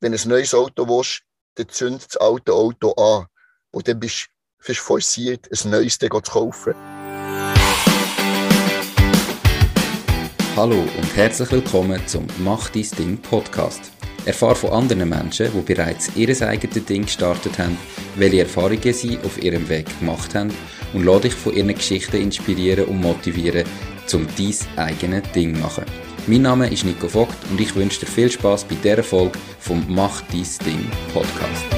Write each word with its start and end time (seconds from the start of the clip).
wenn 0.00 0.12
du 0.12 0.18
ein 0.18 0.28
neues 0.28 0.54
Auto 0.54 0.86
willst, 0.86 1.22
dann 1.56 1.68
zündet 1.68 2.06
das 2.08 2.16
alte 2.18 2.52
Auto 2.52 2.92
an. 2.92 3.26
Und 3.72 3.88
dann 3.88 3.98
bist 3.98 4.28
du 4.64 4.74
forciert, 4.74 5.48
ein 5.50 5.70
neues 5.70 5.98
zu 5.98 6.08
kaufen. 6.08 6.74
Hallo 10.56 10.80
und 10.80 11.16
herzlich 11.16 11.50
willkommen 11.50 12.04
zum 12.06 12.26
Mach 12.38 12.68
dein 12.70 12.88
Ding 12.96 13.18
Podcast. 13.18 13.92
Erfahre 14.24 14.56
von 14.56 14.70
anderen 14.70 15.08
Menschen, 15.08 15.50
die 15.52 15.60
bereits 15.62 16.14
ihr 16.16 16.28
eigenes 16.46 16.84
Ding 16.84 17.02
gestartet 17.02 17.58
haben, 17.58 17.78
welche 18.16 18.40
Erfahrungen 18.40 18.92
sie 18.92 19.18
auf 19.24 19.42
ihrem 19.42 19.68
Weg 19.68 19.86
gemacht 19.98 20.34
haben 20.34 20.52
und 20.92 21.04
lade 21.04 21.22
dich 21.22 21.34
von 21.34 21.54
ihren 21.54 21.74
Geschichten 21.74 22.16
inspirieren 22.16 22.86
und 22.86 23.00
motivieren, 23.00 23.64
um 24.12 24.26
dein 24.36 24.78
eigenes 24.78 25.32
Ding 25.32 25.54
zu 25.54 25.60
machen. 25.60 26.07
Mein 26.28 26.42
Name 26.42 26.70
ist 26.70 26.84
Nico 26.84 27.08
Vogt 27.08 27.38
und 27.50 27.58
ich 27.58 27.74
wünsche 27.74 28.00
dir 28.00 28.06
viel 28.06 28.30
Spaß 28.30 28.64
bei 28.64 28.74
dieser 28.74 29.02
Folge 29.02 29.38
vom 29.60 29.82
Mach 29.88 30.20
dein 30.30 30.44
Ding 30.66 30.90
Podcast. 31.14 31.77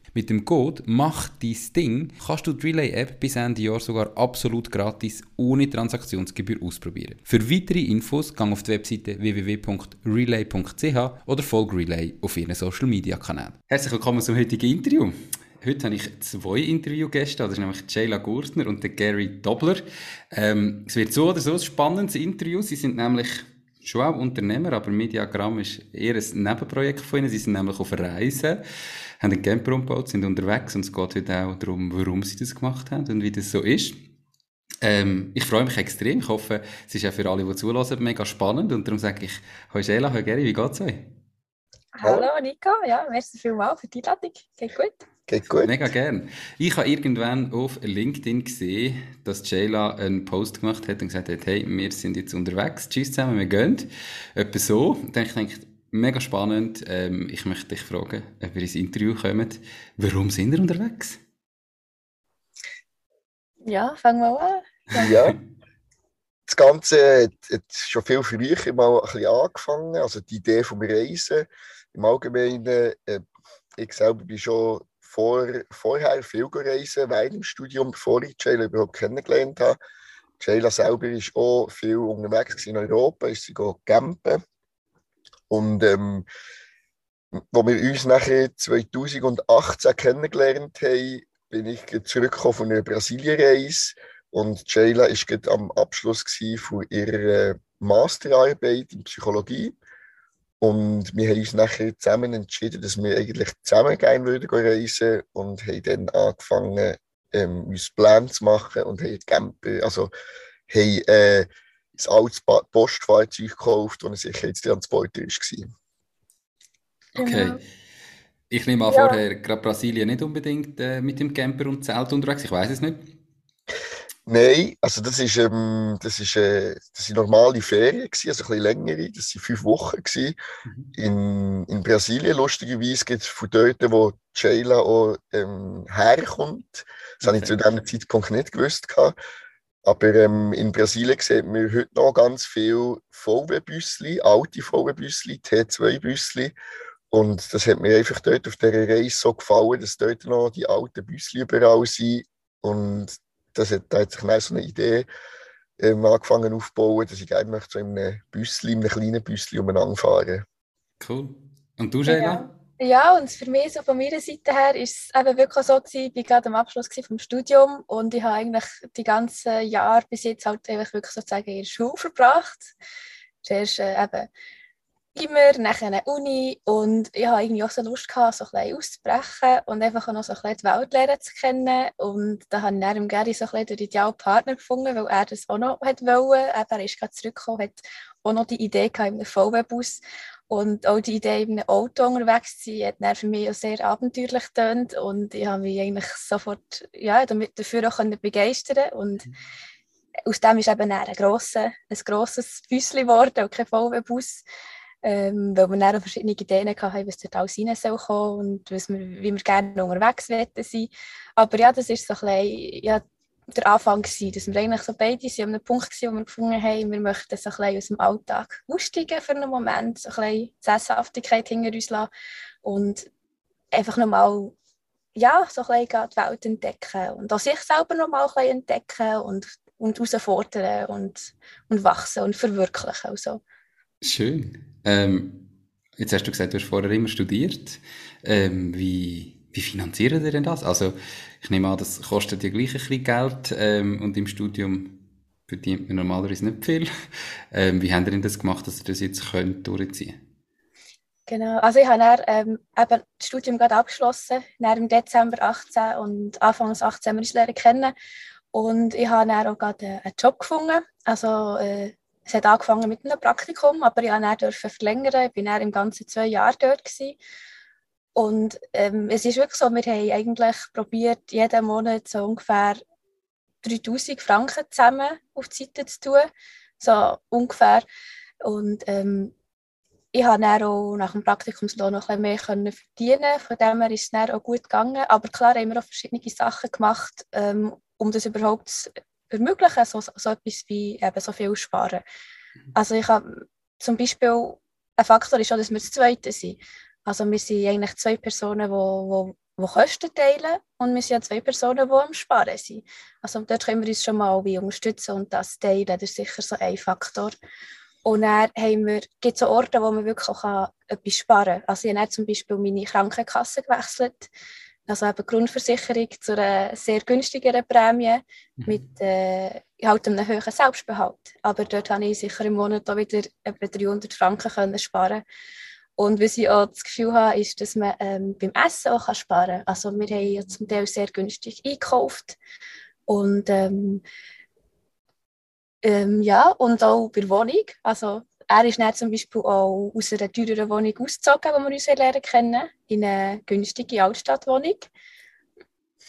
Mit 0.13 0.29
dem 0.29 0.43
Code 0.43 0.83
Mach 0.87 1.29
dein 1.41 1.55
Ding 1.73 2.09
kannst 2.25 2.45
du 2.45 2.51
die 2.51 2.67
Relay-App 2.67 3.17
bis 3.21 3.37
Ende 3.37 3.61
Jahr 3.61 3.79
sogar 3.79 4.11
absolut 4.17 4.69
gratis 4.69 5.23
ohne 5.37 5.69
Transaktionsgebühr 5.69 6.61
ausprobieren. 6.61 7.15
Für 7.23 7.49
weitere 7.49 7.79
Infos 7.79 8.33
gang 8.33 8.51
auf 8.51 8.61
die 8.61 8.71
Webseite 8.71 9.17
www.relay.ch 9.17 11.11
oder 11.25 11.43
folge 11.43 11.77
Relay 11.77 12.13
auf 12.19 12.35
ihren 12.35 12.53
Social 12.55 12.87
Media 12.87 13.15
Kanälen. 13.15 13.53
Herzlich 13.67 13.93
willkommen 13.93 14.19
zum 14.19 14.35
heutigen 14.35 14.69
Interview. 14.69 15.11
Heute 15.65 15.85
habe 15.85 15.95
ich 15.95 16.19
zwei 16.19 16.59
Interviewgäste, 16.59 17.43
das 17.43 17.53
ist 17.53 17.59
nämlich 17.59 17.83
Jayla 17.87 18.17
Gurtner 18.17 18.67
und 18.67 18.83
der 18.83 18.89
Gary 18.89 19.39
Dobler. 19.41 19.77
Ähm, 20.31 20.83
es 20.87 20.97
wird 20.97 21.13
so 21.13 21.29
oder 21.29 21.39
so 21.39 21.53
ein 21.53 21.59
spannendes 21.59 22.15
Interview. 22.15 22.61
Sie 22.61 22.75
sind 22.75 22.97
nämlich 22.97 23.29
schon 23.79 24.01
auch 24.01 24.17
Unternehmer, 24.17 24.73
aber 24.73 24.91
Mediagramm 24.91 25.59
ist 25.59 25.85
eher 25.93 26.15
ein 26.15 26.43
Nebenprojekt 26.43 26.99
von 26.99 27.19
ihnen. 27.19 27.29
Sie 27.29 27.37
sind 27.37 27.53
nämlich 27.53 27.79
auf 27.79 27.93
Reisen 27.93 28.57
haben 29.21 29.33
einen 29.33 29.41
Camper 29.41 29.73
umgebaut, 29.73 30.09
sind 30.09 30.25
unterwegs 30.25 30.75
und 30.75 30.83
es 30.83 30.91
geht 30.91 31.15
heute 31.15 31.45
auch 31.45 31.55
darum, 31.55 31.91
warum 31.93 32.23
sie 32.23 32.37
das 32.37 32.55
gemacht 32.55 32.89
haben 32.89 33.07
und 33.07 33.21
wie 33.21 33.31
das 33.31 33.51
so 33.51 33.61
ist. 33.61 33.93
Ähm, 34.81 35.31
ich 35.35 35.45
freue 35.45 35.63
mich 35.63 35.77
extrem. 35.77 36.19
Ich 36.19 36.27
hoffe, 36.27 36.61
es 36.87 36.95
ist 36.95 37.05
auch 37.05 37.13
für 37.13 37.29
alle, 37.29 37.45
die 37.45 37.55
zulassen, 37.55 38.03
mega 38.03 38.25
spannend. 38.25 38.71
Und 38.71 38.87
darum 38.87 38.97
sage 38.97 39.25
ich, 39.25 39.39
Hallo 39.71 39.83
Sheila, 39.83 40.11
hallo 40.11 40.23
Geri, 40.23 40.43
wie 40.43 40.53
geht's 40.53 40.81
euch? 40.81 40.95
Hallo 41.93 42.29
Nico, 42.41 42.69
ja, 42.87 43.05
merci 43.11 43.37
vielmals 43.37 43.81
für 43.81 43.87
die 43.87 43.99
Einladung. 43.99 44.31
Geht 44.57 44.75
gut? 44.75 45.07
Geht 45.27 45.49
gut. 45.49 45.67
Mega 45.67 45.87
gern. 45.87 46.29
Ich 46.57 46.75
habe 46.75 46.89
irgendwann 46.89 47.53
auf 47.53 47.79
LinkedIn 47.83 48.43
gesehen, 48.43 49.03
dass 49.23 49.47
Jayla 49.47 49.97
einen 49.97 50.25
Post 50.25 50.61
gemacht 50.61 50.87
hat 50.87 51.03
und 51.03 51.09
gesagt 51.09 51.29
hat, 51.29 51.45
hey, 51.45 51.63
wir 51.67 51.91
sind 51.91 52.17
jetzt 52.17 52.33
unterwegs, 52.33 52.89
tschüss 52.89 53.09
zusammen, 53.09 53.37
wir 53.37 53.45
gehen. 53.45 53.77
Etwas 54.33 54.65
so. 54.65 54.97
Dann 55.11 55.25
ich 55.25 55.33
denke, 55.33 55.59
Mega 55.91 56.21
spannend. 56.21 56.85
Ähm, 56.87 57.29
ich 57.29 57.45
möchte 57.45 57.67
dich 57.67 57.81
fragen, 57.81 58.23
ob 58.41 58.55
wir 58.55 58.61
ins 58.61 58.75
Interview 58.75 59.13
kommen. 59.13 59.49
Warum 59.97 60.29
sind 60.29 60.53
wir 60.53 60.59
unterwegs? 60.59 61.19
Ja, 63.65 63.93
fangen 63.95 64.21
wir 64.21 64.39
an. 64.39 64.61
Ja. 65.11 65.27
ja. 65.27 65.33
Das 66.45 66.55
Ganze 66.55 67.23
hat, 67.23 67.51
hat, 67.51 67.63
schon 67.71 68.03
viel 68.03 68.23
früher 68.23 68.73
mal 68.73 68.99
ein 68.99 69.01
bisschen 69.01 69.25
angefangen. 69.25 69.95
Also 69.97 70.21
die 70.21 70.35
Idee 70.37 70.63
vom 70.63 70.81
Reisen 70.81 71.45
im 71.93 72.05
Allgemeinen. 72.05 72.93
Äh, 73.05 73.19
ich 73.75 73.91
selber 73.93 74.23
bin 74.23 74.37
schon 74.37 74.81
vor, 74.99 75.47
vorher 75.71 76.23
viel 76.23 76.49
gereist, 76.49 76.95
während 76.95 77.35
im 77.35 77.43
Studium, 77.43 77.91
bevor 77.91 78.23
ich 78.23 78.35
Jayla 78.39 78.65
überhaupt 78.65 78.97
kennengelernt 78.97 79.59
habe. 79.59 79.77
Jayla 80.41 80.71
selber 80.71 81.09
ist 81.09 81.35
auch 81.35 81.69
viel 81.69 81.97
unterwegs 81.97 82.65
in 82.65 82.77
Europa, 82.77 83.27
ist 83.27 83.43
sie 83.43 83.53
campen 83.85 84.43
und 85.51 85.83
ähm, 85.83 86.25
wo 87.51 87.67
wir 87.67 87.81
uns 87.91 88.05
nachher 88.05 88.55
2018 88.55 89.95
kennengelernt 89.97 90.81
haben, 90.81 91.21
bin 91.49 91.65
ich 91.65 91.81
zurückgekommen 92.05 92.53
von 92.53 92.71
einer 92.71 92.81
Brasilienreise 92.81 93.95
und 94.29 94.63
Jayla 94.73 95.09
war 95.09 95.53
am 95.53 95.71
Abschluss 95.71 96.23
von 96.57 96.85
ihrer 96.89 97.55
Masterarbeit 97.79 98.93
in 98.93 99.03
Psychologie. 99.03 99.75
Und 100.59 101.13
wir 101.17 101.29
haben 101.29 101.39
uns 101.39 101.53
nachher 101.53 101.97
zusammen 101.97 102.33
entschieden, 102.33 102.81
dass 102.81 102.95
wir 102.95 103.17
eigentlich 103.17 103.51
zusammen 103.61 103.97
gerne 103.97 104.25
würden 104.25 104.49
reisen 104.49 105.23
und 105.33 105.67
haben 105.67 105.83
dann 105.83 106.09
angefangen, 106.09 106.95
ähm, 107.33 107.65
uns 107.65 107.89
Pläne 107.89 108.27
zu 108.27 108.45
machen 108.45 108.83
und 108.83 109.01
haben 109.01 109.19
Camper, 109.25 109.83
also 109.83 110.09
haben 110.73 111.01
äh, 111.07 111.45
ein 112.07 112.13
altes 112.13 112.41
Postfahrzeug 112.71 113.49
gekauft, 113.49 114.03
das 114.03 114.09
ein 114.09 114.15
Sicherheitstransporter 114.15 115.21
war. 115.21 115.67
Okay. 117.15 117.31
Genau. 117.31 117.59
Ich 118.53 118.67
nehme 118.67 118.85
an, 118.85 118.93
ja. 118.93 119.07
vorher 119.07 119.35
gerade 119.35 119.61
Brasilien 119.61 120.09
nicht 120.09 120.21
unbedingt 120.21 120.79
äh, 120.79 121.01
mit 121.01 121.19
dem 121.19 121.33
Camper 121.33 121.67
und 121.67 121.85
Zelt 121.85 122.11
unterwegs. 122.11 122.43
Ich 122.43 122.51
weiß 122.51 122.69
es 122.69 122.81
nicht. 122.81 122.97
Nein, 124.25 124.75
also 124.81 125.01
das 125.01 125.17
ist, 125.19 125.37
ähm, 125.37 125.97
das 126.01 126.19
ist, 126.19 126.35
äh, 126.35 126.75
das 126.93 127.05
sind 127.05 127.15
normale 127.15 127.61
Ferien 127.61 128.09
gewesen, 128.09 128.29
also 128.29 128.43
ein 128.43 128.47
bisschen 128.47 128.63
längere. 128.63 129.11
Das 129.11 129.29
sind 129.29 129.41
fünf 129.41 129.63
Wochen 129.63 130.03
gewesen. 130.03 130.35
Mhm. 130.63 130.91
In, 130.95 131.65
in 131.65 131.83
Brasilien 131.83 132.37
lustigerweise 132.37 133.03
gibt 133.03 133.23
es 133.23 133.27
von 133.27 133.49
dort, 133.49 133.77
wo 133.91 134.13
Sheila 134.33 134.77
auch 134.79 135.17
ähm, 135.31 135.85
herkommt. 135.89 136.65
Das 136.71 136.83
okay. 137.21 137.27
habe 137.27 137.37
ich 137.37 137.43
zu 137.45 137.57
diesem 137.57 137.85
Zeitpunkt 137.85 138.31
nicht 138.31 138.51
gewusst 138.51 138.87
gehabt. 138.87 139.19
Aber 139.83 140.13
ähm, 140.13 140.53
in 140.53 140.71
Brasilien 140.71 141.19
sieht 141.19 141.45
man 141.45 141.73
heute 141.73 141.89
noch 141.95 142.13
ganz 142.13 142.45
viel 142.45 142.97
VW-Büssli, 143.09 144.21
alte 144.21 144.61
VW-Büssli, 144.61 145.41
T2-Büssli. 145.43 146.53
Und 147.09 147.53
das 147.53 147.67
hat 147.67 147.79
mir 147.79 147.97
einfach 147.97 148.19
dort 148.19 148.47
auf 148.47 148.55
dieser 148.57 148.87
Reise 148.87 149.17
so 149.17 149.33
gefallen, 149.33 149.81
dass 149.81 149.97
dort 149.97 150.23
noch 150.25 150.51
die 150.51 150.67
alten 150.67 151.05
Büssli 151.05 151.41
überall 151.41 151.85
sind. 151.85 152.25
Und 152.61 153.07
das 153.53 153.71
hat, 153.71 153.83
da 153.89 153.99
hat 153.99 154.11
sich 154.11 154.21
dann 154.21 154.39
so 154.39 154.55
eine 154.55 154.63
Idee 154.63 155.05
ähm, 155.79 156.05
angefangen 156.05 156.53
aufzubauen, 156.53 157.07
dass 157.07 157.19
ich 157.19 157.27
gerne 157.27 157.49
möchte 157.49 157.71
so 157.73 157.79
in 157.79 157.97
einem 157.97 158.21
Büssli, 158.29 158.73
in 158.73 158.79
einem 158.79 158.89
kleinen 158.89 159.23
Büssli 159.23 159.59
umeinander 159.59 159.95
fahren. 159.95 160.45
Cool. 161.07 161.35
Und 161.79 161.93
du, 161.93 162.03
Sheila? 162.03 162.21
Ja. 162.21 162.60
Ja, 162.83 163.15
und 163.15 163.29
für 163.29 163.47
mich, 163.47 163.73
so 163.73 163.83
von 163.83 163.95
meiner 163.95 164.19
Seite 164.19 164.51
her, 164.51 164.73
ist 164.73 164.95
es 164.95 165.09
eben 165.15 165.37
wirklich 165.37 165.67
so 165.67 165.79
gewesen, 165.79 166.11
ich 166.15 166.15
war 166.15 166.23
gerade 166.23 166.47
am 166.47 166.55
Abschluss 166.55 166.89
vom 167.07 167.19
Studium 167.19 167.83
und 167.85 168.11
ich 168.15 168.23
habe 168.23 168.33
eigentlich 168.33 168.63
die 168.97 169.03
ganzen 169.03 169.61
Jahre 169.67 170.03
bis 170.09 170.23
jetzt 170.23 170.47
halt 170.47 170.67
wirklich 170.67 171.05
sozusagen 171.05 171.47
in 171.47 171.57
der 171.57 171.65
Schule 171.65 171.93
verbracht. 171.95 172.75
Zuerst 173.43 173.77
äh, 173.77 174.03
eben 174.03 174.27
immer, 175.13 175.59
nachher 175.59 175.87
eine 175.87 176.01
Uni 176.05 176.59
und 176.63 177.09
ich 177.13 177.27
habe 177.27 177.43
irgendwie 177.43 177.63
auch 177.63 177.69
so 177.69 177.83
Lust 177.83 178.07
gehabt, 178.07 178.33
so 178.33 178.45
ein 178.45 178.49
bisschen 178.51 178.77
auszubrechen 178.77 179.59
und 179.67 179.83
einfach 179.83 180.07
auch 180.07 180.13
noch 180.13 180.23
so 180.23 180.33
ein 180.33 180.41
bisschen 180.41 180.57
die 180.57 180.63
Welt 180.63 180.93
lernen 180.93 181.21
zu 181.21 181.33
kennen 181.35 181.89
und 181.97 182.45
da 182.49 182.63
habe 182.63 182.75
ich 182.75 182.81
dann 182.81 183.07
Gary 183.07 183.33
so 183.35 183.45
ein 183.45 183.51
bisschen 183.51 183.65
den 183.67 183.77
idealen 183.77 184.17
Partner 184.17 184.55
gefunden, 184.55 184.95
weil 184.95 185.05
er 185.05 185.25
das 185.25 185.47
auch 185.49 185.59
noch 185.59 185.79
wollte. 185.81 186.05
Er 186.07 186.83
ist 186.83 186.99
gerade 186.99 187.11
zurückgekommen, 187.11 187.61
hat 187.61 187.79
auch 188.23 188.33
noch 188.33 188.45
die 188.45 188.63
Idee 188.63 188.89
gehabt 188.89 189.11
in 189.11 189.23
VW-Bus 189.23 190.01
und 190.51 190.85
auch 190.85 190.99
die 190.99 191.15
Idee, 191.15 191.43
in 191.43 191.51
einem 191.51 191.69
Auto 191.69 192.05
unterwegs 192.05 192.59
zu 192.59 192.71
sein, 192.71 192.87
hat 192.87 192.95
dann 192.99 193.15
für 193.15 193.27
mich 193.27 193.49
auch 193.49 193.53
sehr 193.53 193.79
abenteuerlich 193.85 194.47
getönt. 194.47 194.97
Und 194.97 195.33
ich 195.33 195.45
habe 195.45 195.61
mich 195.61 195.79
eigentlich 195.79 196.07
sofort 196.17 196.89
ja, 196.93 197.25
damit 197.25 197.57
dafür 197.57 197.87
auch 197.87 198.03
begeistern 198.21 198.91
Und 198.91 199.25
mhm. 199.25 199.35
aus 200.25 200.41
dem 200.41 200.57
ist 200.57 200.67
eben 200.67 200.91
ein, 200.91 201.13
grosser, 201.13 201.71
ein 201.89 201.97
grosses 202.03 202.63
Büsschen 202.69 203.07
geworden 203.07 203.45
und 203.45 203.51
kein 203.51 203.65
VW-Bus. 203.65 204.43
Ähm, 205.01 205.55
weil 205.55 205.69
wir 205.69 205.77
dann 205.77 205.95
auch 205.95 206.01
verschiedene 206.01 206.33
Ideen 206.33 206.67
hatten, 206.67 207.07
was 207.07 207.17
dort 207.17 207.35
alles 207.37 207.57
rein 207.57 207.73
soll 207.73 207.97
kommen 207.97 208.39
und 208.39 208.71
was 208.71 208.89
wir, 208.89 208.99
wie 208.99 209.31
wir 209.31 209.41
gerne 209.41 209.85
unterwegs 209.85 210.27
sein 210.27 210.47
Aber 211.33 211.59
ja, 211.59 211.71
das 211.71 211.89
ist 211.89 212.05
so 212.05 212.13
ein 212.13 212.41
bisschen, 212.41 212.83
ja, 212.83 213.01
der 213.53 213.67
Anfang 213.67 214.01
gewesen, 214.01 214.31
dass 214.31 214.47
wir 214.47 214.55
eigentlich 214.55 214.81
so 214.81 214.93
beide 214.93 215.29
sind 215.29 215.45
an 215.45 215.55
einem 215.55 215.63
Punkt 215.63 216.01
waren, 216.01 216.13
wo 216.13 216.17
wir 216.17 216.25
gefunden 216.25 216.61
haben, 216.61 216.91
wir 216.91 216.99
möchten 216.99 217.37
so 217.37 217.49
ein 217.49 217.55
bisschen 217.55 217.77
aus 217.77 217.87
dem 217.87 217.99
Alltag 217.99 218.63
aussteigen 218.67 219.21
für 219.21 219.35
einen 219.35 219.49
Moment, 219.49 219.99
so 219.99 220.09
ein 220.09 220.15
bisschen 220.15 220.55
Sesshaftigkeit 220.59 221.49
hinter 221.49 221.73
uns 221.73 221.89
lassen 221.89 222.11
und 222.61 223.11
einfach 223.71 223.97
nochmal 223.97 224.51
ja, 225.13 225.45
so 225.49 225.61
ein 225.61 225.87
bisschen 225.87 226.09
die 226.09 226.17
Welt 226.17 226.45
entdecken 226.45 227.09
und 227.11 227.33
auch 227.33 227.39
sich 227.39 227.59
selber 227.59 227.95
nochmal 227.95 228.27
ein 228.27 228.33
bisschen 228.33 228.51
entdecken 228.57 229.15
und, 229.17 229.47
und 229.77 229.97
herausfordern 229.97 230.85
und, 230.85 231.33
und 231.69 231.83
wachsen 231.83 232.23
und 232.23 232.35
verwirklichen. 232.35 233.11
Und 233.11 233.19
so. 233.19 233.41
Schön. 234.01 234.65
Ähm, 234.83 235.49
jetzt 235.97 236.13
hast 236.13 236.25
du 236.25 236.31
gesagt, 236.31 236.53
du 236.53 236.59
hast 236.59 236.67
vorher 236.67 236.91
immer 236.91 237.09
studiert. 237.09 237.79
Ähm, 238.23 238.73
wie 238.73 239.40
wie 239.53 239.61
finanzieren 239.61 240.25
ihr 240.25 240.31
denn 240.31 240.43
das? 240.43 240.63
Also, 240.63 240.93
ich 241.41 241.49
nehme 241.49 241.67
an, 241.67 241.77
das 241.77 242.01
kostet 242.01 242.43
ja 242.43 242.49
gleich 242.49 242.69
ein 242.69 242.79
bisschen 242.79 243.03
Geld 243.03 243.55
ähm, 243.57 244.01
und 244.01 244.17
im 244.17 244.27
Studium 244.27 244.99
verdient 245.47 245.87
man 245.87 245.97
normalerweise 245.97 246.45
nicht 246.45 246.65
viel. 246.65 246.87
Ähm, 247.53 247.81
wie 247.81 247.93
habt 247.93 248.07
ihr 248.07 248.11
denn 248.11 248.21
das 248.21 248.39
gemacht, 248.39 248.65
dass 248.65 248.79
ihr 248.79 248.85
das 248.85 249.01
jetzt 249.01 249.31
könnt 249.31 249.67
durchziehen 249.67 250.11
könnt? 250.11 250.31
Genau, 251.25 251.59
also 251.59 251.79
ich 251.79 251.87
habe 251.87 251.99
dann, 251.99 252.19
ähm, 252.27 252.59
eben 252.77 253.01
das 253.17 253.27
Studium 253.27 253.57
gerade 253.57 253.75
abgeschlossen, 253.75 254.43
im 254.59 254.87
Dezember 254.87 255.41
18 255.41 255.97
und 255.97 256.41
Anfang 256.41 256.71
18 256.71 257.13
wir 257.13 257.19
uns 257.19 257.33
lernen 257.33 257.53
kennen 257.53 257.93
und 258.51 258.93
ich 258.95 259.07
habe 259.07 259.27
dann 259.27 259.47
auch 259.47 259.57
gerade 259.57 260.01
einen 260.03 260.13
Job 260.17 260.39
gefunden, 260.39 260.81
also 261.03 261.57
äh, 261.57 261.93
es 262.23 262.33
hat 262.33 262.45
angefangen 262.45 262.87
mit 262.87 263.05
einem 263.05 263.19
Praktikum, 263.19 263.83
aber 263.83 264.03
ich 264.03 264.09
durfte 264.09 264.61
dann 264.61 264.71
verlängern, 264.71 265.29
ich 265.33 265.35
war 265.35 265.43
dann 265.43 265.61
im 265.61 265.71
ganzen 265.71 266.07
zwei 266.07 266.27
Jahre 266.27 266.55
dort 266.59 266.85
gewesen. 266.85 267.17
Und 268.13 268.59
ähm, 268.73 269.09
es 269.09 269.25
ist 269.25 269.37
wirklich 269.37 269.57
so, 269.57 269.69
wir 269.69 269.81
haben 269.83 270.11
eigentlich 270.11 270.57
probiert, 270.73 271.31
jeden 271.31 271.65
Monat 271.65 272.07
so 272.07 272.25
ungefähr 272.25 272.75
3000 273.63 274.21
Franken 274.21 274.65
zusammen 274.69 275.09
auf 275.33 275.47
die 275.49 275.63
Seite 275.65 275.85
zu 275.85 275.99
tun, 275.99 276.31
so 276.77 277.17
ungefähr 277.29 277.83
und 278.39 278.83
ähm, 278.87 279.33
ich 280.11 280.25
habe 280.25 280.41
dann 280.41 280.63
auch 280.63 280.97
nach 280.97 281.13
dem 281.13 281.23
Praktikumslohn 281.23 281.93
noch 281.93 282.09
ein 282.09 282.21
bisschen 282.21 282.63
mehr 282.63 282.73
verdienen. 282.73 283.39
Von 283.39 283.57
dem 283.57 283.81
her 283.81 283.91
ist 283.91 284.03
es 284.03 284.09
dann 284.09 284.31
auch 284.31 284.43
gut 284.43 284.63
gegangen. 284.63 285.03
Aber 285.07 285.29
klar 285.29 285.55
haben 285.55 285.69
wir 285.69 285.79
auch 285.79 285.85
verschiedene 285.85 286.21
Sachen 286.29 286.69
gemacht, 286.69 287.25
ähm, 287.31 287.73
um 287.97 288.11
das 288.11 288.25
überhaupt 288.25 288.67
zu 288.67 288.91
ermöglichen, 289.29 289.85
so, 289.85 290.01
so 290.01 290.29
etwas 290.31 290.63
wie 290.67 290.99
eben 291.01 291.19
so 291.19 291.31
viel 291.31 291.55
sparen. 291.55 292.01
Mhm. 292.53 292.71
Also 292.73 292.95
ich 292.95 293.07
habe 293.07 293.47
zum 293.79 293.95
Beispiel, 293.95 294.53
ein 294.97 295.05
Faktor 295.05 295.39
ist 295.39 295.53
auch, 295.53 295.57
dass 295.57 295.69
wir 295.69 295.79
das 295.79 295.91
Zweite 295.91 296.31
sind. 296.33 296.61
Also 297.03 297.29
wir 297.29 297.39
sind 297.39 297.65
eigentlich 297.67 297.95
zwei 297.95 298.17
Personen, 298.17 298.69
die, 298.69 299.31
die, 299.31 299.63
die 299.63 299.73
Kosten 299.73 300.13
teilen 300.13 300.59
und 300.77 300.93
wir 300.95 301.01
sind 301.01 301.15
ja 301.15 301.21
zwei 301.21 301.41
Personen, 301.41 301.87
die 301.87 301.93
am 301.93 302.13
Sparen 302.13 302.57
sind. 302.57 302.83
Also 303.21 303.41
dort 303.41 303.65
können 303.65 303.81
wir 303.81 303.89
uns 303.89 304.03
schon 304.03 304.17
mal 304.17 304.43
wie 304.45 304.57
unterstützen 304.57 305.15
und 305.15 305.33
das 305.33 305.57
teilen. 305.57 305.85
Das 305.85 306.03
ist 306.03 306.15
sicher 306.15 306.41
so 306.41 306.55
ein 306.59 306.77
Faktor. 306.77 307.31
Und 308.03 308.21
dann 308.21 308.49
haben 308.57 308.85
wir, 308.85 309.01
gibt 309.19 309.35
es 309.35 309.39
so 309.39 309.47
Orte, 309.47 309.81
wo 309.81 309.91
man 309.91 310.05
wirklich 310.05 310.29
auch 310.29 310.69
etwas 310.87 311.13
sparen 311.13 311.59
kann. 311.59 311.63
Also 311.67 311.87
ich 311.87 311.95
habe 311.95 312.09
zum 312.09 312.25
Beispiel 312.25 312.57
meine 312.57 312.83
Krankenkasse 312.83 313.61
gewechselt, 313.61 314.29
also 314.87 315.05
eben 315.05 315.25
Grundversicherung 315.25 316.07
zu 316.19 316.33
einer 316.33 316.75
sehr 316.75 317.01
günstigeren 317.01 317.65
Prämie 317.65 318.19
mhm. 318.55 318.65
mit 318.65 318.99
äh, 318.99 319.61
halt 319.83 320.07
einem 320.07 320.27
hohen 320.27 320.41
Selbstbehalt. 320.41 321.19
Aber 321.43 321.65
dort 321.65 321.89
habe 321.91 322.05
ich 322.05 322.19
sicher 322.19 322.45
im 322.45 322.53
Monat 322.53 322.89
auch 322.89 322.95
wieder 322.95 323.21
etwa 323.43 323.67
300 323.67 324.13
Franken 324.13 324.51
können 324.51 324.79
sparen 324.79 325.23
und 325.95 326.19
was 326.19 326.37
ich 326.37 326.49
auch 326.49 326.65
das 326.67 326.83
Gefühl 326.83 327.13
habe, 327.13 327.39
ist, 327.39 327.61
dass 327.61 327.75
man 327.75 327.93
ähm, 327.99 328.35
beim 328.39 328.51
Essen 328.53 328.91
auch 328.91 329.13
sparen 329.13 329.57
kann. 329.57 329.67
Also 329.67 329.91
wir 329.91 330.07
haben 330.07 330.27
ja 330.27 330.47
zum 330.47 330.67
Teil 330.67 330.87
sehr 330.87 331.07
günstig 331.07 331.61
eingekauft 331.65 332.37
und 333.05 333.49
ähm, 333.49 334.01
ähm, 335.81 336.21
ja, 336.21 336.49
und 336.49 336.83
auch 336.83 337.09
bei 337.09 337.21
der 337.21 337.29
Wohnung. 337.29 337.65
Also, 337.83 338.21
er 338.47 338.65
ist 338.65 338.79
dann 338.79 338.93
zum 338.93 339.11
Beispiel 339.11 339.41
auch 339.41 339.91
aus 339.95 340.13
einer 340.13 340.31
teureren 340.31 340.69
Wohnung 340.69 340.93
ausgezogen, 340.99 341.51
die 341.57 341.61
wir 341.61 341.73
uns 341.73 341.87
lernen 341.87 342.21
kennen, 342.21 342.69
in 342.87 343.03
eine 343.03 343.41
günstige 343.45 344.03
Altstadtwohnung. 344.03 344.77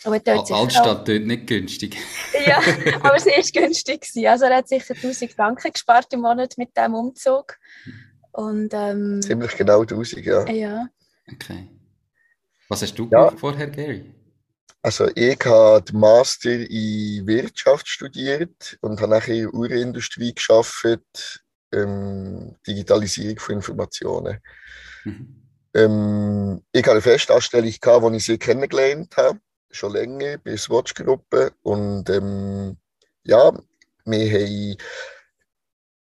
Aber 0.05 0.19
dort 0.19 0.51
Altstadt 0.51 1.09
dort 1.09 1.23
nicht 1.23 1.47
günstig. 1.47 1.97
ja, 2.47 2.59
aber 3.03 3.19
sie 3.21 3.31
war 3.31 3.63
günstig. 3.63 4.07
Also 4.27 4.47
er 4.47 4.57
hat 4.57 4.69
sicher 4.69 4.95
1000 4.95 5.33
Franken 5.33 5.73
gespart 5.73 6.13
im 6.13 6.21
Monat 6.21 6.59
mit 6.59 6.77
diesem 6.77 6.95
Umzug. 6.95 7.57
Und, 8.33 8.71
ähm, 8.73 9.21
Ziemlich 9.23 9.57
genau 9.57 9.83
1000, 9.83 10.25
ja. 10.25 10.47
Ja. 10.49 10.89
Okay. 11.31 11.69
Was 12.69 12.83
hast 12.83 12.99
du 12.99 13.09
ja. 13.11 13.31
vorher, 13.37 13.69
Gary? 13.69 14.15
Also 14.81 15.09
ich 15.15 15.39
habe 15.45 15.83
den 15.83 16.01
Master 16.01 16.51
in 16.51 17.27
Wirtschaft 17.27 17.87
studiert 17.87 18.79
und 18.81 19.01
habe 19.01 19.13
nachher 19.13 19.35
in 19.35 19.43
der 19.43 19.55
Uhrenindustrie 19.55 20.35
geschafft, 20.35 21.45
ähm, 21.73 22.57
Digitalisierung 22.67 23.39
von 23.39 23.55
Informationen. 23.57 24.39
Mhm. 25.05 25.43
Ähm, 25.75 26.63
ich 26.73 26.83
hatte 26.83 26.93
eine 26.93 27.01
Festanstellung, 27.01 27.73
gehabt, 27.81 28.13
die 28.13 28.17
ich 28.17 28.25
sie 28.25 28.39
kennengelernt 28.39 29.17
habe, 29.17 29.39
schon 29.71 29.93
länger, 29.93 30.39
bei 30.39 30.51
der 30.51 30.59
Swatch-Gruppe. 30.59 31.53
Und 31.63 32.11
ähm, 32.11 32.77
ja, 33.25 33.53
wir 34.05 34.33
haben, 34.33 34.77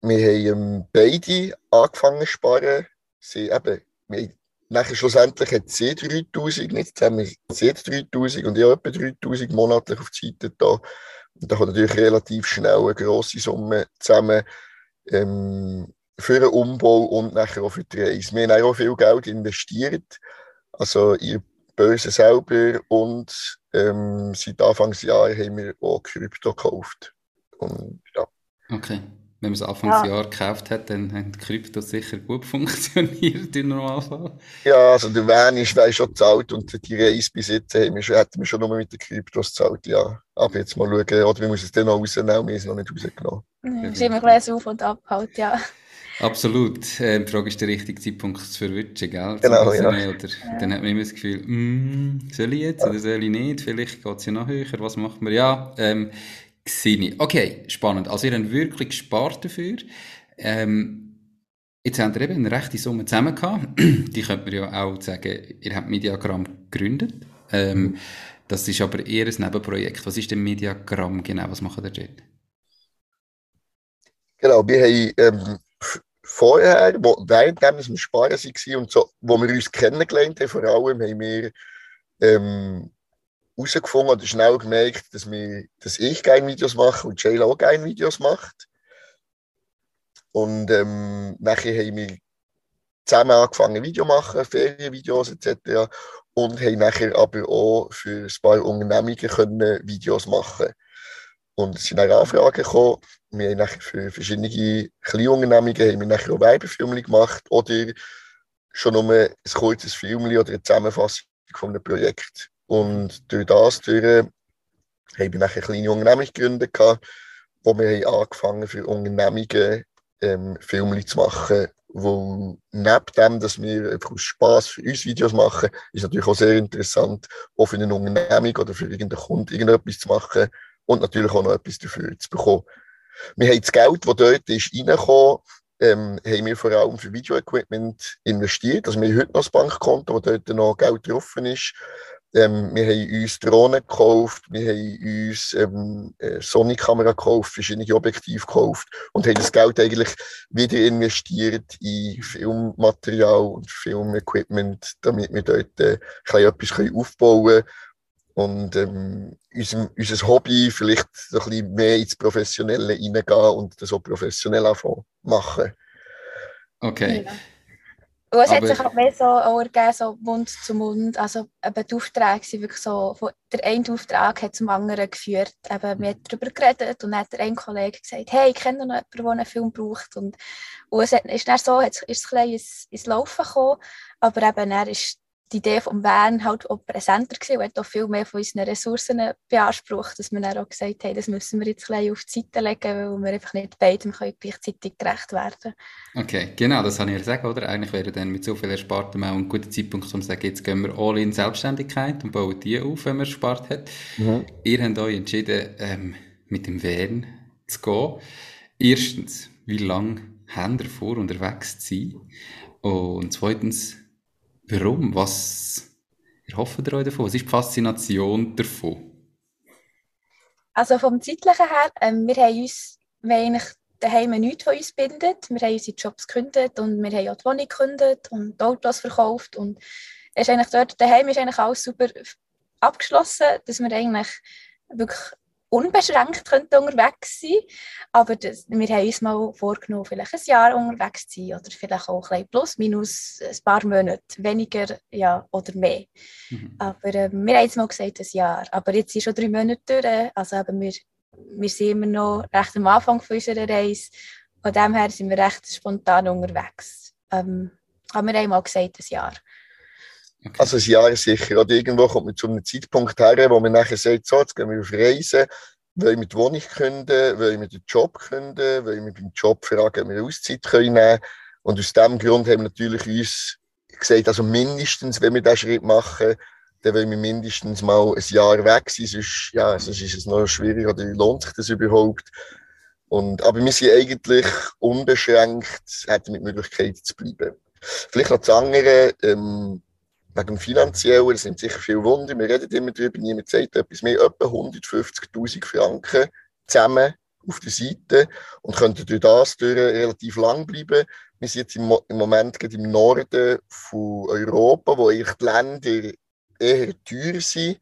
wir 0.03 0.53
haben 0.53 0.75
ähm, 0.75 0.89
beide 0.93 1.55
angefangen 1.71 2.21
zu 2.21 2.27
sparen. 2.27 2.87
Sie, 3.21 3.51
eben, 3.51 3.81
wir 4.09 4.33
Nachher 4.73 4.95
schlussendlich 4.95 5.53
hat 5.53 5.69
sie 5.69 5.95
3000, 5.95 6.73
nicht 6.73 6.97
zusammen, 6.97 7.31
sie 7.51 7.69
hat 7.69 7.87
3000 7.87 8.47
und 8.47 8.57
ich 8.57 8.65
habe 8.65 8.89
etwa 8.89 9.11
3000 9.21 9.53
monatlich 9.53 10.01
auf 10.01 10.09
die 10.11 10.29
Seite 10.29 10.49
da. 10.57 10.67
Und 11.35 11.53
da 11.53 11.57
kommt 11.57 11.69
natürlich 11.69 11.95
relativ 11.99 12.47
schnell 12.47 12.79
eine 12.79 12.95
grosse 12.95 13.39
Summe 13.39 13.87
zusammen 13.99 14.43
ähm, 15.11 15.93
für 16.19 16.41
den 16.41 16.49
Umbau 16.49 17.03
und 17.05 17.35
nachher 17.35 17.63
auch 17.65 17.73
für 17.73 17.85
die 17.85 18.01
Reise. 18.01 18.35
Wir 18.35 18.49
haben 18.49 18.63
auch 18.63 18.73
viel 18.73 18.97
Geld 18.97 19.27
investiert, 19.27 20.19
also 20.73 21.13
in 21.15 21.41
die 21.43 21.43
Börse 21.77 22.11
selber 22.11 22.81
und 22.89 23.59
ähm, 23.75 24.33
seit 24.35 24.63
Anfangsjahr 24.63 25.35
haben 25.37 25.59
wir 25.59 25.75
auch 25.83 26.03
Krypto 26.03 26.55
gekauft. 26.55 27.13
Und, 27.59 28.01
ja. 28.17 28.27
Okay 28.71 29.03
wenn 29.43 29.51
man 29.51 29.55
es 29.55 29.63
Anfangsjahr 29.63 30.07
ja. 30.07 30.23
gekauft 30.23 30.71
hat, 30.71 30.89
dann 30.89 31.13
haben 31.13 31.33
die 31.33 31.39
Kryptos 31.39 31.91
sicher 31.91 32.19
gut 32.19 32.45
funktioniert 32.47 33.55
im 33.57 33.69
Normalfall. 33.69 34.39
Ja, 34.65 34.93
also 34.93 35.09
der 35.09 35.27
Van 35.27 35.57
ist 35.57 35.77
schon 35.95 36.07
gezahlt 36.07 36.53
und 36.53 36.89
die 36.89 36.95
Reise 36.97 37.29
bis 37.33 37.49
jetzt 37.49 37.75
haben 37.75 37.95
wir 37.95 38.03
schon, 38.03 38.17
hätten 38.17 38.39
wir 38.39 38.47
schon 38.47 38.61
nur 38.61 38.77
mit 38.77 38.93
den 38.93 39.01
Kryptos 39.01 39.49
gezahlt, 39.49 39.87
ja. 39.89 40.23
Aber 40.37 40.59
jetzt 40.59 40.77
mal 40.77 40.87
schauen, 40.87 41.25
oder 41.25 41.41
wir 41.41 41.49
müssen 41.49 41.65
es 41.65 41.73
dann 41.73 41.87
noch 41.87 41.99
rausnehmen, 41.99 42.29
wir 42.29 42.37
haben 42.37 42.49
es 42.49 42.65
noch 42.65 42.77
nicht 42.77 42.91
rausgenommen. 42.91 43.43
Ja, 43.65 43.89
ist 43.89 44.01
immer 44.01 44.23
ein 44.23 44.53
auf 44.53 44.67
und 44.67 44.83
ab 44.83 45.01
halt, 45.09 45.37
ja. 45.37 45.61
Absolut. 46.21 47.01
Äh, 47.01 47.25
die 47.25 47.31
Frage 47.31 47.49
ist 47.49 47.61
der 47.61 47.69
richtige 47.69 48.01
Zeitpunkt 48.01 48.41
zu 48.41 48.59
verwischen, 48.59 49.11
gell? 49.11 49.39
Genau, 49.41 49.73
ja. 49.73 49.89
Oder 49.89 49.99
ja. 49.99 50.13
dann 50.61 50.73
hat 50.73 50.83
man 50.83 50.91
immer 50.91 51.01
das 51.01 51.15
Gefühl, 51.15 51.39
mm, 51.39 52.29
soll 52.33 52.53
ich 52.53 52.61
jetzt 52.61 52.83
ja. 52.83 52.91
oder 52.91 52.99
soll 52.99 53.25
ich 53.25 53.31
nicht? 53.31 53.63
Vielleicht 53.63 54.05
geht 54.05 54.19
es 54.19 54.27
ja 54.27 54.33
noch 54.33 54.47
höher, 54.47 54.67
was 54.79 54.97
macht 54.97 55.21
man? 55.21 55.33
Ja, 55.33 55.75
ähm, 55.79 56.11
Xini. 56.65 57.15
Okay, 57.19 57.65
spannend. 57.69 58.09
Also 58.09 58.27
ihr 58.27 58.35
habt 58.35 58.51
wirklich 58.51 58.91
gespart 58.91 59.45
dafür. 59.45 59.77
Ähm, 60.39 61.19
jetzt 61.85 61.99
habt 61.99 62.17
ihr 62.17 62.23
eben 62.23 62.35
eine 62.35 62.51
rechte 62.51 62.79
Summe 62.79 63.05
zusammen 63.05 63.35
gehabt. 63.35 63.67
Die 63.79 64.23
könnte 64.23 64.45
man 64.45 64.55
ja 64.55 64.85
auch 64.85 65.01
sagen, 65.03 65.57
ihr 65.61 65.75
habt 65.75 65.89
Mediagramm 65.89 66.69
gegründet. 66.71 67.15
Ähm, 67.51 67.97
das 68.49 68.69
ist 68.69 68.81
aber 68.81 69.05
eher 69.07 69.27
ein 69.27 69.35
Nebenprojekt. 69.39 70.05
Was 70.07 70.17
ist 70.17 70.31
denn 70.31 70.43
Mediagramm 70.43 71.23
genau? 71.23 71.51
Was 71.51 71.63
machen 71.63 71.85
ihr 71.85 71.91
dort? 71.91 72.23
Genau, 74.39 74.67
wir 74.67 74.83
haben 74.83 75.13
ähm, 75.17 75.59
vorher, 76.25 76.95
wo, 76.99 77.17
währenddem 77.27 77.77
wir 77.77 77.99
Sparen 77.99 78.33
waren 78.33 78.77
und 78.77 78.91
so, 78.91 79.11
wo 79.21 79.41
wir 79.41 79.49
uns 79.49 79.71
kennengelernt 79.71 80.41
haben, 80.41 80.49
vor 80.49 80.65
allem 80.65 81.01
haben 81.01 81.21
wir 81.21 81.53
ähm, 82.21 82.91
herausgefunden 83.57 84.11
oder 84.11 84.27
schnell 84.27 84.59
gemerkt, 84.59 85.13
dass, 85.13 85.31
wir, 85.31 85.65
dass 85.81 85.99
ich 85.99 86.23
gerne 86.23 86.47
Videos 86.47 86.75
mache 86.75 87.07
und 87.07 87.23
Jayla 87.23 87.45
auch 87.45 87.59
gerne 87.59 87.85
Videos 87.85 88.19
macht. 88.19 88.69
Und 90.33 90.71
ähm, 90.71 91.37
nachher 91.39 91.75
haben 91.75 91.97
wir 91.97 92.17
zusammen 93.05 93.33
angefangen, 93.33 93.83
Video 93.83 94.05
machen, 94.05 94.45
Ferienvideos 94.45 95.31
etc. 95.31 95.91
Und 96.35 96.61
haben 96.61 96.79
nachher 96.79 97.15
aber 97.17 97.47
auch 97.49 97.93
für 97.93 98.27
ein 98.27 98.37
paar 98.41 98.65
Unternehmungen 98.65 99.17
können 99.17 99.87
Videos 99.87 100.27
machen 100.27 100.73
Und 101.55 101.77
es 101.77 101.85
sind 101.85 101.99
dann 101.99 102.11
Anfragen 102.11 102.63
gekommen. 102.63 102.97
Wir 103.31 103.51
haben 103.51 103.59
nachher 103.59 103.81
für 103.81 104.11
verschiedene 104.11 104.49
kleine 105.03 105.31
Unternehmungen 105.31 105.77
haben 105.77 106.01
wir 106.01 106.07
nachher 106.07 106.33
auch 106.33 106.41
Werbefilme 106.41 107.03
gemacht 107.03 107.45
oder 107.51 107.93
schon 108.73 108.95
nur 108.95 109.13
ein 109.13 109.35
kurzes 109.53 109.95
Film 109.95 110.25
oder 110.25 110.49
eine 110.49 110.63
Zusammenfassung 110.63 111.27
von 111.55 111.71
einem 111.71 111.83
Projekt. 111.83 112.52
Und 112.67 113.31
durch 113.33 113.47
das 113.47 113.81
durch, 113.81 114.05
habe 114.05 114.31
ich 115.19 115.31
nachher 115.35 115.57
eine 115.57 115.67
kleine 115.67 115.91
Unternehmung 115.91 116.27
gegründet, 116.27 116.79
wo 117.65 117.79
wir 117.79 118.07
haben 118.07 118.23
angefangen 118.23 118.67
für 118.67 118.87
Unternehmungen 118.87 119.85
ähm, 120.21 120.57
Filme 120.61 121.05
zu 121.05 121.19
machen, 121.19 121.69
wo 121.89 122.59
neben 122.71 123.07
dem, 123.17 123.41
dass 123.41 123.61
wir 123.61 123.93
einfach 123.93 124.13
aus 124.13 124.23
Spass 124.23 124.67
für 124.69 124.83
uns 124.83 125.05
Videos 125.05 125.33
machen, 125.33 125.69
ist 125.93 126.03
natürlich 126.03 126.27
auch 126.27 126.35
sehr 126.35 126.57
interessant, 126.57 127.27
auch 127.57 127.67
für 127.67 127.77
eine 127.77 127.95
Unternehmung 127.95 128.57
oder 128.57 128.73
für 128.73 128.87
irgendeinen 128.87 129.21
Kunden 129.21 129.53
irgendetwas 129.53 129.99
zu 129.99 130.09
machen 130.09 130.49
und 130.87 131.03
natürlich 131.03 131.31
auch 131.33 131.43
noch 131.43 131.53
etwas 131.53 131.79
dafür 131.79 132.19
zu 132.19 132.31
bekommen. 132.31 132.63
Wir 133.37 133.51
haben 133.51 133.61
das 133.61 133.73
Geld, 133.73 134.07
das 134.07 134.17
dort 134.17 134.49
ist 134.49 134.75
reingekommen, 134.75 135.39
ähm, 135.81 136.21
haben 136.25 136.47
wir 136.47 136.57
vor 136.57 136.71
allem 136.71 136.97
für 136.97 137.13
Video-Equipment 137.13 138.17
investiert. 138.25 138.87
Also 138.87 139.01
wir 139.01 139.09
haben 139.09 139.19
heute 139.19 139.33
noch 139.33 139.41
das 139.41 139.51
Bankkonto, 139.51 140.15
wo 140.15 140.21
dort 140.21 140.49
noch 140.49 140.77
Geld 140.77 141.09
drauf 141.09 141.37
ist. 141.37 141.75
Ähm, 142.35 142.75
wir 142.75 142.87
haben 142.87 143.23
uns 143.23 143.39
Drohnen 143.39 143.81
gekauft, 143.81 144.45
wir 144.49 144.71
haben 144.71 145.29
uns 145.29 145.53
ähm, 145.53 146.15
Sony-Kamera 146.41 147.11
gekauft, 147.11 147.53
verschiedene 147.53 147.95
Objektive 147.95 148.41
gekauft 148.41 148.89
und 149.13 149.27
haben 149.27 149.35
das 149.35 149.53
Geld 149.53 149.79
eigentlich 149.79 150.15
wieder 150.49 150.79
investiert 150.79 151.77
in 151.81 152.23
Filmmaterial 152.23 153.47
und 153.47 153.71
Filmequipment, 153.71 154.95
damit 155.03 155.33
wir 155.33 155.43
dort 155.43 155.79
äh, 155.81 155.99
etwas 156.33 156.73
aufbauen 156.95 157.47
können 157.47 157.65
und 158.35 158.77
ähm, 158.77 159.37
unser, 159.55 159.91
unser 159.97 160.27
Hobby 160.27 160.71
vielleicht 160.71 161.09
so 161.15 161.39
ein 161.39 161.51
bisschen 161.51 161.75
mehr 161.75 161.97
ins 161.97 162.17
Professionelle 162.17 162.95
hineingehen 162.95 163.57
und 163.57 163.81
das 163.81 163.93
auch 163.93 164.03
professionell 164.03 164.73
machen. 165.23 165.73
Okay. 166.81 167.25
Ja. 167.27 167.33
Und 168.33 168.41
es 168.41 168.51
hat 168.51 168.67
sich 168.67 168.81
auch 168.81 168.95
mehr 168.95 169.13
so 169.13 169.25
ergeben, 169.25 169.93
so 169.93 170.17
Mund 170.23 170.49
zu 170.49 170.73
Mund. 170.73 171.19
Also 171.19 171.51
eben 171.63 171.87
die 171.87 171.95
Aufträge 171.95 172.45
sind 172.45 172.63
wirklich 172.63 172.81
so, 172.81 173.15
der 173.53 173.63
eine 173.63 173.85
Auftrag 173.93 174.41
hat 174.41 174.57
zum 174.57 174.71
anderen 174.71 175.11
geführt. 175.11 175.55
Eben, 175.71 176.01
wir 176.01 176.09
haben 176.09 176.23
darüber 176.23 176.51
geredet 176.51 177.05
und 177.05 177.11
dann 177.11 177.21
hat 177.21 177.33
der 177.33 177.41
ein 177.41 177.55
Kollege 177.55 178.01
gesagt, 178.01 178.33
hey, 178.33 178.51
ich 178.51 178.55
kenne 178.55 178.87
noch 178.87 178.95
jemanden, 178.95 179.07
der 179.13 179.27
einen 179.27 179.45
Film 179.45 179.71
braucht. 179.71 180.17
Und, 180.17 180.37
und 180.89 181.03
es 181.03 181.13
ist 181.13 181.47
dann 181.49 181.59
so, 181.59 181.81
ist 181.81 181.97
es 181.97 182.03
ein 182.03 182.07
bisschen 182.07 182.53
ins, 182.53 182.87
ins 182.89 183.07
Laufen 183.07 183.45
gekommen, 183.45 183.81
aber 184.21 184.43
eben 184.43 184.71
dann 184.71 184.89
ist 184.89 185.19
die 185.53 185.59
Idee 185.59 185.81
vom 185.81 186.03
Bern 186.03 186.45
halt 186.45 186.69
auch 186.71 186.85
präsenter 186.85 187.37
gewesen 187.39 187.59
und 187.59 187.65
hat 187.65 187.79
auch 187.79 187.85
viel 187.85 188.07
mehr 188.09 188.25
von 188.25 188.39
unseren 188.39 188.65
Ressourcen 188.65 189.21
beansprucht, 189.49 190.19
dass 190.19 190.33
wir 190.33 190.41
dann 190.41 190.59
auch 190.59 190.69
gesagt 190.69 191.05
haben, 191.05 191.15
das 191.15 191.29
müssen 191.29 191.61
wir 191.61 191.67
jetzt 191.67 191.91
ein 191.91 192.11
auf 192.11 192.25
die 192.25 192.41
Seite 192.41 192.61
legen, 192.61 192.83
weil 192.83 193.19
wir 193.19 193.33
einfach 193.33 193.55
nicht 193.55 193.79
beidem 193.79 194.13
gleichzeitig 194.13 194.99
gerecht 194.99 195.33
werden 195.33 195.75
Okay, 196.15 196.53
genau, 196.57 196.83
das 196.83 196.99
habe 196.99 197.11
ich 197.11 197.15
ja 197.15 197.19
gesagt, 197.19 197.45
oder? 197.45 197.69
Eigentlich 197.69 197.93
wäre 197.93 198.13
dann 198.13 198.31
mit 198.31 198.45
so 198.45 198.55
viel 198.55 198.71
Erspartem 198.71 199.25
auch 199.25 199.35
ein 199.35 199.49
guter 199.49 199.71
Zeitpunkt, 199.71 200.13
um 200.13 200.23
zu 200.23 200.29
sagen, 200.29 200.47
jetzt 200.47 200.65
gehen 200.65 200.83
wir 200.83 200.99
alle 200.99 201.21
in 201.21 201.33
Selbstständigkeit 201.33 202.25
und 202.25 202.33
bauen 202.33 202.59
die 202.61 202.81
auf, 202.81 203.05
wenn 203.05 203.17
man 203.17 203.27
spart 203.27 203.71
hat. 203.71 203.91
Mhm. 204.19 204.47
Ihr 204.65 204.83
habt 204.83 204.99
euch 204.99 205.17
entschieden, 205.17 205.75
ähm, 205.79 206.15
mit 206.49 206.67
dem 206.67 206.81
Bern 206.81 207.27
zu 207.67 207.81
gehen. 207.81 208.15
Erstens, 208.79 209.51
wie 209.67 209.79
lange 209.79 210.23
habt 210.49 210.83
ihr 210.83 210.89
vor, 210.89 211.17
unterwegs 211.17 211.79
zu 211.79 211.95
sein? 211.95 212.15
Und 212.81 213.33
zweitens, 213.33 214.02
Warum? 214.73 215.15
Was 215.15 215.87
erhofft 216.47 216.79
ihr 216.87 216.95
euch 216.95 217.05
davon? 217.05 217.27
Was 217.27 217.35
ist 217.35 217.45
die 217.45 217.49
Faszination 217.49 218.57
davon? 218.57 219.13
Also 220.73 220.99
vom 220.99 221.21
Zeitlichen 221.21 221.69
her, 221.69 221.93
ähm, 222.01 222.27
wir 222.27 222.37
haben 222.37 222.59
uns, 222.59 222.99
wir 223.21 223.37
haben 223.37 223.47
eigentlich 223.49 223.71
daheim 224.01 224.31
nichts 224.31 224.65
von 224.65 224.75
uns 224.75 224.95
bindet. 224.95 225.51
Wir 225.51 225.61
haben 225.61 225.75
unsere 225.75 225.95
Jobs 225.95 226.27
gekündigt 226.27 226.81
und 226.81 227.03
wir 227.03 227.11
haben 227.11 227.29
auch 227.29 227.37
die 227.37 227.45
Wohnung 227.45 227.69
gekündigt 227.69 228.33
und 228.33 228.63
Autos 228.63 229.01
verkauft 229.01 229.57
und 229.57 229.79
ist 230.35 230.49
eigentlich 230.49 230.71
dort, 230.71 230.99
daheim 230.99 231.29
ist 231.29 231.37
eigentlich 231.37 231.59
alles 231.59 231.83
super 231.83 232.07
abgeschlossen, 232.81 233.49
dass 233.67 233.79
wir 233.79 233.93
eigentlich 233.93 234.41
wirklich 234.89 235.21
unbeschränkt 235.73 236.45
könnte 236.45 236.81
unterwegs 236.81 237.41
sein 237.41 237.61
Aber 238.13 238.37
das, 238.37 238.67
wir 238.69 238.89
haben 238.89 239.07
uns 239.07 239.23
mal 239.23 239.53
vorgenommen, 239.55 240.05
vielleicht 240.05 240.35
ein 240.35 240.41
Jahr 240.45 240.77
unterwegs 240.77 241.27
zu 241.27 241.41
sein 241.41 241.59
oder 241.59 241.71
vielleicht 241.71 242.09
auch 242.09 242.31
ein 242.31 242.47
plus, 242.49 242.77
minus 242.77 243.41
ein 243.43 243.57
paar 243.65 243.85
Monate, 243.87 244.23
weniger 244.39 244.99
ja, 245.11 245.47
oder 245.51 245.75
mehr. 245.75 246.05
Mhm. 246.51 246.77
Aber 246.79 247.09
äh, 247.09 247.31
wir 247.33 247.57
haben 247.57 247.65
jetzt 247.65 247.77
mal 247.77 247.89
gesagt, 247.89 248.21
ein 248.21 248.27
Jahr. 248.33 248.67
Aber 248.71 248.95
jetzt 248.95 249.13
sind 249.13 249.23
schon 249.23 249.35
drei 249.35 249.49
Monate 249.49 249.81
durch. 249.87 250.31
Also 250.35 250.57
eben, 250.57 250.81
wir, 250.81 250.93
wir 251.57 251.69
sind 251.69 251.89
immer 251.89 252.07
noch 252.07 252.45
recht 252.53 252.77
am 252.77 252.87
Anfang 252.87 253.23
von 253.23 253.37
unserer 253.37 253.69
Reise. 253.69 254.11
Von 254.63 254.73
dem 254.73 254.95
her 254.95 255.11
sind 255.11 255.31
wir 255.31 255.39
recht 255.39 255.67
spontan 255.67 256.29
unterwegs. 256.29 257.15
Ähm, 257.31 257.71
aber 258.13 258.27
wir 258.29 258.41
haben 258.41 258.51
mal 258.51 258.63
gesagt, 258.63 258.99
ein 259.01 259.07
Jahr. 259.09 259.33
Okay. 260.45 260.55
Also 260.59 260.77
ein 260.77 260.83
Jahr 260.83 261.17
sicher. 261.17 261.61
Oder 261.61 261.75
irgendwo 261.75 262.09
kommt 262.09 262.27
man 262.27 262.37
zu 262.37 262.49
einem 262.49 262.65
Zeitpunkt 262.65 263.19
her, 263.21 263.51
wo 263.51 263.61
man 263.61 263.73
nachher 263.73 263.97
sagt, 263.97 264.27
so, 264.27 264.41
jetzt 264.41 264.57
gehen 264.57 264.69
wir 264.71 264.81
auf 264.81 264.93
Reisen, 264.93 265.47
wollen 265.95 266.21
wir 266.21 266.27
die 266.27 266.37
Wohnung 266.37 266.61
künden, 266.61 267.39
wollen 267.39 267.61
wir 267.61 267.69
den 267.69 267.83
Job 267.87 268.19
künden, 268.19 268.85
wollen 268.85 269.07
wir 269.07 269.13
beim 269.13 269.31
Job 269.35 269.65
fragen, 269.65 270.03
ob 270.03 270.09
wir 270.09 270.25
Auszeit 270.25 270.63
können 270.63 270.95
nehmen 270.95 271.21
Und 271.63 271.79
aus 271.79 271.93
diesem 271.93 272.19
Grund 272.19 272.49
haben 272.49 272.63
wir 272.63 272.71
natürlich 272.71 273.07
uns 273.07 273.59
gesagt, 273.99 274.29
also 274.29 274.43
mindestens, 274.43 275.21
wenn 275.21 275.35
wir 275.35 275.43
diesen 275.43 275.57
Schritt 275.59 275.83
machen, 275.83 276.35
dann 276.83 276.95
wollen 276.95 277.11
wir 277.11 277.19
mindestens 277.19 277.83
mal 277.83 278.13
ein 278.17 278.25
Jahr 278.29 278.65
weg 278.65 278.91
sein, 278.91 279.07
sonst, 279.07 279.51
ja, 279.53 279.79
sonst 279.79 280.01
ist 280.01 280.17
es 280.17 280.27
noch 280.27 280.47
schwierig 280.47 280.87
oder 280.89 281.05
lohnt 281.05 281.43
sich 281.43 281.53
das 281.53 281.69
überhaupt. 281.69 282.29
Und, 283.09 283.43
aber 283.43 283.65
wir 283.65 283.73
sind 283.73 283.93
eigentlich 283.93 284.47
unbeschränkt, 284.81 285.83
hätten 286.07 286.33
mit 286.33 286.43
Möglichkeit 286.43 286.97
zu 286.97 287.15
bleiben. 287.15 287.55
Vielleicht 287.81 288.31
noch 288.31 288.39
das 288.39 288.51
andere, 288.51 289.15
ähm, 289.23 289.83
wegen 290.35 290.47
dem 290.47 290.59
Finanziellen, 290.59 291.29
das 291.29 291.43
sind 291.43 291.59
sicher 291.59 291.79
viele 291.79 292.03
Wunder, 292.03 292.39
wir 292.39 292.49
reden 292.49 292.71
immer 292.71 292.91
darüber, 292.91 293.19
niemand 293.19 293.49
sagt 293.49 293.77
etwas 293.77 294.03
mehr, 294.03 294.21
etwa 294.21 294.47
150'000 294.47 295.65
Franken 295.65 296.29
zusammen 296.67 297.15
auf 297.47 297.61
der 297.61 297.71
Seite. 297.71 298.29
Und 298.63 298.77
könnten 298.77 299.07
durch 299.07 299.21
das 299.21 299.57
durch 299.57 299.77
relativ 299.77 300.37
lang 300.37 300.67
bleiben. 300.67 301.05
Wir 301.39 301.49
sind 301.49 301.63
jetzt 301.63 301.77
im, 301.77 301.93
im 302.09 302.17
Moment 302.17 302.59
gerade 302.59 302.75
im 302.75 302.91
Norden 302.91 303.59
von 303.69 304.29
Europa, 304.29 304.97
wo 304.97 305.11
die 305.11 305.25
Länder 305.41 306.13
eher 306.59 306.95
teuer 307.05 307.41
sind. 307.41 307.81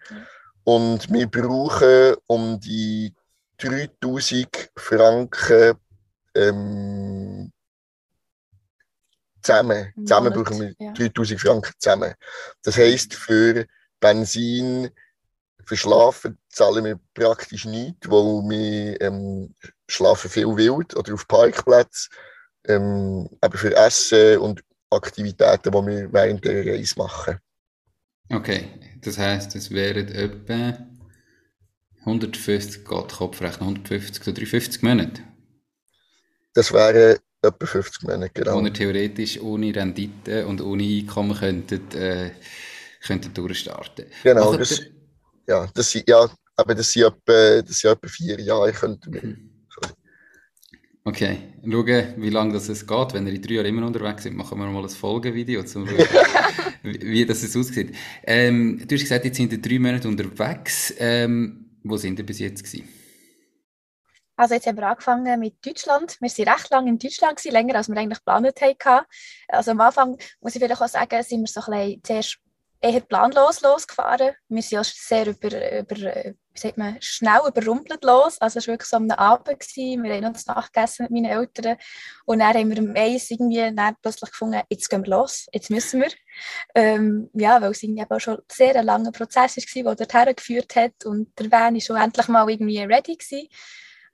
Und 0.64 1.12
wir 1.12 1.26
brauchen 1.26 2.16
um 2.26 2.58
die 2.60 3.14
3000 3.58 4.70
Franken 4.76 5.74
ähm, 6.34 7.52
zusammen. 9.50 9.92
Zusammen 10.04 10.32
brauchen 10.32 10.60
wir 10.60 10.74
ja. 10.78 10.92
3000 10.92 11.40
Franken 11.40 11.72
zusammen. 11.78 12.14
Das 12.62 12.76
heisst, 12.76 13.14
für 13.14 13.66
Benzin, 14.00 14.90
für 15.64 15.76
Schlafen 15.76 16.38
zahlen 16.48 16.84
wir 16.84 17.00
praktisch 17.14 17.64
nichts, 17.64 18.10
weil 18.10 18.42
wir 18.48 19.00
ähm, 19.00 19.54
schlafen 19.88 20.30
viel 20.30 20.56
wild 20.56 20.96
oder 20.96 21.14
auf 21.14 21.28
Parkplätzen. 21.28 22.10
Ähm, 22.66 23.28
aber 23.40 23.56
für 23.56 23.74
Essen 23.74 24.38
und 24.38 24.62
Aktivitäten, 24.90 25.70
die 25.70 25.86
wir 25.86 26.12
während 26.12 26.44
der 26.44 26.66
Reise 26.66 26.94
machen. 26.98 27.38
Okay, 28.32 28.68
das 29.00 29.18
heisst, 29.18 29.54
es 29.54 29.70
wären 29.70 30.08
etwa 30.08 30.78
150, 32.00 32.84
Gott, 32.84 33.12
Kopfrechnen, 33.12 33.68
150 33.68 34.22
oder 34.22 34.32
350 34.32 34.82
Monate? 34.82 35.22
Das 36.54 36.72
wären 36.72 37.18
etwa 37.42 37.66
50 37.66 38.02
Monate, 38.02 38.30
genau. 38.34 38.60
Wo 38.60 38.64
ihr 38.64 38.72
theoretisch 38.72 39.40
ohne 39.40 39.74
Rendite 39.74 40.46
und 40.46 40.60
ohne 40.60 40.82
Einkommen 40.82 41.36
könntet, 41.36 41.94
äh, 41.94 42.30
könntet 43.00 43.36
durchstarten. 43.36 44.06
Genau, 44.22 44.56
das, 44.56 44.82
ja, 45.46 45.66
das 45.74 45.90
sind, 45.90 46.08
ja, 46.08 46.28
aber 46.56 46.74
das 46.74 46.92
sind 46.92 47.04
etwa, 47.04 47.62
das 47.62 47.78
sind 47.78 47.90
etwa 47.90 48.08
vier 48.08 48.40
Jahre, 48.40 48.72
könnten 48.72 49.12
wir. 49.12 49.22
Mhm. 49.22 49.50
Okay, 51.02 51.38
schauen, 51.64 52.14
wie 52.18 52.28
lange 52.28 52.52
das 52.52 52.68
es 52.68 52.86
geht. 52.86 53.14
Wenn 53.14 53.26
ihr 53.26 53.32
in 53.32 53.40
drei 53.40 53.54
Jahren 53.54 53.66
immer 53.66 53.86
unterwegs 53.86 54.22
seid, 54.22 54.34
machen 54.34 54.58
wir 54.58 54.66
mal 54.66 54.82
ein 54.82 54.88
Folgevideo, 54.90 55.60
um 55.60 55.66
zu 55.66 55.86
schauen, 55.86 55.96
wie, 56.82 57.00
wie 57.00 57.26
das 57.26 57.56
aussieht. 57.56 57.94
Ähm, 58.24 58.82
du 58.86 58.94
hast 58.94 59.02
gesagt, 59.02 59.24
jetzt 59.24 59.38
sind 59.38 59.50
ihr 59.50 59.62
drei 59.62 59.78
Monate 59.78 60.06
unterwegs. 60.06 60.92
Ähm, 60.98 61.70
wo 61.82 61.96
sind 61.96 62.18
ihr 62.18 62.26
bis 62.26 62.38
jetzt 62.38 62.62
gewesen? 62.62 62.86
Also 64.40 64.54
jetzt 64.54 64.66
haben 64.66 64.78
wir 64.78 64.86
angefangen 64.86 65.38
mit 65.38 65.66
Deutschland. 65.66 66.16
Wir 66.18 66.30
waren 66.30 66.54
recht 66.54 66.70
lange 66.70 66.88
in 66.88 66.98
Deutschland, 66.98 67.36
gewesen, 67.36 67.52
länger 67.52 67.74
als 67.74 67.90
wir 67.90 67.96
eigentlich 67.98 68.20
geplant 68.20 68.58
hatten. 68.58 69.06
Also 69.48 69.72
am 69.72 69.80
Anfang, 69.82 70.16
muss 70.40 70.54
ich 70.54 70.62
vielleicht 70.62 70.80
auch 70.80 70.88
sagen, 70.88 71.22
sind 71.22 71.42
wir 71.42 71.46
so 71.46 71.60
ein 71.70 72.00
bisschen 72.00 72.02
zuerst 72.02 72.38
eher 72.80 73.00
planlos 73.02 73.60
losgefahren. 73.60 74.30
Wir 74.48 74.62
sind 74.62 74.78
auch 74.78 74.84
sehr 74.84 75.26
über, 75.26 75.80
über 75.80 75.94
wie 75.94 76.58
sagt 76.58 76.78
man, 76.78 76.96
schnell 77.02 77.40
überrumpelt 77.46 78.02
los. 78.02 78.40
Also 78.40 78.60
es 78.60 78.66
war 78.66 78.72
wirklich 78.72 78.88
so 78.88 78.96
am 78.96 79.10
Abend. 79.10 79.60
Gewesen. 79.60 80.02
Wir 80.04 80.14
haben 80.14 80.32
das 80.32 80.46
Nachgegessen 80.46 81.02
mit 81.02 81.10
meinen 81.10 81.38
Eltern. 81.38 81.76
Und 82.24 82.38
dann 82.38 82.54
haben 82.54 82.70
wir 82.70 82.78
am 82.78 82.96
Eis 82.96 83.30
irgendwie 83.30 83.70
plötzlich 84.00 84.30
gefunden, 84.30 84.62
jetzt 84.70 84.88
gehen 84.88 85.04
wir 85.04 85.18
los, 85.18 85.48
jetzt 85.52 85.68
müssen 85.68 86.00
wir. 86.00 86.12
Ähm, 86.74 87.28
ja, 87.34 87.60
weil 87.60 87.72
es 87.72 87.82
irgendwie 87.82 88.06
auch 88.08 88.18
schon 88.18 88.38
sehr 88.50 88.74
ein 88.74 88.86
langer 88.86 89.12
Prozess 89.12 89.58
war, 89.58 89.94
der 89.94 90.06
dorthin 90.06 90.34
geführt 90.34 90.76
hat. 90.76 91.04
Und 91.04 91.38
der 91.38 91.52
Van 91.52 91.74
war 91.74 91.80
schon 91.82 91.96
endlich 91.96 92.28
mal 92.28 92.48
irgendwie 92.48 92.78
ready 92.78 93.16
gewesen. 93.16 93.46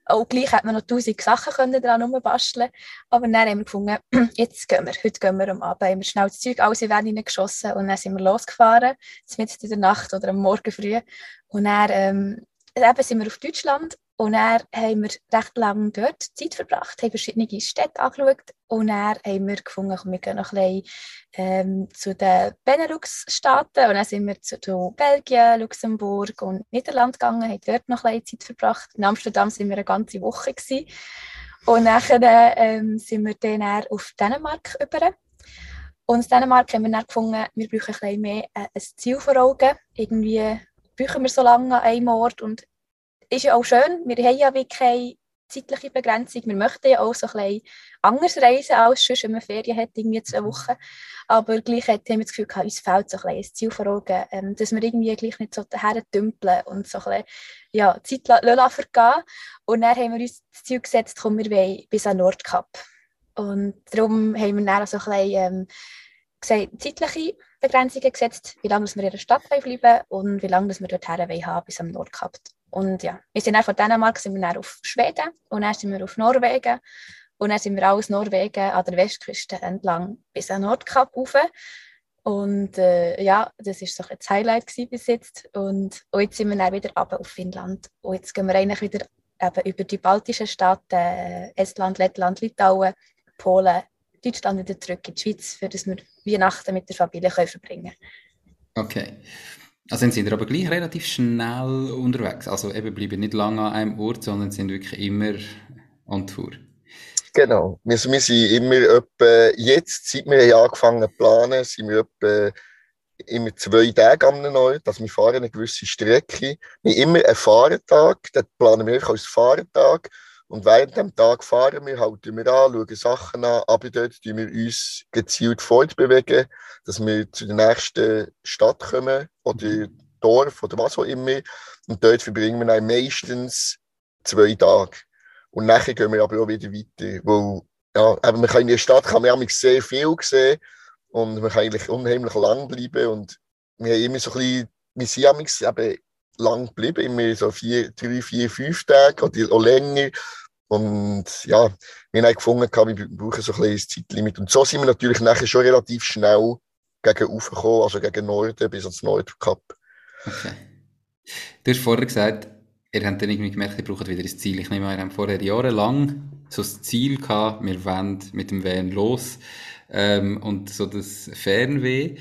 Auch 0.09 0.29
gleich 0.29 0.53
hätte 0.53 0.67
man 0.67 0.77
noch 0.77 0.83
tausend 0.83 1.21
Sachen 1.21 1.53
können 1.53 1.83
daran 1.83 2.23
basteln 2.23 2.71
Aber 3.11 3.27
dann 3.27 3.49
haben 3.49 3.59
wir 3.59 3.65
gefunden, 3.65 3.97
jetzt 4.35 4.69
gehen 4.69 4.87
wir, 4.87 4.93
heute 4.93 5.19
gehen 5.21 5.37
wir 5.37 5.49
am 5.49 5.63
Abend. 5.63 5.83
Haben 5.83 6.01
wir 6.01 6.05
schnell 6.05 6.29
das 6.29 6.39
Zeug 6.39 6.61
alles 6.61 6.83
in 6.83 6.89
den 6.89 7.25
geschossen 7.25 7.73
und 7.73 7.89
dann 7.89 7.97
sind 7.97 8.17
wir 8.17 8.25
losgefahren, 8.25 8.95
mitten 9.37 9.57
in 9.63 9.69
der 9.69 9.79
Nacht 9.79 10.15
oder 10.15 10.29
am 10.29 10.37
Morgen 10.37 10.71
früh. 10.71 11.01
Und 11.49 11.65
dann 11.65 11.91
ähm, 11.91 12.47
eben 12.77 13.03
sind 13.03 13.19
wir 13.19 13.27
auf 13.27 13.39
Deutschland 13.39 13.97
und 14.19 14.33
dann 14.33 14.63
haben 14.75 15.03
wir 15.03 15.11
recht 15.33 15.57
lange 15.59 15.91
dort 15.91 16.23
Zeit 16.23 16.55
verbracht, 16.55 17.03
haben 17.03 17.11
verschiedene 17.11 17.61
Städte 17.61 18.01
angeschaut 18.01 18.55
und 18.67 18.87
dann 18.87 19.19
haben 19.27 19.47
wir 19.47 19.57
gefunden, 19.57 20.11
wir 20.11 20.19
gehen 20.19 20.37
noch 20.37 20.53
ein 20.55 20.83
bisschen 20.83 20.91
ähm, 21.35 21.89
zu 21.93 22.15
den 22.15 22.55
Benelux-Staaten 22.65 23.89
und 23.89 23.95
dann 23.95 24.05
sind 24.07 24.27
wir 24.27 24.41
zu, 24.41 24.59
zu, 24.59 24.95
Belgien, 24.97 25.61
Luxemburg 25.61 26.41
und 26.41 26.65
Niederland 26.71 27.19
gegangen, 27.19 27.51
haben 27.51 27.61
dort 27.67 27.89
noch 27.91 28.05
ein 28.05 28.21
bisschen 28.21 28.41
Zeit 28.41 28.57
verbracht. 28.57 28.89
In 28.95 29.05
Amsterdam 29.05 29.51
sind 29.51 29.69
wir 29.69 29.77
eine 29.77 29.85
ganze 29.85 30.23
Woche 30.23 30.55
gewesen. 30.55 30.87
und 31.67 31.85
nachher 31.85 32.21
ähm, 32.57 32.99
sind 32.99 33.27
wir 33.27 33.35
dann 33.35 33.85
auf 33.91 34.15
Dänemark 34.19 34.79
über 34.81 35.13
Und 36.07 36.23
in 36.23 36.29
Dänemark 36.31 36.73
haben 36.73 36.85
wir 36.85 36.91
dann 36.91 37.07
gefunden, 37.07 37.45
wir 37.55 37.69
brauchen 37.69 37.95
ein 37.95 38.01
bisschen 38.01 38.21
mehr 38.23 38.45
äh, 38.55 38.67
ein 38.73 38.83
Ziel 38.97 39.21
vor 39.21 39.37
Augen. 39.37 39.77
Irgendwie 39.93 40.59
brauchen 40.97 41.23
wir 41.23 41.29
so 41.29 41.43
lange 41.43 41.75
an 41.77 41.83
einem 41.83 42.09
Ort 42.09 42.41
und 42.41 42.67
ist 43.31 43.45
ja 43.45 43.55
auch 43.55 43.65
schön, 43.65 44.03
wir 44.05 44.17
haben 44.25 44.39
ja 44.39 44.55
wirklich 44.55 44.79
keine 44.79 45.17
zeitliche 45.49 45.91
Begrenzung. 45.91 46.43
Wir 46.45 46.57
möchten 46.57 46.89
ja 46.89 47.01
auch 47.01 47.15
so 47.15 47.27
ein 47.27 47.33
bisschen 47.33 47.63
anders 48.03 48.37
reisen 48.39 48.77
als 48.77 49.05
sonst, 49.05 49.23
wenn 49.25 49.33
man 49.33 49.41
Ferien 49.41 49.77
hat, 49.77 49.91
irgendwie 49.95 50.23
zwei 50.23 50.41
mhm. 50.41 50.47
Wochen. 50.47 50.75
Aber 51.29 51.61
gleich 51.61 51.89
haben 51.89 52.03
wir 52.07 52.19
das 52.19 52.29
Gefühl, 52.29 52.47
uns 52.63 52.81
fehlt 52.81 53.11
so 53.11 53.19
ein, 53.19 53.37
ein 53.37 53.43
Ziel 53.43 53.71
vor 53.71 53.87
Augen, 53.87 54.25
ähm, 54.31 54.55
dass 54.57 54.73
wir 54.73 54.83
irgendwie 54.83 55.15
gleich 55.17 55.39
nicht 55.39 55.55
so 55.55 55.65
daher 55.69 56.03
dümpeln 56.15 56.63
und 56.67 56.87
so 56.87 56.99
ein 56.99 57.05
bisschen 57.05 57.25
ja, 57.73 58.01
Zeit 58.03 58.27
vergehen 58.73 59.23
Und 59.65 59.81
dann 59.81 59.97
haben 59.97 60.15
wir 60.15 60.21
uns 60.21 60.43
das 60.53 60.65
Ziel 60.65 60.81
gesetzt, 60.81 61.19
komm, 61.21 61.39
wir 61.39 61.51
wollen 61.51 61.85
bis 61.91 62.07
an 62.07 62.19
Nordkap. 62.19 62.69
Und 63.35 63.83
darum 63.91 64.35
haben 64.37 64.59
wir 64.59 64.65
dann 64.65 64.87
so 64.87 64.99
ein 64.99 65.05
bisschen 65.05 65.31
ähm, 65.31 65.67
gesagt, 66.41 66.83
zeitliche 66.83 67.37
Begrenzungen 67.61 68.13
gesetzt, 68.13 68.57
wie 68.63 68.69
lange 68.69 68.87
wir 68.87 69.03
in 69.03 69.11
der 69.11 69.19
Stadt 69.19 69.43
bleiben 69.49 70.05
und 70.09 70.43
wie 70.43 70.47
lange 70.47 70.69
wir 70.79 70.89
dort 70.89 71.09
haben 71.09 71.65
bis 71.65 71.81
am 71.81 71.91
Nordkap. 71.91 72.37
Und 72.77 73.03
ja, 73.03 73.19
wir 73.33 73.41
sind 73.41 73.55
dann 73.55 73.63
von 73.63 73.75
Dänemark 73.75 74.19
sind 74.19 74.35
wir 74.35 74.43
dann 74.43 74.59
auf 74.59 74.81
Schweden 74.83 75.31
und 75.49 75.63
dann 75.63 75.73
sind 75.73 75.91
wir 75.93 76.05
auf 76.05 76.19
Norwegen 76.19 76.79
und 77.39 77.49
dann 77.49 77.59
sind 77.59 77.75
wir 77.75 77.91
aus 77.91 78.11
Norwegen 78.11 78.71
an 78.71 78.85
der 78.85 78.99
Westküste 78.99 79.57
entlang 79.63 80.19
bis 80.35 80.51
an 80.51 80.61
Nordkap 80.61 81.17
rauf. 81.17 81.35
Und 82.23 82.77
äh, 82.77 83.23
ja, 83.23 83.51
das 83.57 83.81
war 83.81 83.89
so 83.89 84.05
das 84.15 84.29
Highlight 84.29 84.67
bis 84.91 85.07
jetzt. 85.07 85.49
Und, 85.55 86.03
und 86.11 86.21
jetzt 86.21 86.37
sind 86.37 86.51
wir 86.51 86.57
dann 86.57 86.75
wieder 86.75 86.91
runter 86.95 87.19
auf 87.19 87.29
Finnland. 87.29 87.89
Und 88.03 88.17
jetzt 88.17 88.35
gehen 88.35 88.47
wir 88.47 88.55
eigentlich 88.55 88.83
wieder 88.83 89.07
eben 89.41 89.71
über 89.71 89.85
die 89.85 89.97
baltischen 89.97 90.47
Staaten, 90.47 90.97
äh, 90.97 91.53
Estland, 91.57 91.97
Lettland, 91.97 92.43
Litauen, 92.43 92.93
Polen, 93.39 93.85
Deutschland 94.23 94.59
wieder 94.59 94.79
zurück 94.79 95.09
in 95.09 95.15
die 95.15 95.23
Schweiz, 95.23 95.55
für 95.55 95.71
das 95.71 95.87
wir 95.87 95.97
Weihnachten 96.27 96.75
mit 96.75 96.87
der 96.91 96.97
Familie 96.97 97.31
können 97.31 97.49
verbringen 97.49 97.95
können. 98.75 98.85
Okay. 98.87 99.17
Also 99.91 100.01
sind 100.01 100.13
sie 100.13 100.33
aber 100.33 100.47
gleich 100.47 100.69
relativ 100.71 101.07
schnell 101.07 101.93
unterwegs. 101.93 102.49
Also 102.49 102.73
eben 102.73 102.95
bleiben 102.95 103.21
nicht 103.21 103.35
lange 103.35 103.63
an 103.63 103.73
einem 103.73 104.01
Ort, 104.01 104.25
sondern 104.25 104.51
sind 104.51 104.71
wirklich 104.71 105.01
immer 105.01 105.35
on 106.07 106.27
Tour. 106.27 106.53
Genau. 107.33 107.81
Wir, 107.85 107.97
wir 107.97 108.21
sind 108.21 108.51
immer 108.51 108.75
etwa, 108.75 109.51
jetzt, 109.57 110.11
seit 110.11 110.27
wir 110.27 110.57
angefangen 110.57 111.03
zu 111.03 111.09
planen, 111.17 111.65
sind 111.65 111.89
wir 111.89 112.01
etwa 112.01 112.53
immer 113.27 113.55
zwei 113.55 113.91
Tage 113.93 114.27
am 114.27 114.45
Ort. 114.57 114.83
Also 114.87 115.01
wir 115.01 115.09
fahren 115.09 115.37
eine 115.37 115.51
gewisse 115.51 115.87
Strecke. 115.87 116.57
Wir 116.83 116.93
haben 116.93 117.01
immer 117.03 117.25
einen 117.25 117.37
Fahrtag, 117.37 118.33
den 118.33 118.45
planen 118.59 118.87
wir 118.87 119.09
als 119.09 119.27
Fahrtag. 119.27 120.11
Und 120.49 120.65
während 120.65 120.97
dem 120.97 121.15
Tag 121.15 121.43
fahren 121.43 121.85
wir, 121.87 121.99
halten 121.99 122.37
wir 122.37 122.47
an, 122.47 122.73
schauen 122.73 122.95
Sachen 122.95 123.45
an, 123.45 123.63
aber 123.67 123.91
dort 123.91 124.23
tun 124.23 124.37
wir 124.37 124.47
uns 124.47 125.05
gezielt 125.11 125.61
fortbewegen, 125.61 126.47
dass 126.85 127.05
wir 127.05 127.31
zu 127.33 127.47
der 127.47 127.57
nächsten 127.57 128.33
Stadt 128.45 128.79
kommen 128.79 129.29
oder 129.43 129.89
Dorf 130.21 130.63
oder 130.63 130.79
was 130.79 130.99
auch 130.99 131.05
immer. 131.05 131.41
Und 131.89 132.03
dort 132.03 132.23
verbringen 132.23 132.61
wir 132.61 132.67
dann 132.67 132.87
meistens 132.87 133.79
zwei 134.23 134.55
Tage. 134.55 134.99
Und 135.51 135.67
nachher 135.67 135.95
gehen 135.95 136.13
wir 136.13 136.23
aber 136.23 136.41
auch 136.41 136.49
wieder 136.49 136.73
weiter. 136.73 137.21
Weil, 137.25 137.63
ja, 137.97 138.13
eben, 138.29 138.41
man 138.41 138.51
kann 138.51 138.63
in 138.63 138.69
der 138.69 138.79
Stadt 138.79 139.05
kann 139.05 139.23
man 139.23 139.49
sehr 139.49 139.83
viel 139.83 140.15
sehen 140.21 140.61
und 141.09 141.41
man 141.41 141.51
kann 141.51 141.63
eigentlich 141.63 141.89
unheimlich 141.89 142.35
lang 142.35 142.69
bleiben. 142.69 143.07
Und 143.09 143.39
wir 143.79 143.95
haben 143.95 144.03
immer 144.03 144.21
so 144.21 144.33
ein 144.33 144.39
bisschen, 144.39 144.69
wir 144.95 145.07
sind 145.07 145.79
eben 145.79 145.99
lang 146.39 146.67
geblieben, 146.67 147.01
immer 147.01 147.35
so 147.35 147.51
vier, 147.51 147.91
drei, 147.93 148.23
vier, 148.23 148.51
fünf 148.51 148.85
Tage 148.85 149.25
oder 149.25 149.53
auch 149.53 149.63
länger. 149.63 150.11
Und 150.69 151.25
ja, 151.45 151.71
wir 152.13 152.23
haben 152.23 152.35
gefunden, 152.35 152.61
wir 152.63 153.09
brauchen 153.09 153.43
so 153.43 153.53
ein 153.53 153.59
kleines 153.59 153.89
Zeitlimit. 153.89 154.39
Und 154.39 154.51
so 154.51 154.65
sind 154.65 154.81
wir 154.81 154.87
natürlich 154.87 155.21
nachher 155.21 155.47
schon 155.47 155.63
relativ 155.63 156.03
schnell 156.03 156.57
gegen 157.03 157.39
gekommen, 157.39 157.83
also 157.83 158.01
gegen 158.01 158.27
Norden 158.27 158.71
bis 158.71 158.85
ans 158.85 159.03
Nordkap. 159.03 159.63
Okay. 160.27 160.53
Du 161.63 161.71
hast 161.71 161.81
vorher 161.81 162.07
gesagt, 162.07 162.49
ihr 162.93 163.07
habt 163.07 163.23
dann 163.23 163.31
irgendwie 163.31 163.51
gemerkt, 163.51 163.79
ihr 163.79 163.85
braucht 163.85 164.09
wieder 164.09 164.23
ein 164.23 164.39
Ziel. 164.39 164.59
Ich 164.61 164.71
nehme 164.71 164.89
an, 164.89 164.99
ihr 164.99 165.05
habt 165.05 165.13
vorher 165.13 165.43
jahrelang 165.43 166.37
so 166.49 166.63
das 166.63 166.83
Ziel 166.83 167.19
gehabt, 167.19 167.65
wir 167.65 167.85
wollen 167.85 168.19
mit 168.33 168.51
dem 168.51 168.65
Van 168.65 168.91
los. 168.91 169.39
Ähm, 169.89 170.43
und 170.43 170.71
so 170.71 170.87
das 170.87 171.31
Fernweh 171.33 172.17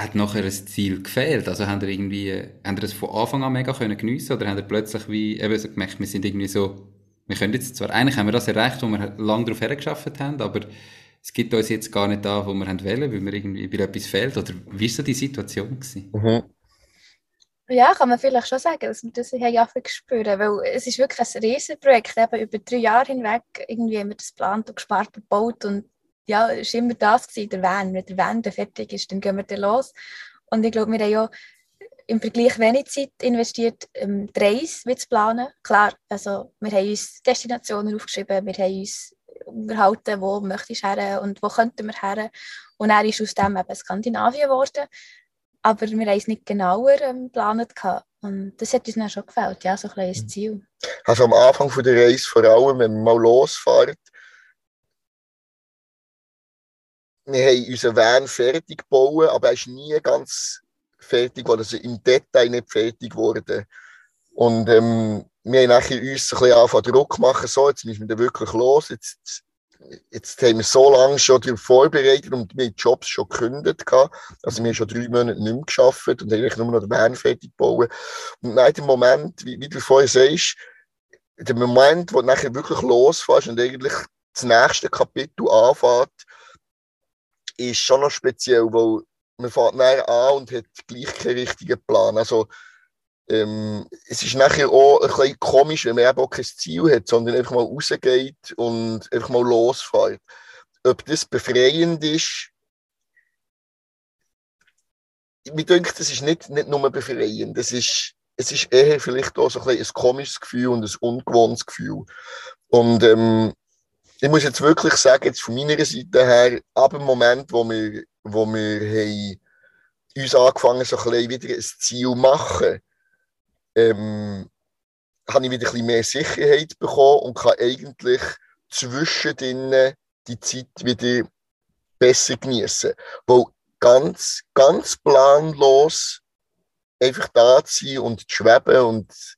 hat 0.00 0.14
nachher 0.14 0.44
ein 0.44 0.50
Ziel 0.50 1.02
gefehlt? 1.02 1.48
Also 1.48 1.66
haben 1.66 1.80
ihr 1.82 1.88
irgendwie, 1.88 2.32
haben 2.64 2.76
ihr 2.76 2.80
das 2.80 2.92
von 2.92 3.10
Anfang 3.10 3.44
an 3.44 3.52
mega 3.52 3.72
können 3.72 3.96
geniessen 3.96 4.32
oder 4.32 4.48
haben 4.48 4.58
ihr 4.58 4.64
plötzlich 4.64 5.08
wie, 5.08 5.40
eben 5.40 5.58
so 5.58 5.68
gemerkt, 5.68 6.00
wir 6.00 6.06
sind 6.06 6.24
irgendwie 6.24 6.48
so, 6.48 6.88
wir 7.26 7.36
können 7.36 7.52
jetzt 7.52 7.76
zwar, 7.76 7.90
eigentlich 7.90 8.16
haben 8.16 8.26
wir 8.26 8.32
das 8.32 8.48
erreicht, 8.48 8.82
wo 8.82 8.86
wir 8.86 9.14
lange 9.18 9.44
darauf 9.44 9.60
hergeschafft 9.60 10.18
haben, 10.20 10.40
aber 10.40 10.60
es 11.22 11.32
gibt 11.32 11.54
uns 11.54 11.70
jetzt 11.70 11.90
gar 11.90 12.06
nicht 12.06 12.24
da, 12.24 12.46
wo 12.46 12.52
wir 12.52 12.66
wollen, 12.66 13.12
weil 13.12 13.20
mir 13.20 13.32
irgendwie 13.32 13.72
weil 13.72 13.80
etwas 13.80 14.06
fehlt. 14.06 14.36
Oder 14.36 14.52
wie 14.72 14.88
war 14.88 14.94
so 14.94 15.02
die 15.02 15.14
Situation? 15.14 15.80
Gewesen? 15.80 16.10
Mhm. 16.12 16.42
Ja, 17.68 17.94
kann 17.94 18.10
man 18.10 18.18
vielleicht 18.18 18.48
schon 18.48 18.58
sagen, 18.58 18.80
dass 18.80 19.02
wir 19.02 19.10
das 19.10 19.30
ja 19.30 19.66
spüren, 19.86 20.38
weil 20.38 20.74
es 20.74 20.86
ist 20.86 20.98
wirklich 20.98 21.26
ein 21.26 21.42
Riesenprojekt, 21.42 22.14
eben 22.18 22.42
über 22.42 22.58
drei 22.58 22.76
Jahre 22.76 23.06
hinweg 23.06 23.42
irgendwie 23.66 23.98
haben 23.98 24.10
wir 24.10 24.16
das 24.16 24.34
geplant 24.34 24.68
und 24.68 24.76
gespart 24.76 25.16
und 25.16 25.22
gebaut 25.22 25.64
und 25.64 25.88
ja, 26.26 26.50
es 26.50 26.72
war 26.74 26.80
immer 26.80 26.94
das, 26.94 27.28
gewesen, 27.28 27.50
der 27.50 27.62
Van. 27.62 27.94
Wenn 27.94 28.04
der 28.04 28.16
Van 28.16 28.42
fertig 28.42 28.92
ist, 28.92 29.10
dann 29.12 29.20
gehen 29.20 29.36
wir 29.36 29.44
dann 29.44 29.60
los. 29.60 29.92
Und 30.50 30.64
ich 30.64 30.72
glaube, 30.72 30.92
wir 30.92 30.98
haben 31.00 31.10
ja 31.10 31.30
im 32.06 32.20
Vergleich 32.20 32.58
wenig 32.58 32.86
Zeit 32.86 33.12
investiert, 33.22 33.88
um 34.02 34.26
die 34.32 34.40
Reise 34.40 34.94
zu 34.96 35.08
planen. 35.08 35.48
Klar, 35.62 35.94
also 36.08 36.52
wir 36.60 36.72
haben 36.72 36.88
uns 36.88 37.22
Destinationen 37.22 37.94
aufgeschrieben, 37.94 38.44
wir 38.46 38.54
haben 38.54 38.78
uns 38.78 39.14
unterhalten, 39.46 40.20
wo 40.20 40.40
möchtest 40.40 40.84
du 40.84 40.88
her 40.88 41.22
und 41.22 41.42
wo 41.42 41.48
könnten 41.48 41.86
wir 41.86 41.94
her. 41.94 42.30
Und 42.76 42.90
er 42.90 43.04
ist 43.04 43.20
aus 43.20 43.34
dem 43.34 43.56
eben 43.56 43.74
Skandinavien 43.74 44.48
geworden. 44.48 44.86
Aber 45.62 45.88
wir 45.88 46.06
haben 46.06 46.18
es 46.18 46.28
nicht 46.28 46.44
genauer 46.44 47.00
ähm, 47.00 47.24
geplant. 47.24 47.72
Und 48.20 48.54
das 48.58 48.74
hat 48.74 48.86
uns 48.86 48.96
dann 48.96 49.10
schon 49.10 49.26
gefällt, 49.26 49.64
ja, 49.64 49.76
so 49.76 49.88
ein 49.88 49.94
kleines 49.94 50.22
mhm. 50.22 50.28
Ziel. 50.28 50.66
Also 51.04 51.24
am 51.24 51.32
Anfang 51.32 51.70
von 51.70 51.82
der 51.82 51.94
Reise 51.94 52.26
vor 52.26 52.44
allem, 52.44 52.78
wenn 52.78 52.94
man 52.94 53.02
mal 53.02 53.18
losfährt, 53.18 53.98
wir 57.26 57.46
haben 57.46 57.66
unseren 57.68 57.96
Van 57.96 58.28
fertig 58.28 58.78
gebaut, 58.78 59.28
aber 59.28 59.48
er 59.48 59.54
ist 59.54 59.66
nie 59.66 59.98
ganz 60.02 60.60
fertig 60.98 61.44
geworden, 61.44 61.60
also 61.60 61.76
im 61.76 62.02
Detail 62.02 62.50
nicht 62.50 62.70
fertig 62.70 63.10
geworden. 63.10 63.64
Und 64.32 64.68
ähm, 64.68 65.24
wir 65.44 65.60
haben 65.62 65.68
nachher 65.68 66.00
uns 66.00 66.32
ein 66.32 66.38
bisschen 66.38 66.52
angefangen 66.52 66.84
Druck 66.84 67.18
machen, 67.18 67.46
so, 67.46 67.68
jetzt 67.68 67.84
müssen 67.84 68.08
wir 68.08 68.16
da 68.16 68.18
wirklich 68.18 68.52
los, 68.52 68.88
jetzt, 68.88 69.42
jetzt 70.10 70.42
haben 70.42 70.56
wir 70.56 70.64
so 70.64 70.90
lange 70.92 71.18
schon 71.18 71.40
darauf 71.40 71.60
vorbereitet 71.60 72.32
und 72.32 72.56
wir 72.56 72.66
haben 72.66 72.74
Jobs 72.76 73.08
schon 73.08 73.28
gekündigt. 73.28 73.84
Also 74.42 74.62
wir 74.62 74.68
haben 74.68 74.74
schon 74.74 74.88
drei 74.88 75.08
Monate 75.08 75.40
nicht 75.40 75.52
mehr 75.52 75.62
geschafft 75.64 76.22
und 76.22 76.32
eigentlich 76.32 76.56
nur 76.56 76.70
noch 76.70 76.80
den 76.80 76.90
Van 76.90 77.14
fertig 77.14 77.50
gebaut. 77.56 77.90
Und 78.40 78.54
nach 78.54 78.72
dem 78.72 78.86
Moment, 78.86 79.44
wie, 79.44 79.60
wie 79.60 79.68
du 79.68 79.80
vorhin 79.80 80.08
sagst, 80.08 80.56
der 81.36 81.54
Moment, 81.54 82.12
wo 82.12 82.20
du 82.20 82.26
nachher 82.26 82.54
wirklich 82.54 82.80
losfährst 82.80 83.48
und 83.48 83.60
eigentlich 83.60 83.92
das 84.32 84.44
nächste 84.44 84.88
Kapitel 84.88 85.48
anfängt, 85.48 86.23
ist 87.56 87.78
schon 87.78 88.00
noch 88.00 88.10
speziell, 88.10 88.64
weil 88.72 89.02
man 89.38 89.50
fährt 89.50 89.74
näher 89.74 90.08
an 90.08 90.36
und 90.38 90.52
hat 90.52 90.66
gleich 90.86 91.14
keinen 91.14 91.38
richtigen 91.38 91.80
Plan. 91.86 92.16
Also, 92.18 92.48
ähm, 93.28 93.86
es 94.06 94.22
ist 94.22 94.34
nachher 94.34 94.68
auch 94.68 95.00
ein 95.00 95.08
bisschen 95.08 95.38
komisch, 95.38 95.84
wenn 95.86 95.96
man 95.96 96.08
eben 96.08 96.18
auch 96.18 96.28
kein 96.28 96.44
Ziel 96.44 96.94
hat, 96.94 97.08
sondern 97.08 97.36
einfach 97.36 97.52
mal 97.52 97.64
rausgeht 97.64 98.52
und 98.56 99.10
einfach 99.12 99.30
mal 99.30 99.42
losfährt. 99.42 100.20
Ob 100.84 101.04
das 101.06 101.24
befreiend 101.24 102.04
ist, 102.04 102.50
mir 105.52 105.64
denke, 105.64 105.92
das 105.96 106.10
ist 106.10 106.22
nicht, 106.22 106.48
nicht 106.50 106.68
nur 106.68 106.90
befreiend. 106.90 107.56
Das 107.56 107.72
ist, 107.72 108.14
es 108.36 108.52
ist 108.52 108.72
eher 108.72 109.00
vielleicht 109.00 109.38
auch 109.38 109.50
so 109.50 109.60
ein, 109.60 109.78
ein 109.78 109.86
komisches 109.92 110.40
Gefühl 110.40 110.68
und 110.68 110.84
ein 110.84 110.96
ungewohntes 111.00 111.66
Gefühl. 111.66 112.04
Und 112.68 113.02
ähm, 113.02 113.52
ich 114.24 114.30
muss 114.30 114.42
jetzt 114.42 114.62
wirklich 114.62 114.94
sagen, 114.94 115.26
jetzt 115.26 115.42
von 115.42 115.54
meiner 115.54 115.84
Seite 115.84 116.24
her, 116.24 116.58
ab 116.72 116.92
dem 116.92 117.02
Moment, 117.02 117.52
wo 117.52 117.62
wir, 117.62 118.04
wo 118.22 118.46
wir 118.46 118.80
haben, 118.80 119.38
uns 120.16 120.34
angefangen 120.34 120.82
so 120.86 120.96
ein 120.96 121.10
bisschen 121.10 121.28
wieder 121.28 121.54
ein 121.54 121.60
Ziel 121.60 122.06
zu 122.06 122.14
machen, 122.14 122.80
ähm, 123.74 124.48
habe 125.28 125.44
ich 125.44 125.50
wieder 125.50 125.66
ein 125.66 125.72
bisschen 125.72 125.86
mehr 125.86 126.02
Sicherheit 126.02 126.78
bekommen 126.78 127.20
und 127.20 127.34
kann 127.36 127.58
eigentlich 127.58 128.22
zwischendrin 128.70 129.92
die 130.26 130.40
Zeit 130.40 130.68
wieder 130.82 131.28
besser 131.98 132.38
genießen. 132.38 132.94
Weil 133.26 133.44
ganz, 133.78 134.40
ganz 134.54 134.96
planlos 134.96 136.22
einfach 136.98 137.28
da 137.28 137.62
zu 137.62 137.84
sein 137.84 137.98
und 137.98 138.20
zu 138.20 138.36
schweben 138.36 138.84
und 138.84 139.36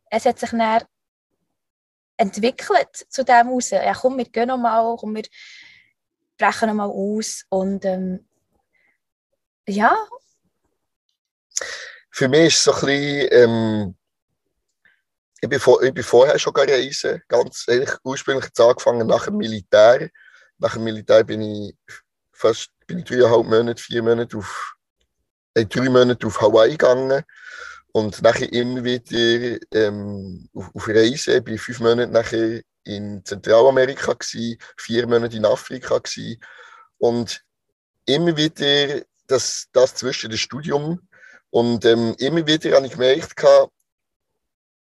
es 0.09 0.25
hat 0.25 0.39
sich 0.39 0.49
dann 0.49 0.81
entwickelt 2.17 3.05
zu 3.09 3.23
dem 3.23 3.49
raus, 3.49 3.69
ja 3.69 3.93
komm, 3.93 4.17
wir 4.17 4.25
gehen 4.25 4.47
noch 4.47 4.57
mal, 4.57 4.95
komm, 4.99 5.15
wir 5.15 5.25
brechen 6.37 6.67
noch 6.67 6.75
mal 6.75 6.85
aus. 6.85 7.45
Und 7.49 7.85
ähm, 7.85 8.27
ja, 9.67 9.95
Für 12.11 12.27
mich 12.27 12.47
ist 12.47 12.57
es 12.57 12.63
so 12.63 12.73
ein 12.73 12.79
bisschen, 12.81 13.27
ähm, 13.31 13.95
ich, 15.39 15.49
bin 15.49 15.59
vor, 15.59 15.83
ich 15.83 15.93
bin 15.93 16.03
vorher 16.03 16.39
schon 16.39 16.55
reisen, 16.55 17.21
ganz 17.27 17.65
ehrlich, 17.67 17.91
ursprünglich 18.03 18.49
angefangen 18.57 19.07
nach 19.07 19.25
dem 19.25 19.37
Militär. 19.37 20.09
Nach 20.57 20.73
dem 20.73 20.83
Militär 20.83 21.23
bin 21.23 21.41
ich 21.41 21.75
fast 22.33 22.71
bin 22.87 22.99
ich 22.99 23.05
dreieinhalb 23.05 23.45
Monate, 23.45 23.81
vier 23.81 24.01
Monate 24.01 24.37
auf, 24.37 24.75
äh, 25.53 25.65
drei 25.65 25.89
Monate 25.89 26.25
auf 26.25 26.41
Hawaii 26.41 26.71
gegangen 26.71 27.23
und 27.97 28.21
nachher 28.21 28.53
immer 28.53 28.83
wieder 28.83 29.57
ähm, 29.73 30.47
auf, 30.53 30.69
auf 30.75 30.87
Reisen. 30.87 31.43
Bin 31.43 31.57
fünf 31.57 31.79
Monate 31.79 32.11
nachher 32.11 32.61
in 32.83 33.25
Zentralamerika 33.25 34.13
gsi, 34.13 34.59
vier 34.77 35.07
Monate 35.07 35.37
in 35.37 35.45
Afrika 35.45 35.97
gsi 35.97 36.39
und 36.99 37.43
immer 38.05 38.37
wieder 38.37 39.01
das, 39.25 39.67
das 39.71 39.95
zwischen 39.95 40.29
dem 40.29 40.37
Studium 40.37 41.09
und 41.49 41.85
ähm, 41.85 42.15
immer 42.19 42.45
wieder 42.45 42.75
habe 42.75 42.85
ich 42.85 42.91
gemerkt, 42.91 43.43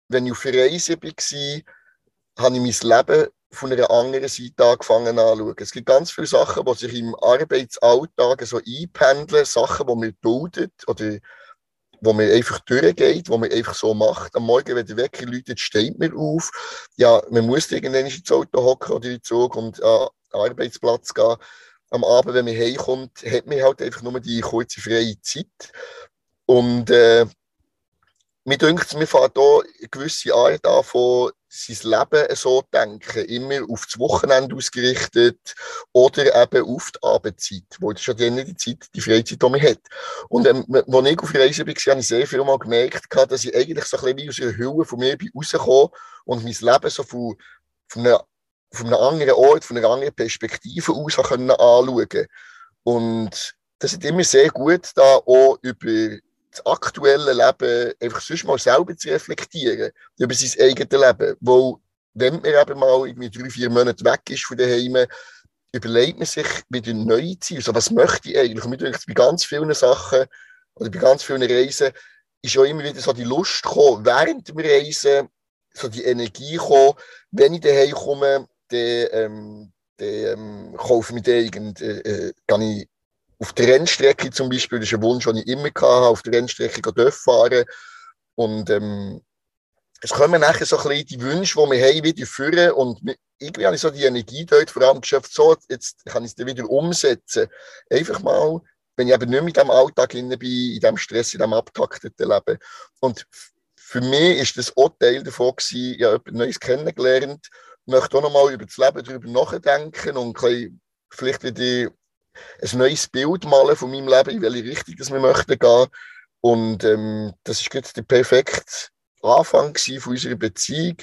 wenn 0.08 0.26
ich 0.26 0.32
auf 0.32 0.44
Reise 0.44 0.96
war, 1.00 2.44
habe 2.44 2.56
ich 2.56 2.82
mein 2.82 2.98
Leben 2.98 3.28
von 3.50 3.72
einer 3.72 3.90
anderen 3.90 4.28
Seite 4.28 4.64
angefangen 4.66 5.18
anzuschauen. 5.18 5.54
Es 5.58 5.72
gibt 5.72 5.86
ganz 5.86 6.10
viele 6.10 6.26
Sachen, 6.26 6.62
die 6.66 6.74
sich 6.74 6.94
im 6.94 7.14
Arbeitsalltag 7.14 8.42
so 8.42 8.58
einpendeln, 8.58 9.46
Sachen, 9.46 9.86
die 9.86 9.94
man 9.94 10.16
duldet 10.20 10.72
oder 10.86 11.18
wo 12.00 12.12
man 12.12 12.30
einfach 12.30 12.60
durchgeht, 12.60 13.28
wo 13.28 13.38
man 13.38 13.50
einfach 13.50 13.74
so 13.74 13.94
macht. 13.94 14.34
Am 14.36 14.44
Morgen, 14.44 14.76
wenn 14.76 14.86
der 14.86 14.96
Wecker 14.96 15.26
läutet, 15.26 15.60
steht 15.60 15.98
man 15.98 16.16
auf. 16.16 16.88
Ja, 16.96 17.22
man 17.30 17.46
muss 17.46 17.70
irgendwann 17.70 18.06
ins 18.06 18.30
Auto 18.30 18.62
hocken 18.62 18.92
oder 18.92 19.06
in 19.06 19.16
den 19.16 19.22
Zug 19.22 19.56
und 19.56 19.82
an 19.82 20.08
den 20.32 20.40
Arbeitsplatz 20.40 21.12
gehen. 21.14 21.36
Am 21.90 22.04
Abend, 22.04 22.34
wenn 22.34 22.44
man 22.44 22.54
heimkommt, 22.54 23.22
hat 23.24 23.46
man 23.46 23.62
halt 23.62 23.80
einfach 23.82 24.02
nur 24.02 24.20
die 24.20 24.40
kurze 24.40 24.80
freie 24.80 25.20
Zeit. 25.22 25.72
Und 26.46 26.90
äh, 26.90 27.26
mir 28.44 28.58
denkt, 28.58 28.94
mir 28.94 29.06
fährt 29.06 29.36
hier 29.36 29.62
eine 29.78 29.88
gewisse 29.88 30.34
Art 30.34 30.66
an 30.66 30.82
von 30.82 31.32
sein 31.48 31.90
Leben 31.90 32.36
so 32.36 32.62
denken, 32.72 33.24
immer 33.24 33.70
auf 33.70 33.86
das 33.86 33.98
Wochenende 33.98 34.54
ausgerichtet 34.54 35.54
oder 35.92 36.42
eben 36.42 36.64
auf 36.66 36.90
die 36.90 37.02
Abendzeit, 37.02 37.76
wo 37.80 37.92
das 37.92 38.04
dann 38.04 38.36
die 38.36 38.56
Zeit, 38.56 38.86
die 38.94 39.00
Freizeit, 39.00 39.42
die 39.42 39.48
man 39.48 39.62
hat. 39.62 39.80
Und 40.28 40.46
ähm, 40.46 40.64
als 40.68 41.06
ich 41.06 41.18
auf 41.18 41.34
Reise 41.34 41.66
war, 41.66 41.74
habe 41.74 42.00
ich 42.00 42.08
sehr 42.08 42.26
viel 42.26 42.44
mal 42.44 42.58
gemerkt, 42.58 43.06
dass 43.10 43.44
ich 43.44 43.54
eigentlich 43.54 43.84
so 43.84 43.96
ein 43.98 44.16
bisschen 44.16 44.30
aus 44.30 44.40
einer 44.40 44.56
Hülle 44.56 44.84
von 44.84 44.98
mir 44.98 45.16
bin 45.16 45.30
und 45.32 46.44
mein 46.44 46.56
Leben 46.60 46.90
so 46.90 47.02
von, 47.02 47.36
von, 47.88 48.06
einer, 48.06 48.24
von 48.72 48.86
einem 48.86 48.96
anderen 48.96 49.32
Ort, 49.32 49.64
von 49.64 49.78
einer 49.78 49.88
anderen 49.88 50.14
Perspektive 50.14 50.92
aus 50.92 51.18
anschauen 51.18 51.50
Und 52.82 53.54
das 53.78 53.92
ist 53.92 54.04
immer 54.04 54.24
sehr 54.24 54.50
gut, 54.50 54.90
da 54.94 55.16
auch 55.16 55.58
über 55.62 56.18
das 56.50 56.64
aktuelle 56.66 57.32
Leben 57.32 57.94
einfach 58.00 58.20
sonst 58.20 58.44
mal 58.44 58.58
selber 58.58 58.96
zu 58.96 59.08
reflektieren, 59.08 59.92
über 60.18 60.34
sein 60.34 60.60
eigenes 60.60 60.90
Leben. 60.90 61.36
Weil, 61.40 61.74
wenn 62.14 62.34
man 62.40 62.44
eben 62.44 62.78
mal 62.78 63.08
irgendwie 63.08 63.30
drei, 63.30 63.50
vier 63.50 63.70
Monate 63.70 64.04
weg 64.04 64.22
ist 64.30 64.44
von 64.44 64.56
daheim, 64.56 65.06
überlegt 65.72 66.18
man 66.18 66.26
sich 66.26 66.46
wieder 66.68 66.94
neue 66.94 67.38
Ziele. 67.38 67.58
Also, 67.60 67.74
was 67.74 67.90
möchte 67.90 68.30
ich 68.30 68.38
eigentlich? 68.38 68.64
Und 68.64 68.70
mir 68.70 68.76
denkt, 68.76 69.04
bei 69.06 69.14
ganz 69.14 69.44
vielen 69.44 69.72
Sachen 69.74 70.26
oder 70.74 70.90
bei 70.90 70.98
ganz 70.98 71.22
vielen 71.22 71.42
Reisen 71.42 71.92
ist 72.42 72.54
ja 72.54 72.64
immer 72.64 72.84
wieder 72.84 73.00
so 73.00 73.12
die 73.12 73.24
Lust 73.24 73.62
gekommen, 73.62 74.04
während 74.04 74.48
dem 74.48 74.58
Reisen, 74.58 75.28
so 75.74 75.88
die 75.88 76.04
Energie 76.04 76.52
gekommen, 76.52 76.94
wenn 77.30 77.54
ich 77.54 77.60
daheim 77.60 77.92
komme, 77.92 78.48
dann, 78.68 79.06
ähm, 79.12 79.72
ähm, 80.00 80.74
kaufe 80.76 81.10
ich 81.10 81.14
mir 81.14 81.22
dann 81.22 81.44
irgend, 81.44 81.80
äh, 81.80 81.98
äh, 82.00 82.32
kann 82.46 82.62
ich 82.62 82.88
auf 83.38 83.52
der 83.52 83.68
Rennstrecke 83.68 84.30
zum 84.30 84.48
Beispiel, 84.48 84.78
das 84.80 84.88
ist 84.88 84.94
ein 84.94 85.02
Wunsch, 85.02 85.24
den 85.24 85.36
ich 85.36 85.46
immer 85.46 85.68
hatte, 85.68 85.84
auf 85.84 86.22
der 86.22 86.34
Rennstrecke 86.34 87.12
fahren 87.12 87.64
Und 88.34 88.70
ähm, 88.70 89.20
es 90.00 90.10
kommen 90.10 90.40
nachher 90.40 90.66
so 90.66 90.78
ein 90.78 90.88
bisschen 90.88 91.06
die 91.06 91.20
Wünsche, 91.20 91.58
die 91.60 91.70
wir 91.70 91.86
haben, 91.86 92.04
wieder 92.04 92.26
führen. 92.26 92.72
Und 92.72 93.00
irgendwie 93.38 93.66
habe 93.66 93.76
ich 93.76 93.82
so 93.82 93.90
die 93.90 94.04
Energie 94.04 94.44
dort 94.44 94.70
vor 94.70 94.82
allem 94.82 95.00
geschafft, 95.00 95.32
so, 95.32 95.56
jetzt 95.68 96.04
kann 96.06 96.24
ich 96.24 96.32
es 96.36 96.46
wieder 96.46 96.68
umsetzen. 96.68 97.48
Einfach 97.90 98.20
mal, 98.20 98.60
wenn 98.96 99.08
ich 99.08 99.14
eben 99.14 99.30
nicht 99.30 99.40
mehr 99.40 99.48
in 99.48 99.54
diesem 99.54 99.70
Alltag 99.70 100.10
bin, 100.10 100.30
in 100.30 100.38
diesem 100.38 100.96
Stress, 100.96 101.32
in 101.32 101.38
diesem 101.38 101.52
abgetakteten 101.52 102.28
Leben. 102.28 102.58
Und 103.00 103.26
für 103.76 104.00
mich 104.00 104.38
ist 104.38 104.56
das 104.56 104.76
auch 104.76 104.90
Teil 104.98 105.22
davon 105.22 105.54
gewesen, 105.56 105.94
ich 105.96 106.02
habe 106.02 106.16
etwas 106.16 106.34
Neues 106.34 106.60
kennengelernt, 106.60 107.48
möchte 107.86 108.18
auch 108.18 108.22
nochmal 108.22 108.52
über 108.52 108.66
das 108.66 108.76
Leben 108.76 109.02
darüber 109.02 109.28
nachdenken 109.28 110.16
und 110.16 110.38
vielleicht 111.10 111.42
wieder 111.42 111.90
ein 112.62 112.78
neues 112.78 113.08
Bild 113.08 113.44
malen 113.44 113.76
von 113.76 113.90
meinem 113.90 114.08
Leben, 114.08 114.30
in 114.30 114.42
welche 114.42 114.64
Richtung 114.64 114.94
das 114.98 115.10
wir 115.10 115.20
möchten 115.20 115.58
gehen. 115.58 115.86
Und 116.40 116.84
ähm, 116.84 117.32
das 117.44 117.64
war 117.64 117.80
der 117.80 118.02
perfekte 118.02 118.88
Anfang 119.22 119.76
von 119.76 120.12
unserer 120.12 120.36
Beziehung, 120.36 120.96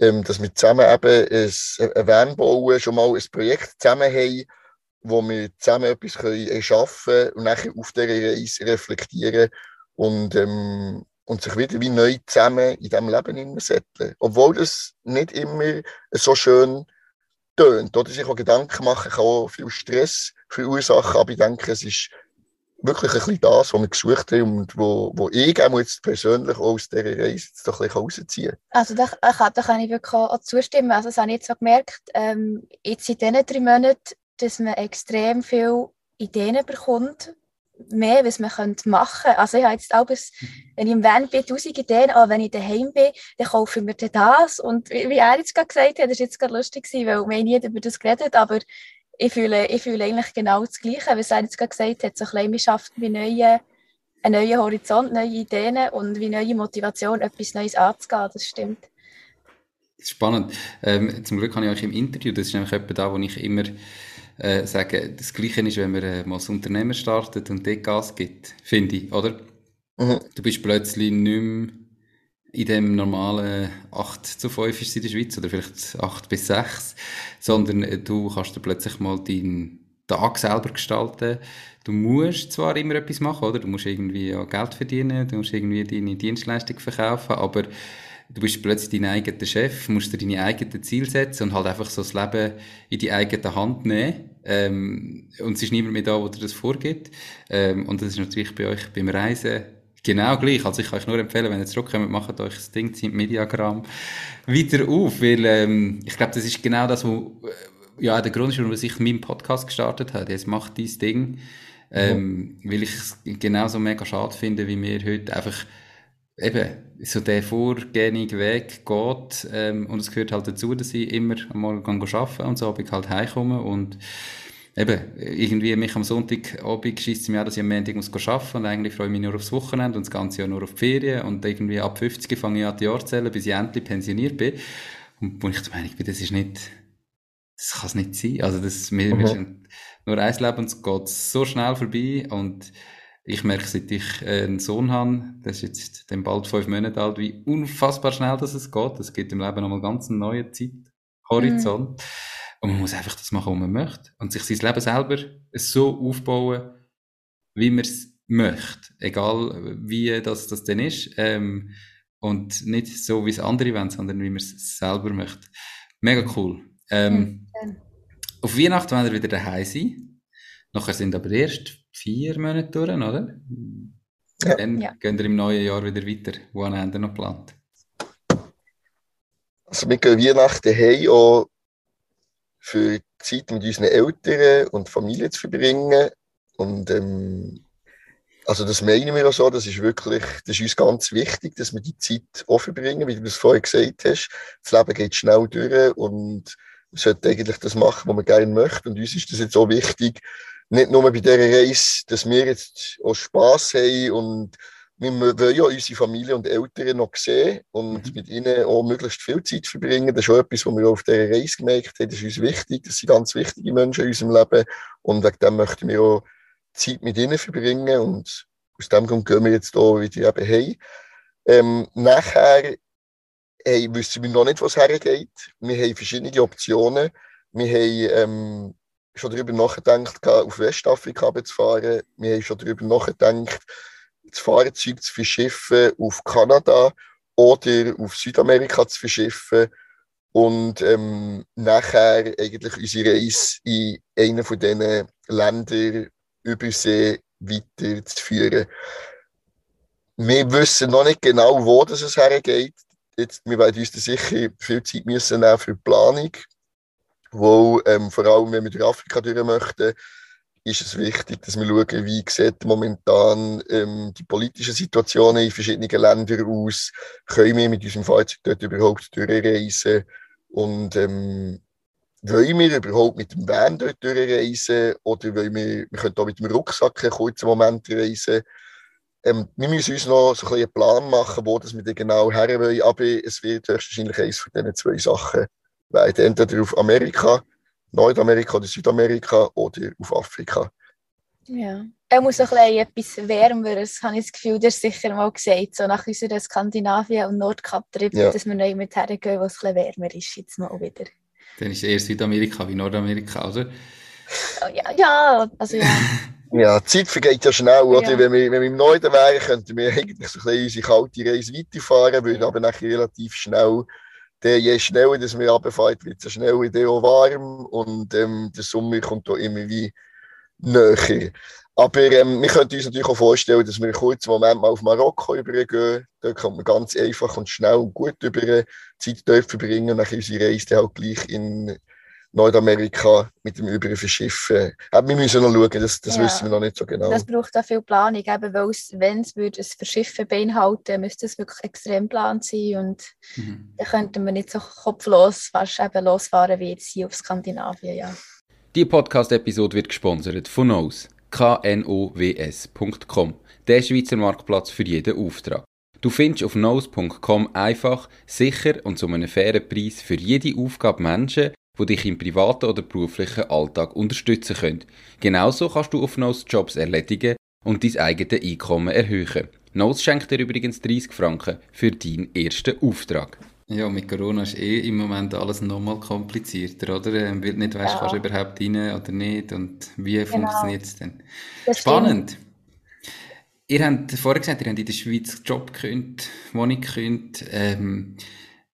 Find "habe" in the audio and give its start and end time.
31.18-31.28, 39.64-39.74, 61.56-61.66, 110.14-110.30, 144.90-145.24, 294.02-294.18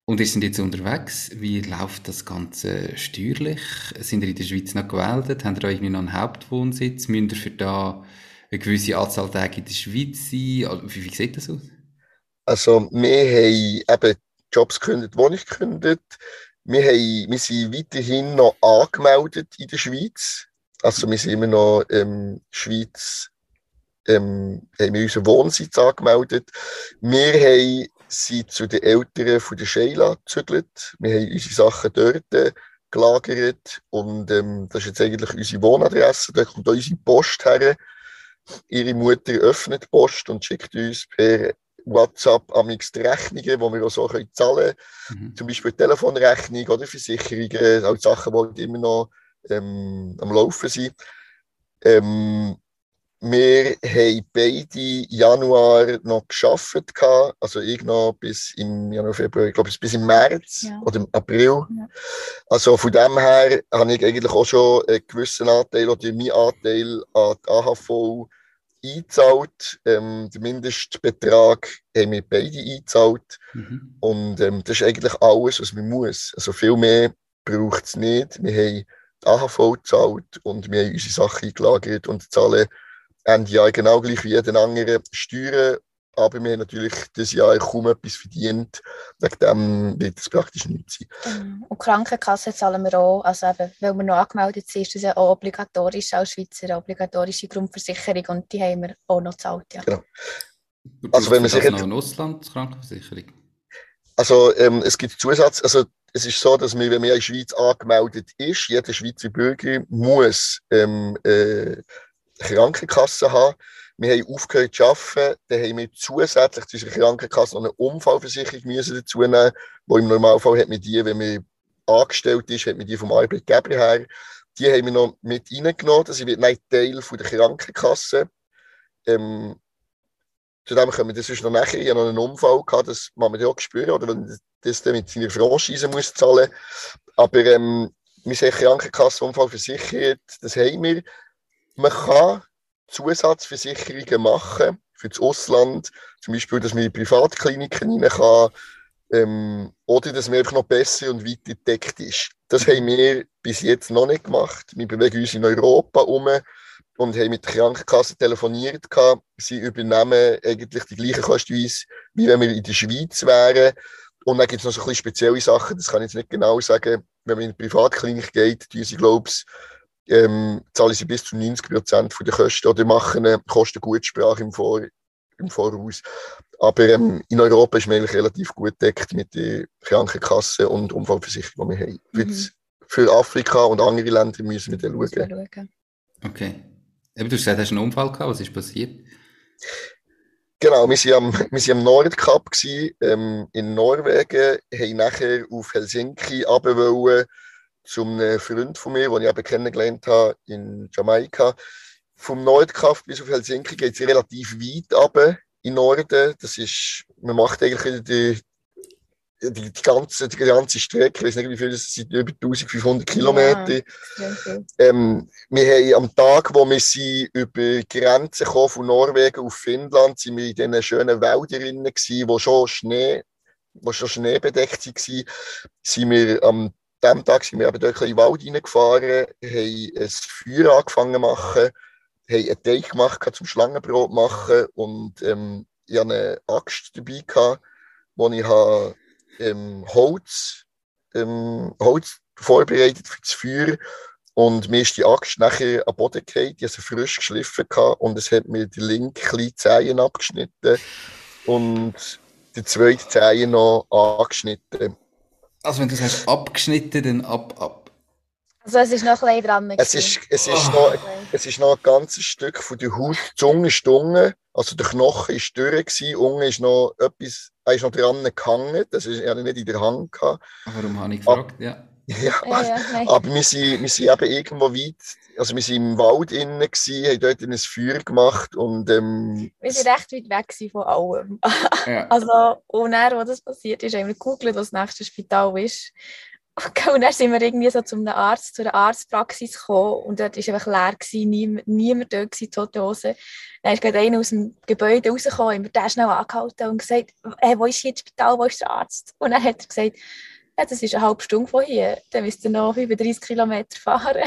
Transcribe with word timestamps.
und 0.07 0.21
ihr 0.21 0.27
seid 0.27 0.43
jetzt 0.43 0.59
unterwegs. 0.59 1.31
Wie 1.35 1.61
läuft 1.63 2.09
das 2.09 2.25
Ganze 2.25 2.97
steuerlich? 2.97 3.61
Sind 4.01 4.23
ihr 4.23 4.31
in 4.31 4.35
der 4.35 4.45
Schweiz 4.45 4.75
noch 4.75 4.89
gewählt? 4.89 5.45
Habt 5.45 5.63
ihr 5.63 5.71
irgendwie 5.71 5.91
noch 5.91 6.01
einen 6.01 6.13
Hauptwohnsitz? 6.13 7.09
Müsst 7.09 7.33
ihr 7.33 7.39
für 7.39 7.51
da 7.51 8.05
eine 8.51 8.59
gewisse 8.59 8.99
Anzahl 8.99 9.31
Tage 9.31 9.59
in 9.59 9.65
der 9.65 9.73
Schweiz 9.73 10.31
sein? 10.31 10.83
Wie, 10.91 11.05
wie 11.05 11.15
sieht 11.15 11.37
das 11.37 11.49
aus? 11.49 11.63
Also, 12.45 12.89
wir 12.93 13.83
haben 13.89 14.05
eben 14.05 14.19
Jobs 14.53 14.79
gekündigt, 14.79 15.17
Wohnung 15.17 15.39
gekündigt. 15.39 16.19
Wir, 16.65 16.83
haben, 16.83 17.31
wir 17.31 17.39
sind 17.39 17.75
weiterhin 17.75 18.35
noch 18.35 18.57
angemeldet 18.61 19.55
in 19.59 19.69
der 19.69 19.79
Schweiz. 19.79 20.47
Also, 20.83 21.11
wir 21.11 21.17
sind 21.17 21.33
immer 21.33 21.47
noch 21.47 21.83
in 21.89 22.35
der 22.35 22.41
Schweiz 22.51 23.31
ähm, 24.07 24.69
haben 24.79 24.95
wir 24.95 25.03
unseren 25.03 25.27
Wohnsitz 25.27 25.79
angemeldet. 25.79 26.51
Wir 27.01 27.33
haben 27.33 27.87
sind 28.15 28.51
zu 28.51 28.67
den 28.67 28.83
Eltern 28.83 29.41
von 29.41 29.57
der 29.57 29.67
Sheila 29.67 30.15
gezügelt. 30.15 30.97
Wir 30.99 31.15
haben 31.15 31.33
unsere 31.33 31.55
Sachen 31.55 31.91
dort 31.93 32.35
äh, 32.35 32.53
gelagert 32.91 33.83
und 33.91 34.31
ähm, 34.31 34.69
das 34.71 34.83
ist 34.83 34.87
jetzt 34.87 35.01
eigentlich 35.01 35.35
unsere 35.35 35.63
Wohnadresse. 35.63 36.33
Da 36.33 36.45
kommt 36.45 36.69
unsere 36.69 36.97
Post 36.97 37.45
her. 37.45 37.77
Ihre 38.69 38.95
Mutter 38.95 39.33
öffnet 39.33 39.85
die 39.85 39.89
Post 39.89 40.29
und 40.29 40.45
schickt 40.45 40.75
uns 40.75 41.07
per 41.09 41.55
WhatsApp 41.87 42.55
amix 42.57 42.93
die 42.93 43.01
Rechnungen, 43.01 43.43
die 43.43 43.59
wir 43.59 43.85
auch 43.85 43.91
so 43.91 44.07
können 44.07 44.29
zahlen 44.33 44.75
können. 45.09 45.29
Mhm. 45.29 45.37
Zum 45.37 45.47
Beispiel 45.47 45.73
Telefonrechnung 45.73 46.69
oder 46.69 46.87
Versicherungen, 46.87 47.85
auch 47.85 47.97
Sachen, 47.99 48.55
die 48.55 48.63
immer 48.63 48.79
noch 48.79 49.11
ähm, 49.51 50.17
am 50.21 50.33
Laufen 50.33 50.69
sind. 50.69 50.95
Ähm, 51.83 52.57
wir 53.31 53.77
haben 53.83 54.27
beide 54.33 55.07
Januar 55.09 55.99
noch 56.03 56.29
geschafft, 56.29 56.93
also 57.41 57.61
ich 57.61 57.83
noch 57.83 58.13
bis 58.13 58.53
im 58.57 58.93
Januar, 58.93 59.15
Februar, 59.15 59.47
ich 59.47 59.55
glaube 59.55 59.71
bis 59.81 59.95
im 59.95 60.05
März 60.05 60.63
ja. 60.63 60.81
oder 60.85 60.97
im 60.97 61.09
April. 61.13 61.65
Ja. 61.77 61.89
Also 62.49 62.77
von 62.77 62.93
dem 62.93 63.19
her 63.19 63.63
habe 63.73 63.95
ich 63.95 64.05
eigentlich 64.05 64.31
auch 64.31 64.45
schon 64.45 64.83
einen 64.87 65.07
gewissen 65.07 65.49
Anteil 65.49 65.89
oder 65.89 66.13
meinen 66.13 66.33
Anteil 66.33 67.03
an 67.15 67.37
die 67.43 67.51
AHV 67.51 68.29
eingezahlt. 68.85 69.81
Ähm, 69.87 70.29
den 70.33 70.43
Mindestbetrag 70.43 71.69
haben 71.97 72.13
wir 72.13 72.23
beide 72.23 72.59
eingezahlt. 72.59 73.39
Mhm. 73.55 73.97
Und 74.01 74.41
ähm, 74.41 74.63
das 74.65 74.81
ist 74.81 74.87
eigentlich 74.87 75.15
alles, 75.23 75.61
was 75.61 75.73
man 75.73 75.89
muss. 75.89 76.33
Also 76.37 76.53
viel 76.53 76.77
mehr 76.77 77.15
braucht 77.45 77.85
es 77.85 77.97
nicht. 77.97 78.43
Wir 78.43 78.53
haben 78.53 78.85
die 79.23 79.27
AHV 79.27 79.73
gezahlt 79.73 80.41
und 80.43 80.71
wir 80.71 80.85
haben 80.85 80.93
unsere 80.93 81.11
Sachen 81.11 81.49
eingelagert 81.49 82.07
und 82.07 82.31
zahlen 82.31 82.67
Ende 83.25 83.51
Jahr 83.51 83.73
genau 83.73 84.01
gleich 84.01 84.23
wie 84.25 84.31
jeden 84.31 84.57
anderen 84.57 85.03
Steuern. 85.11 85.79
Aber 86.17 86.43
wir 86.43 86.53
haben 86.53 86.61
natürlich 86.61 86.93
dieses 87.17 87.33
Jahr 87.33 87.59
kaum 87.59 87.89
etwas 87.89 88.15
verdient. 88.15 88.81
Wegen 89.19 89.39
dem 89.41 90.01
wird 90.01 90.19
es 90.19 90.31
praktisch 90.31 90.67
nichts 90.67 90.99
sein. 90.99 91.09
Genau. 91.25 91.67
Und 91.69 91.79
Krankenkasse 91.79 92.55
zahlen 92.55 92.85
wir 92.85 92.99
auch. 92.99 93.23
Also 93.23 93.47
eben, 93.47 93.73
weil 93.81 93.95
wir 93.95 94.05
noch 94.05 94.17
angemeldet 94.17 94.69
sind, 94.69 94.83
ist 94.83 94.95
das 94.95 95.03
ja 95.03 95.17
auch 95.17 95.33
obligatorisch 95.33 96.15
als 96.15 96.31
Schweizer, 96.31 96.67
eine 96.67 96.77
obligatorische 96.77 97.49
Grundversicherung. 97.49 98.25
Und 98.29 98.53
die 98.53 98.63
haben 98.63 98.83
wir 98.83 98.95
auch 99.09 99.21
noch 99.21 99.33
gezahlt. 99.33 99.67
Ja. 99.73 99.83
Genau. 99.83 100.05
Also 101.11 101.31
wenn 101.31 101.43
man 101.43 101.51
sich 101.51 101.69
noch 101.69 101.83
eine 101.83 101.95
Auslandskrankenversicherung? 101.95 103.33
Also 104.17 104.55
ähm, 104.57 104.83
es 104.85 104.97
gibt 104.97 105.19
Zusatz, 105.19 105.63
also 105.63 105.85
es 106.13 106.27
ist 106.27 106.41
so, 106.41 106.57
dass 106.57 106.75
man, 106.75 106.91
wenn 106.91 107.01
man 107.01 107.11
in 107.11 107.17
der 107.17 107.21
Schweiz 107.21 107.53
angemeldet 107.53 108.31
ist, 108.39 108.69
jeder 108.69 108.93
Schweizer 108.93 109.31
Bürger 109.31 109.83
muss 109.89 110.61
ähm, 110.71 111.19
äh, 111.25 111.83
Krankenkasse 112.39 113.31
haben. 113.31 113.57
Wir 113.97 114.13
haben 114.13 114.35
aufgehört 114.35 114.75
zu 114.75 114.85
arbeiten, 114.85 115.41
dann 115.49 115.63
haben 115.63 115.77
wir 115.79 115.93
zusätzlich 115.93 116.67
zu 116.67 116.77
unserer 116.77 116.91
Krankenkasse 116.91 117.55
noch 117.55 117.63
eine 117.63 117.73
Unfallversicherung 117.73 118.63
müssen 118.65 118.97
dazu 118.97 119.21
nehmen, 119.21 119.53
wo 119.87 119.99
im 119.99 120.09
Normalfall 120.09 120.59
hat 120.59 120.69
man 120.69 120.81
die, 120.81 121.05
wenn 121.05 121.19
man 121.19 121.47
angestellt 121.87 122.51
ist, 122.51 122.67
hat 122.67 122.77
man 122.77 122.87
die 122.87 122.97
vom 122.97 123.13
Arbeitgeber 123.13 123.75
her. 123.77 124.07
Die 124.59 124.71
haben 124.71 124.87
wir 124.87 124.93
noch 124.93 125.17
mit 125.23 125.49
reingenommen, 125.53 126.05
das 126.05 126.25
wird 126.25 126.43
ein 126.43 126.59
Teil 126.71 127.03
von 127.03 127.19
der 127.19 127.27
Krankenkasse. 127.29 128.29
Ähm, 129.07 129.57
Zudem 130.67 130.91
können 130.91 131.09
wir 131.09 131.15
das 131.15 131.43
noch 131.43 131.51
nachher, 131.51 131.79
ich 131.79 131.91
habe 131.91 132.01
noch 132.01 132.09
einen 132.09 132.19
Unfall 132.19 132.63
gehabt, 132.65 132.89
das 132.89 133.11
man 133.17 133.33
wir 133.33 133.49
auch 133.49 133.59
spüren, 133.59 133.91
oder 133.91 134.09
wenn 134.09 134.39
das 134.63 134.83
dann 134.83 134.95
mit 134.95 135.11
seiner 135.11 135.29
Franchise 135.29 135.89
muss 135.89 136.15
zahlen. 136.15 136.51
Aber 137.17 137.45
ähm, 137.45 137.95
wir 138.25 138.35
sind 138.35 138.55
Krankenkasse 138.55 139.25
Unfallversichert, 139.25 140.21
das 140.41 140.57
haben 140.57 140.83
wir. 140.83 141.03
Man 141.77 141.91
kann 141.91 142.43
Zusatzversicherungen 142.89 144.23
machen 144.23 144.79
für 144.93 145.09
das 145.09 145.21
Ausland, 145.21 145.91
zum 146.21 146.35
Beispiel, 146.35 146.61
dass 146.61 146.75
man 146.75 146.85
in 146.85 146.93
Privatkliniken 146.93 148.03
rein 148.03 148.11
kann, 148.11 148.51
ähm, 149.13 149.73
oder 149.87 150.13
dass 150.13 150.29
man 150.29 150.39
einfach 150.39 150.53
noch 150.53 150.63
besser 150.65 151.11
und 151.11 151.25
weiter 151.25 151.55
gedeckt 151.55 152.01
ist. 152.01 152.31
Das 152.49 152.67
haben 152.67 152.87
wir 152.87 153.25
bis 153.43 153.61
jetzt 153.61 153.91
noch 153.91 154.07
nicht 154.07 154.25
gemacht. 154.25 154.73
Wir 154.75 154.87
bewegen 154.87 155.21
uns 155.21 155.35
in 155.35 155.45
Europa 155.45 156.01
um 156.01 156.29
und 156.97 157.17
haben 157.17 157.31
mit 157.31 157.45
der 157.45 157.53
Krankenkasse 157.53 158.17
telefoniert. 158.17 158.87
Sie 159.37 159.59
übernehmen 159.59 160.39
eigentlich 160.45 160.85
die 160.85 160.97
gleichen 160.97 161.23
Kosten 161.23 161.55
wie 161.55 162.29
wenn 162.29 162.41
wir 162.41 162.53
in 162.53 162.63
der 162.63 162.73
Schweiz 162.73 163.25
wären. 163.25 163.75
Und 164.25 164.39
dann 164.39 164.47
gibt 164.47 164.61
es 164.61 164.65
noch 164.65 164.73
so 164.73 164.81
ein 164.81 164.87
bisschen 164.87 165.01
spezielle 165.01 165.41
Sachen, 165.41 165.77
das 165.77 165.89
kann 165.89 166.03
ich 166.03 166.07
jetzt 166.07 166.15
nicht 166.15 166.31
genau 166.31 166.59
sagen. 166.61 167.07
Wenn 167.25 167.37
man 167.37 167.45
in 167.45 167.51
eine 167.51 167.55
Privatklinik 167.55 168.33
geht, 168.33 168.73
die 168.73 168.85
sie, 168.85 168.97
glaube 168.97 169.29
ich, 169.29 169.45
ähm, 170.09 170.61
zahlen 170.73 170.95
sie 170.95 171.05
bis 171.05 171.25
zu 171.25 171.37
90 171.37 171.69
Prozent 171.69 172.15
der 172.21 172.33
Kosten 172.33 172.69
oder 172.69 172.85
machen 172.85 173.27
eine 173.27 173.41
Kostengutsprache 173.49 174.43
im, 174.43 174.53
Vor 174.53 174.83
im 175.39 175.49
Voraus. 175.49 176.03
Aber 176.59 176.89
ähm, 176.89 177.23
in 177.29 177.41
Europa 177.41 177.79
ist 177.79 177.87
man 177.87 177.97
eigentlich 177.97 178.15
relativ 178.15 178.55
gut 178.55 178.81
deckt 178.81 179.13
mit 179.13 179.35
der 179.35 179.67
Krankenkasse 179.81 180.69
und 180.69 180.93
Unfallversicherung, 180.93 181.71
die 181.71 181.79
wir 181.79 181.87
haben. 181.87 182.01
Mhm. 182.13 182.49
Für 182.87 183.13
Afrika 183.13 183.65
und 183.65 183.81
andere 183.81 184.09
Länder 184.09 184.43
müssen 184.45 184.71
wir 184.71 184.79
dann 184.79 184.93
schauen. 184.93 185.69
Okay. 186.25 186.65
Eben, 187.17 187.29
du 187.29 187.37
hast 187.37 187.43
gesagt, 187.43 187.59
du 187.59 187.63
hast 187.63 187.71
einen 187.71 187.81
Unfall 187.81 188.13
gehabt. 188.13 188.31
Was 188.31 188.41
ist 188.41 188.53
passiert? 188.53 189.05
Genau, 190.61 190.89
wir 190.89 190.97
waren 190.97 191.25
am, 191.25 191.33
wir 191.51 191.75
am 191.75 191.83
Nordkap 191.83 192.51
ähm, 193.01 193.49
in 193.53 193.75
Norwegen, 193.75 194.59
haben 194.73 194.97
nachher 194.97 195.45
auf 195.51 195.75
Helsinki 195.75 196.45
runter 196.45 197.27
einem 198.03 198.41
Freund 198.41 198.79
von 198.79 198.93
mir, 198.93 199.09
den 199.09 199.23
ich 199.23 199.29
eben 199.29 199.43
kennengelernt 199.43 200.07
habe 200.07 200.37
in 200.47 200.89
Jamaika. 200.93 201.55
vom 202.17 202.45
Nordkap 202.45 203.05
bis 203.07 203.21
auf 203.21 203.29
Helsinki 203.29 203.77
geht 203.77 203.95
es 203.95 204.07
relativ 204.07 204.57
weit 204.59 204.93
runter 204.93 205.39
in 205.63 205.75
Norden. 205.75 206.35
Das 206.41 206.59
ist, 206.59 207.05
man 207.21 207.37
macht 207.37 207.63
eigentlich 207.63 208.03
die, 208.03 208.41
die, 209.43 209.73
die, 209.73 209.83
ganze, 209.83 210.29
die 210.29 210.37
ganze 210.37 210.79
Strecke, 210.79 211.19
ich 211.19 211.25
weiß 211.25 211.37
nicht, 211.37 211.51
wie 211.51 211.57
viel 211.57 211.73
es 211.73 211.93
sind, 211.93 212.13
über 212.13 212.33
1500 212.33 213.07
Kilometer. 213.07 213.83
Ja, 214.19 214.59
ähm, 214.79 215.29
wir 215.51 215.95
haben 215.95 216.05
am 216.05 216.15
Tag, 216.15 216.55
wo 216.55 216.69
wir 216.69 216.81
sind, 216.81 217.31
über 217.33 217.83
die 217.83 217.87
Grenze 217.89 218.45
kommen, 218.45 218.69
von 218.69 218.87
Norwegen 218.87 219.41
auf 219.41 219.55
Finnland, 219.55 220.19
sind 220.19 220.37
wir 220.37 220.47
in 220.47 220.55
diesen 220.55 220.83
schönen 220.83 221.21
Wäldern 221.21 221.85
gewesen, 221.85 222.29
wo 222.29 222.39
schon 222.39 222.69
Schnee, 222.69 223.23
wo 223.75 223.93
schon 223.93 224.09
Schnee 224.09 224.39
bedeckt 224.39 224.87
waren, 224.87 225.25
sind 225.83 226.11
wir 226.11 226.43
am 226.43 226.73
dem 227.05 227.25
Tag 227.25 227.45
sind 227.45 227.59
wir 227.59 227.69
eben 227.69 227.79
dort 227.79 228.01
in 228.01 228.09
den 228.09 228.17
Wald 228.17 228.45
reingefahren, 228.45 229.27
haben 229.43 229.91
ein 229.97 230.09
Feuer 230.09 230.77
angefangen 230.79 231.15
zu 231.15 231.21
machen, 231.21 231.71
haben 232.31 232.49
einen 232.49 232.63
Teig 232.63 232.91
gemacht 232.91 233.37
zum 233.37 233.47
Schlangenbrot 233.47 234.11
machen 234.13 234.67
und 234.75 235.23
ähm, 235.23 235.67
ich 235.87 235.99
hatte 235.99 236.15
eine 236.15 236.41
Axt 236.47 236.93
dabei, 236.95 237.23
wo 238.17 238.31
ich 238.31 238.45
habe, 238.45 238.95
ähm, 239.39 239.85
Holz, 239.89 240.65
ähm, 241.15 241.75
Holz 241.81 242.19
vorbereitet 242.37 243.07
für 243.07 243.21
das 243.21 243.33
Feuer 243.33 243.77
und 244.35 244.69
mir 244.69 244.83
ist 244.83 244.97
die 244.97 245.05
Axt 245.05 245.39
nachher 245.39 245.87
am 245.87 245.95
Boden 245.95 246.25
gefallen, 246.25 246.57
die 246.57 246.65
hatte 246.65 246.83
frisch 246.83 247.17
geschliffen 247.17 247.67
gehabt, 247.69 248.01
und 248.01 248.19
es 248.19 248.33
hat 248.33 248.49
mir 248.49 248.67
die 248.67 248.81
linke 248.81 249.55
Zehen 249.55 250.01
abgeschnitten 250.01 250.79
und 251.47 252.19
die 252.57 252.65
zweite 252.65 253.09
Zehen 253.09 253.51
noch 253.51 253.87
angeschnitten. 253.91 254.97
Also 255.65 255.81
wenn 255.81 255.89
du 255.89 255.97
sagst 255.97 256.29
abgeschnitten, 256.29 257.03
dann 257.03 257.25
ab, 257.25 257.61
ab. 257.61 257.91
Also 258.65 258.79
es 258.79 258.93
ist 258.93 259.05
noch 259.05 259.23
ein 259.23 259.43
bisschen 259.43 259.43
dran. 259.45 259.71
Es 259.77 259.95
ist, 259.95 260.21
es, 260.31 260.47
ist 260.47 260.69
oh. 260.69 260.73
noch, 260.73 260.95
es 261.33 261.47
ist 261.47 261.59
noch 261.59 261.77
ein 261.77 261.83
ganzes 261.83 262.25
Stück 262.25 262.63
von 262.63 262.79
der 262.79 262.97
Haut. 262.97 263.17
Die 263.17 263.37
Zunge 263.37 263.69
ist 263.69 263.87
unten, 263.87 264.35
also 264.53 264.77
der 264.77 264.87
Knochen 264.87 265.35
ist 265.35 265.57
durch 265.57 265.85
gewesen, 265.87 266.17
unten 266.17 266.43
ist 266.43 266.61
noch 266.61 266.95
etwas, 266.99 267.51
er 267.65 267.75
ist 267.75 267.83
noch 267.83 267.91
dran 267.91 268.27
gehangen, 268.35 268.85
das 268.91 269.07
ist 269.07 269.21
er 269.21 269.35
nicht 269.35 269.57
in 269.57 269.67
der 269.67 269.81
Hand 269.81 270.13
gehabt. 270.13 270.43
Warum 270.67 271.01
habe 271.01 271.15
ich 271.15 271.21
gefragt, 271.21 271.53
Ab, 271.53 271.61
ja. 271.61 271.89
Ja, 272.23 272.43
ja, 272.47 272.63
ja 272.63 273.09
aber 273.09 273.33
wir 273.33 273.43
sind, 273.43 273.81
wir 273.81 273.89
sind 273.89 274.11
eben 274.11 274.31
irgendwo 274.31 274.73
weit, 274.73 274.97
also 275.39 275.55
wir 275.55 275.63
sind 275.63 275.77
im 275.77 275.99
Wald 275.99 276.33
innen 276.33 276.61
gewesen, 276.61 277.07
haben 277.07 277.21
dort 277.21 277.43
ein 277.43 277.59
Feuer 277.59 277.99
gemacht 278.01 278.57
und 278.57 278.91
ähm, 278.91 279.51
Wir 279.61 279.73
sind 279.73 279.87
recht 279.87 280.13
weit 280.13 280.29
weg 280.31 280.71
von 280.71 280.83
allem. 280.83 281.41
Ja. 281.87 282.07
Also, 282.09 282.63
und 282.67 282.93
dann, 282.93 283.13
als 283.13 283.29
das 283.29 283.41
passiert 283.43 283.83
ist, 283.83 283.95
haben 283.95 284.07
wir 284.07 284.15
gegoogelt, 284.15 284.55
was 284.55 284.71
das 284.71 284.81
nächste 284.81 285.05
Spital 285.05 285.59
ist. 285.59 285.93
Und 286.95 287.01
dann 287.01 287.13
sind 287.13 287.33
wir 287.33 287.43
irgendwie 287.43 287.69
so 287.69 287.83
zu 287.83 287.97
einem 287.97 288.09
Arzt, 288.09 288.55
zu 288.55 288.63
einer 288.63 288.75
Arztpraxis 288.75 289.59
gekommen 289.59 290.05
und 290.05 290.21
dort 290.21 290.37
war 290.37 290.55
einfach 290.55 290.67
leer, 290.69 290.97
gewesen, 290.97 291.31
niemand, 291.31 291.67
niemand 291.67 292.13
dort, 292.13 292.31
gewesen, 292.31 292.51
tote 292.53 292.81
Hose. 292.81 293.17
Dann 293.63 293.75
ist 293.75 293.83
gerade 293.83 293.99
einer 293.99 294.21
aus 294.21 294.31
dem 294.31 294.57
Gebäude 294.67 295.11
rausgekommen, 295.11 295.55
haben 295.55 295.65
wir 295.65 295.71
den 295.71 295.91
schnell 295.91 296.07
angehalten 296.07 296.69
und 296.69 296.79
gesagt, 296.79 297.11
hey, 297.39 297.59
wo 297.59 297.67
ist 297.67 297.79
hier 297.79 297.93
das 297.93 298.01
Spital, 298.01 298.39
wo 298.39 298.45
ist 298.45 298.61
der 298.61 298.71
Arzt? 298.71 299.15
Und 299.19 299.33
dann 299.33 299.43
hat 299.43 299.63
er 299.63 299.67
gesagt, 299.67 299.99
ja, 300.59 300.65
das 300.65 300.83
ist 300.83 300.95
eine 300.95 301.05
halbe 301.05 301.23
Stunde 301.23 301.49
von 301.51 301.65
hier, 301.65 302.01
dann 302.11 302.25
müsst 302.25 302.45
ihr 302.45 302.51
noch 302.51 302.77
über 302.77 302.97
30 302.97 303.21
Kilometer 303.21 303.79
fahren. 303.79 304.23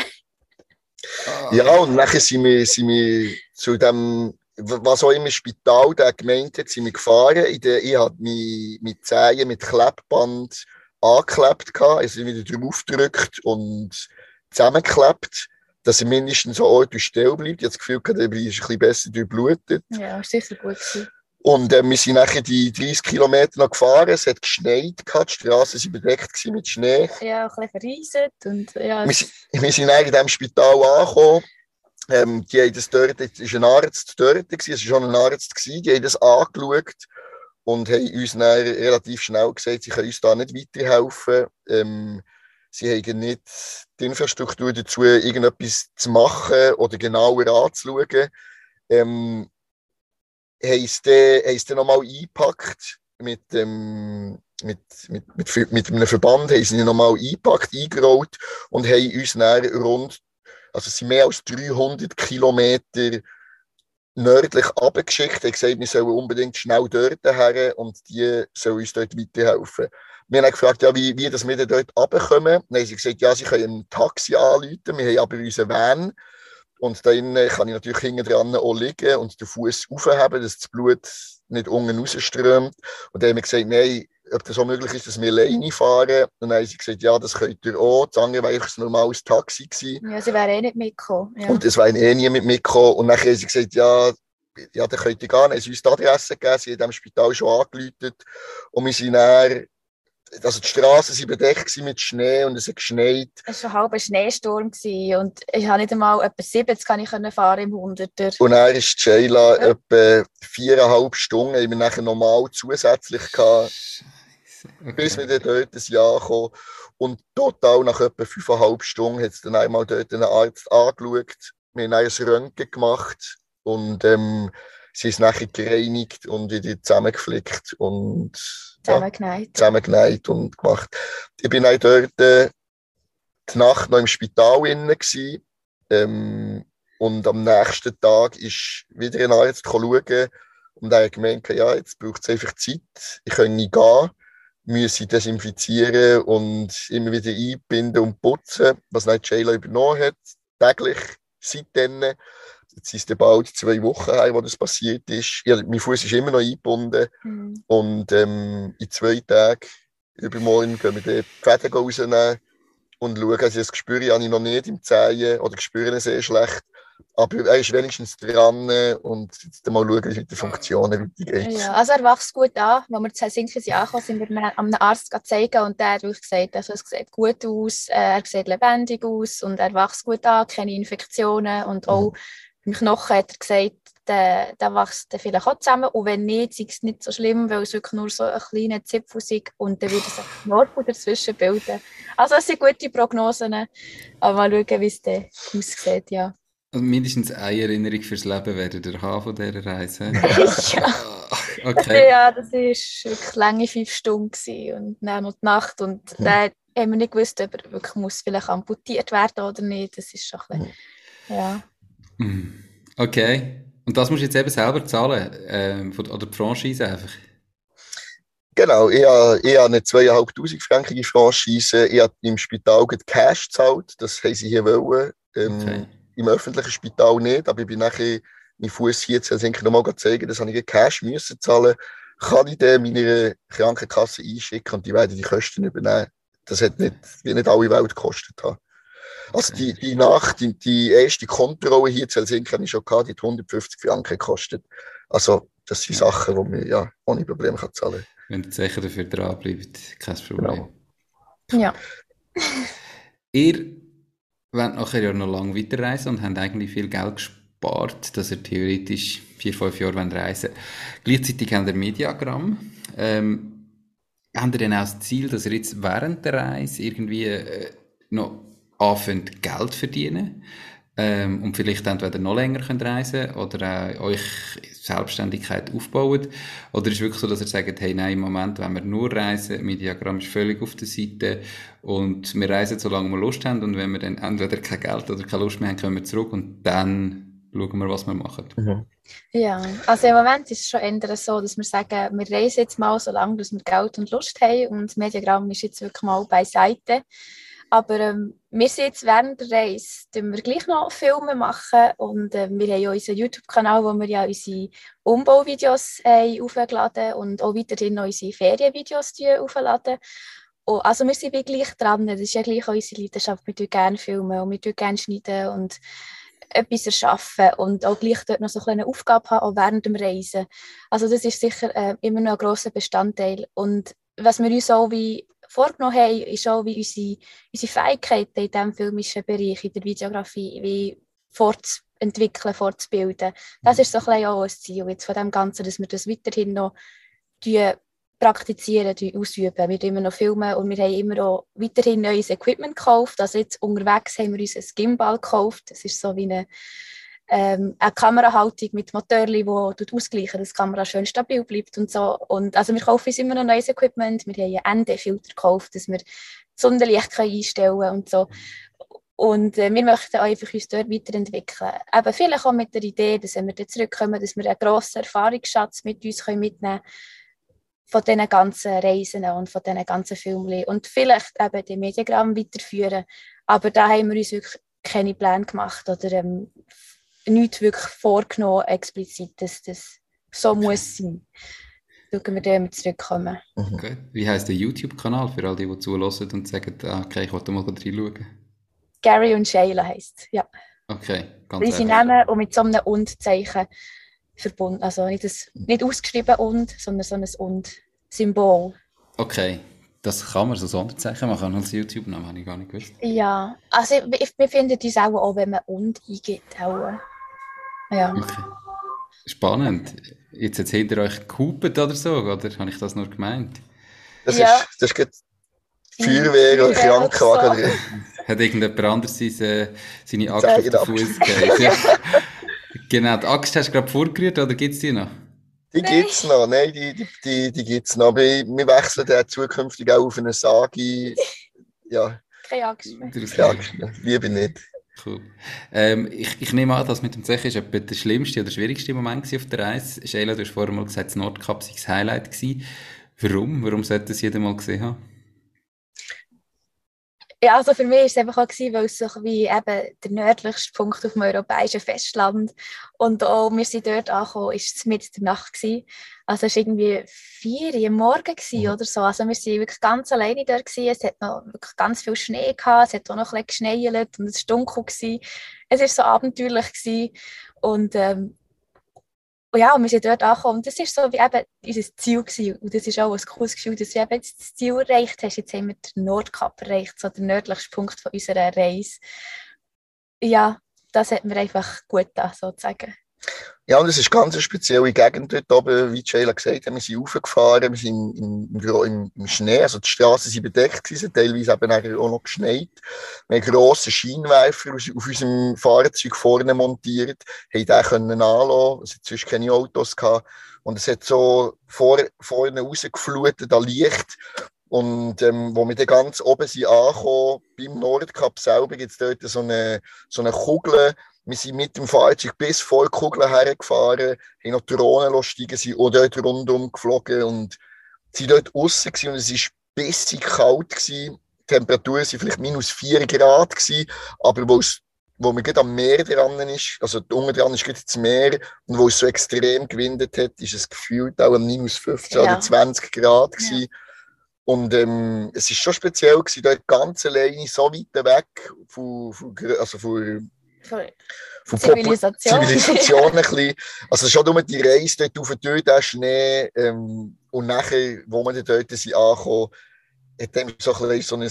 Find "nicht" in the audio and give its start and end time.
40.35-40.53, 43.19-43.41, 81.49-81.67, 90.61-90.75, 105.79-105.91, 143.55-143.71, 149.05-149.29, 164.39-164.67, 186.25-186.59, 186.83-187.01, 206.97-207.11, 209.63-209.97, 227.17-227.47, 236.79-236.95, 237.35-237.47, 395.05-395.23, 395.67-395.83, 402.55-402.71, 434.29-434.59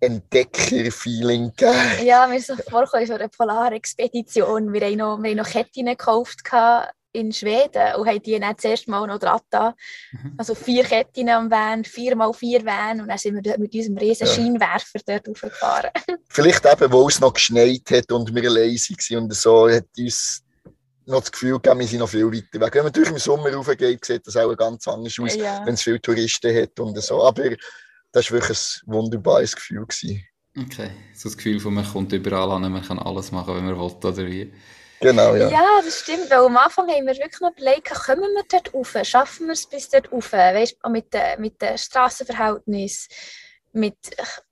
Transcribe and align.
Entdecker-Feeling 0.00 1.52
gegeben. 1.54 2.06
Ja, 2.06 2.30
wir 2.30 2.40
sind 2.40 2.62
vorgekommen 2.68 3.06
so 3.06 3.14
eine 3.14 3.28
Polarexpedition. 3.28 4.72
Wir 4.72 4.80
haben 4.80 4.96
noch, 4.96 5.22
wir 5.22 5.30
haben 5.30 5.36
noch 5.36 5.48
Ketten 5.48 5.86
gekauft 5.86 6.42
in 7.12 7.32
Schweden 7.32 7.96
und 7.96 8.06
haben 8.06 8.22
die 8.22 8.38
dann 8.38 8.56
zuerst 8.56 8.88
mal 8.88 9.06
noch 9.06 9.18
dran 9.18 9.40
mhm. 10.12 10.34
Also 10.38 10.54
vier 10.54 10.84
Ketten 10.84 11.28
am 11.28 11.50
Van, 11.50 11.84
vier 11.84 12.14
mal 12.16 12.32
vier 12.32 12.64
Van 12.64 13.00
und 13.00 13.08
dann 13.08 13.18
sind 13.18 13.34
wir 13.34 13.42
dort 13.42 13.58
mit 13.58 13.74
unserem 13.74 13.98
riesen 13.98 14.26
ja. 14.26 14.32
Scheinwerfer 14.32 15.00
dort 15.04 15.28
hochgefahren. 15.28 15.90
Vielleicht 16.28 16.64
eben, 16.64 16.92
wo 16.92 17.08
es 17.08 17.20
noch 17.20 17.32
geschneit 17.32 17.90
hat 17.90 18.12
und 18.12 18.34
wir 18.34 18.50
leise 18.50 18.94
waren 18.94 19.24
und 19.24 19.34
so, 19.34 19.68
hat 19.68 19.86
uns 19.98 20.42
noch 21.06 21.20
das 21.20 21.32
Gefühl 21.32 21.54
gegeben, 21.54 21.80
wir 21.80 21.86
sind 21.86 21.98
noch 21.98 22.08
viel 22.08 22.26
weiter 22.26 22.60
weg. 22.60 22.74
Wenn 22.74 22.84
man 22.84 22.92
durch 22.92 23.10
im 23.10 23.18
Sommer 23.18 23.52
raufgeht, 23.52 24.04
sieht 24.04 24.26
das 24.26 24.36
auch 24.36 24.54
ganz 24.54 24.86
anders 24.86 25.18
aus, 25.18 25.34
ja. 25.34 25.64
wenn 25.64 25.74
es 25.74 25.82
viele 25.82 26.00
Touristen 26.00 26.54
hat 26.54 26.78
und 26.78 27.00
so. 27.02 27.22
Aber 27.24 27.50
das 28.12 28.30
war 28.30 28.38
wirklich 28.38 28.58
ein 28.58 28.92
wunderbares 28.92 29.54
Gefühl. 29.54 29.84
Gewesen. 29.86 30.24
Okay, 30.58 30.90
so 31.14 31.28
das 31.28 31.36
Gefühl 31.36 31.60
von 31.60 31.74
man 31.74 31.86
kommt 31.86 32.12
überall 32.12 32.50
an, 32.50 32.70
man 32.70 32.82
kann 32.82 32.98
alles 32.98 33.30
machen, 33.30 33.54
wenn 33.56 33.64
man 33.64 33.76
will, 33.76 33.82
oder 33.82 34.26
wie? 34.26 34.52
Genau, 35.00 35.34
ja. 35.34 35.48
Ja, 35.48 35.80
das 35.82 36.00
stimmt. 36.00 36.30
Weil 36.30 36.40
am 36.40 36.56
Anfang 36.56 36.88
haben 36.88 37.06
wir 37.06 37.16
wirklich 37.16 37.40
noch 37.40 37.52
überlegt, 37.52 37.90
kommen 37.90 38.20
wir 38.20 38.44
dort 38.48 38.74
rauf? 38.74 38.96
Schaffen 39.02 39.46
wir 39.46 39.54
es 39.54 39.66
bis 39.66 39.88
dort 39.88 40.12
rauf? 40.12 40.32
Weißt 40.32 40.76
du, 40.82 40.90
mit 40.90 41.12
den 41.14 41.40
mit 41.40 41.60
de 41.60 41.76
Strassenverhältnissen? 41.78 43.08
Mit, 43.72 43.96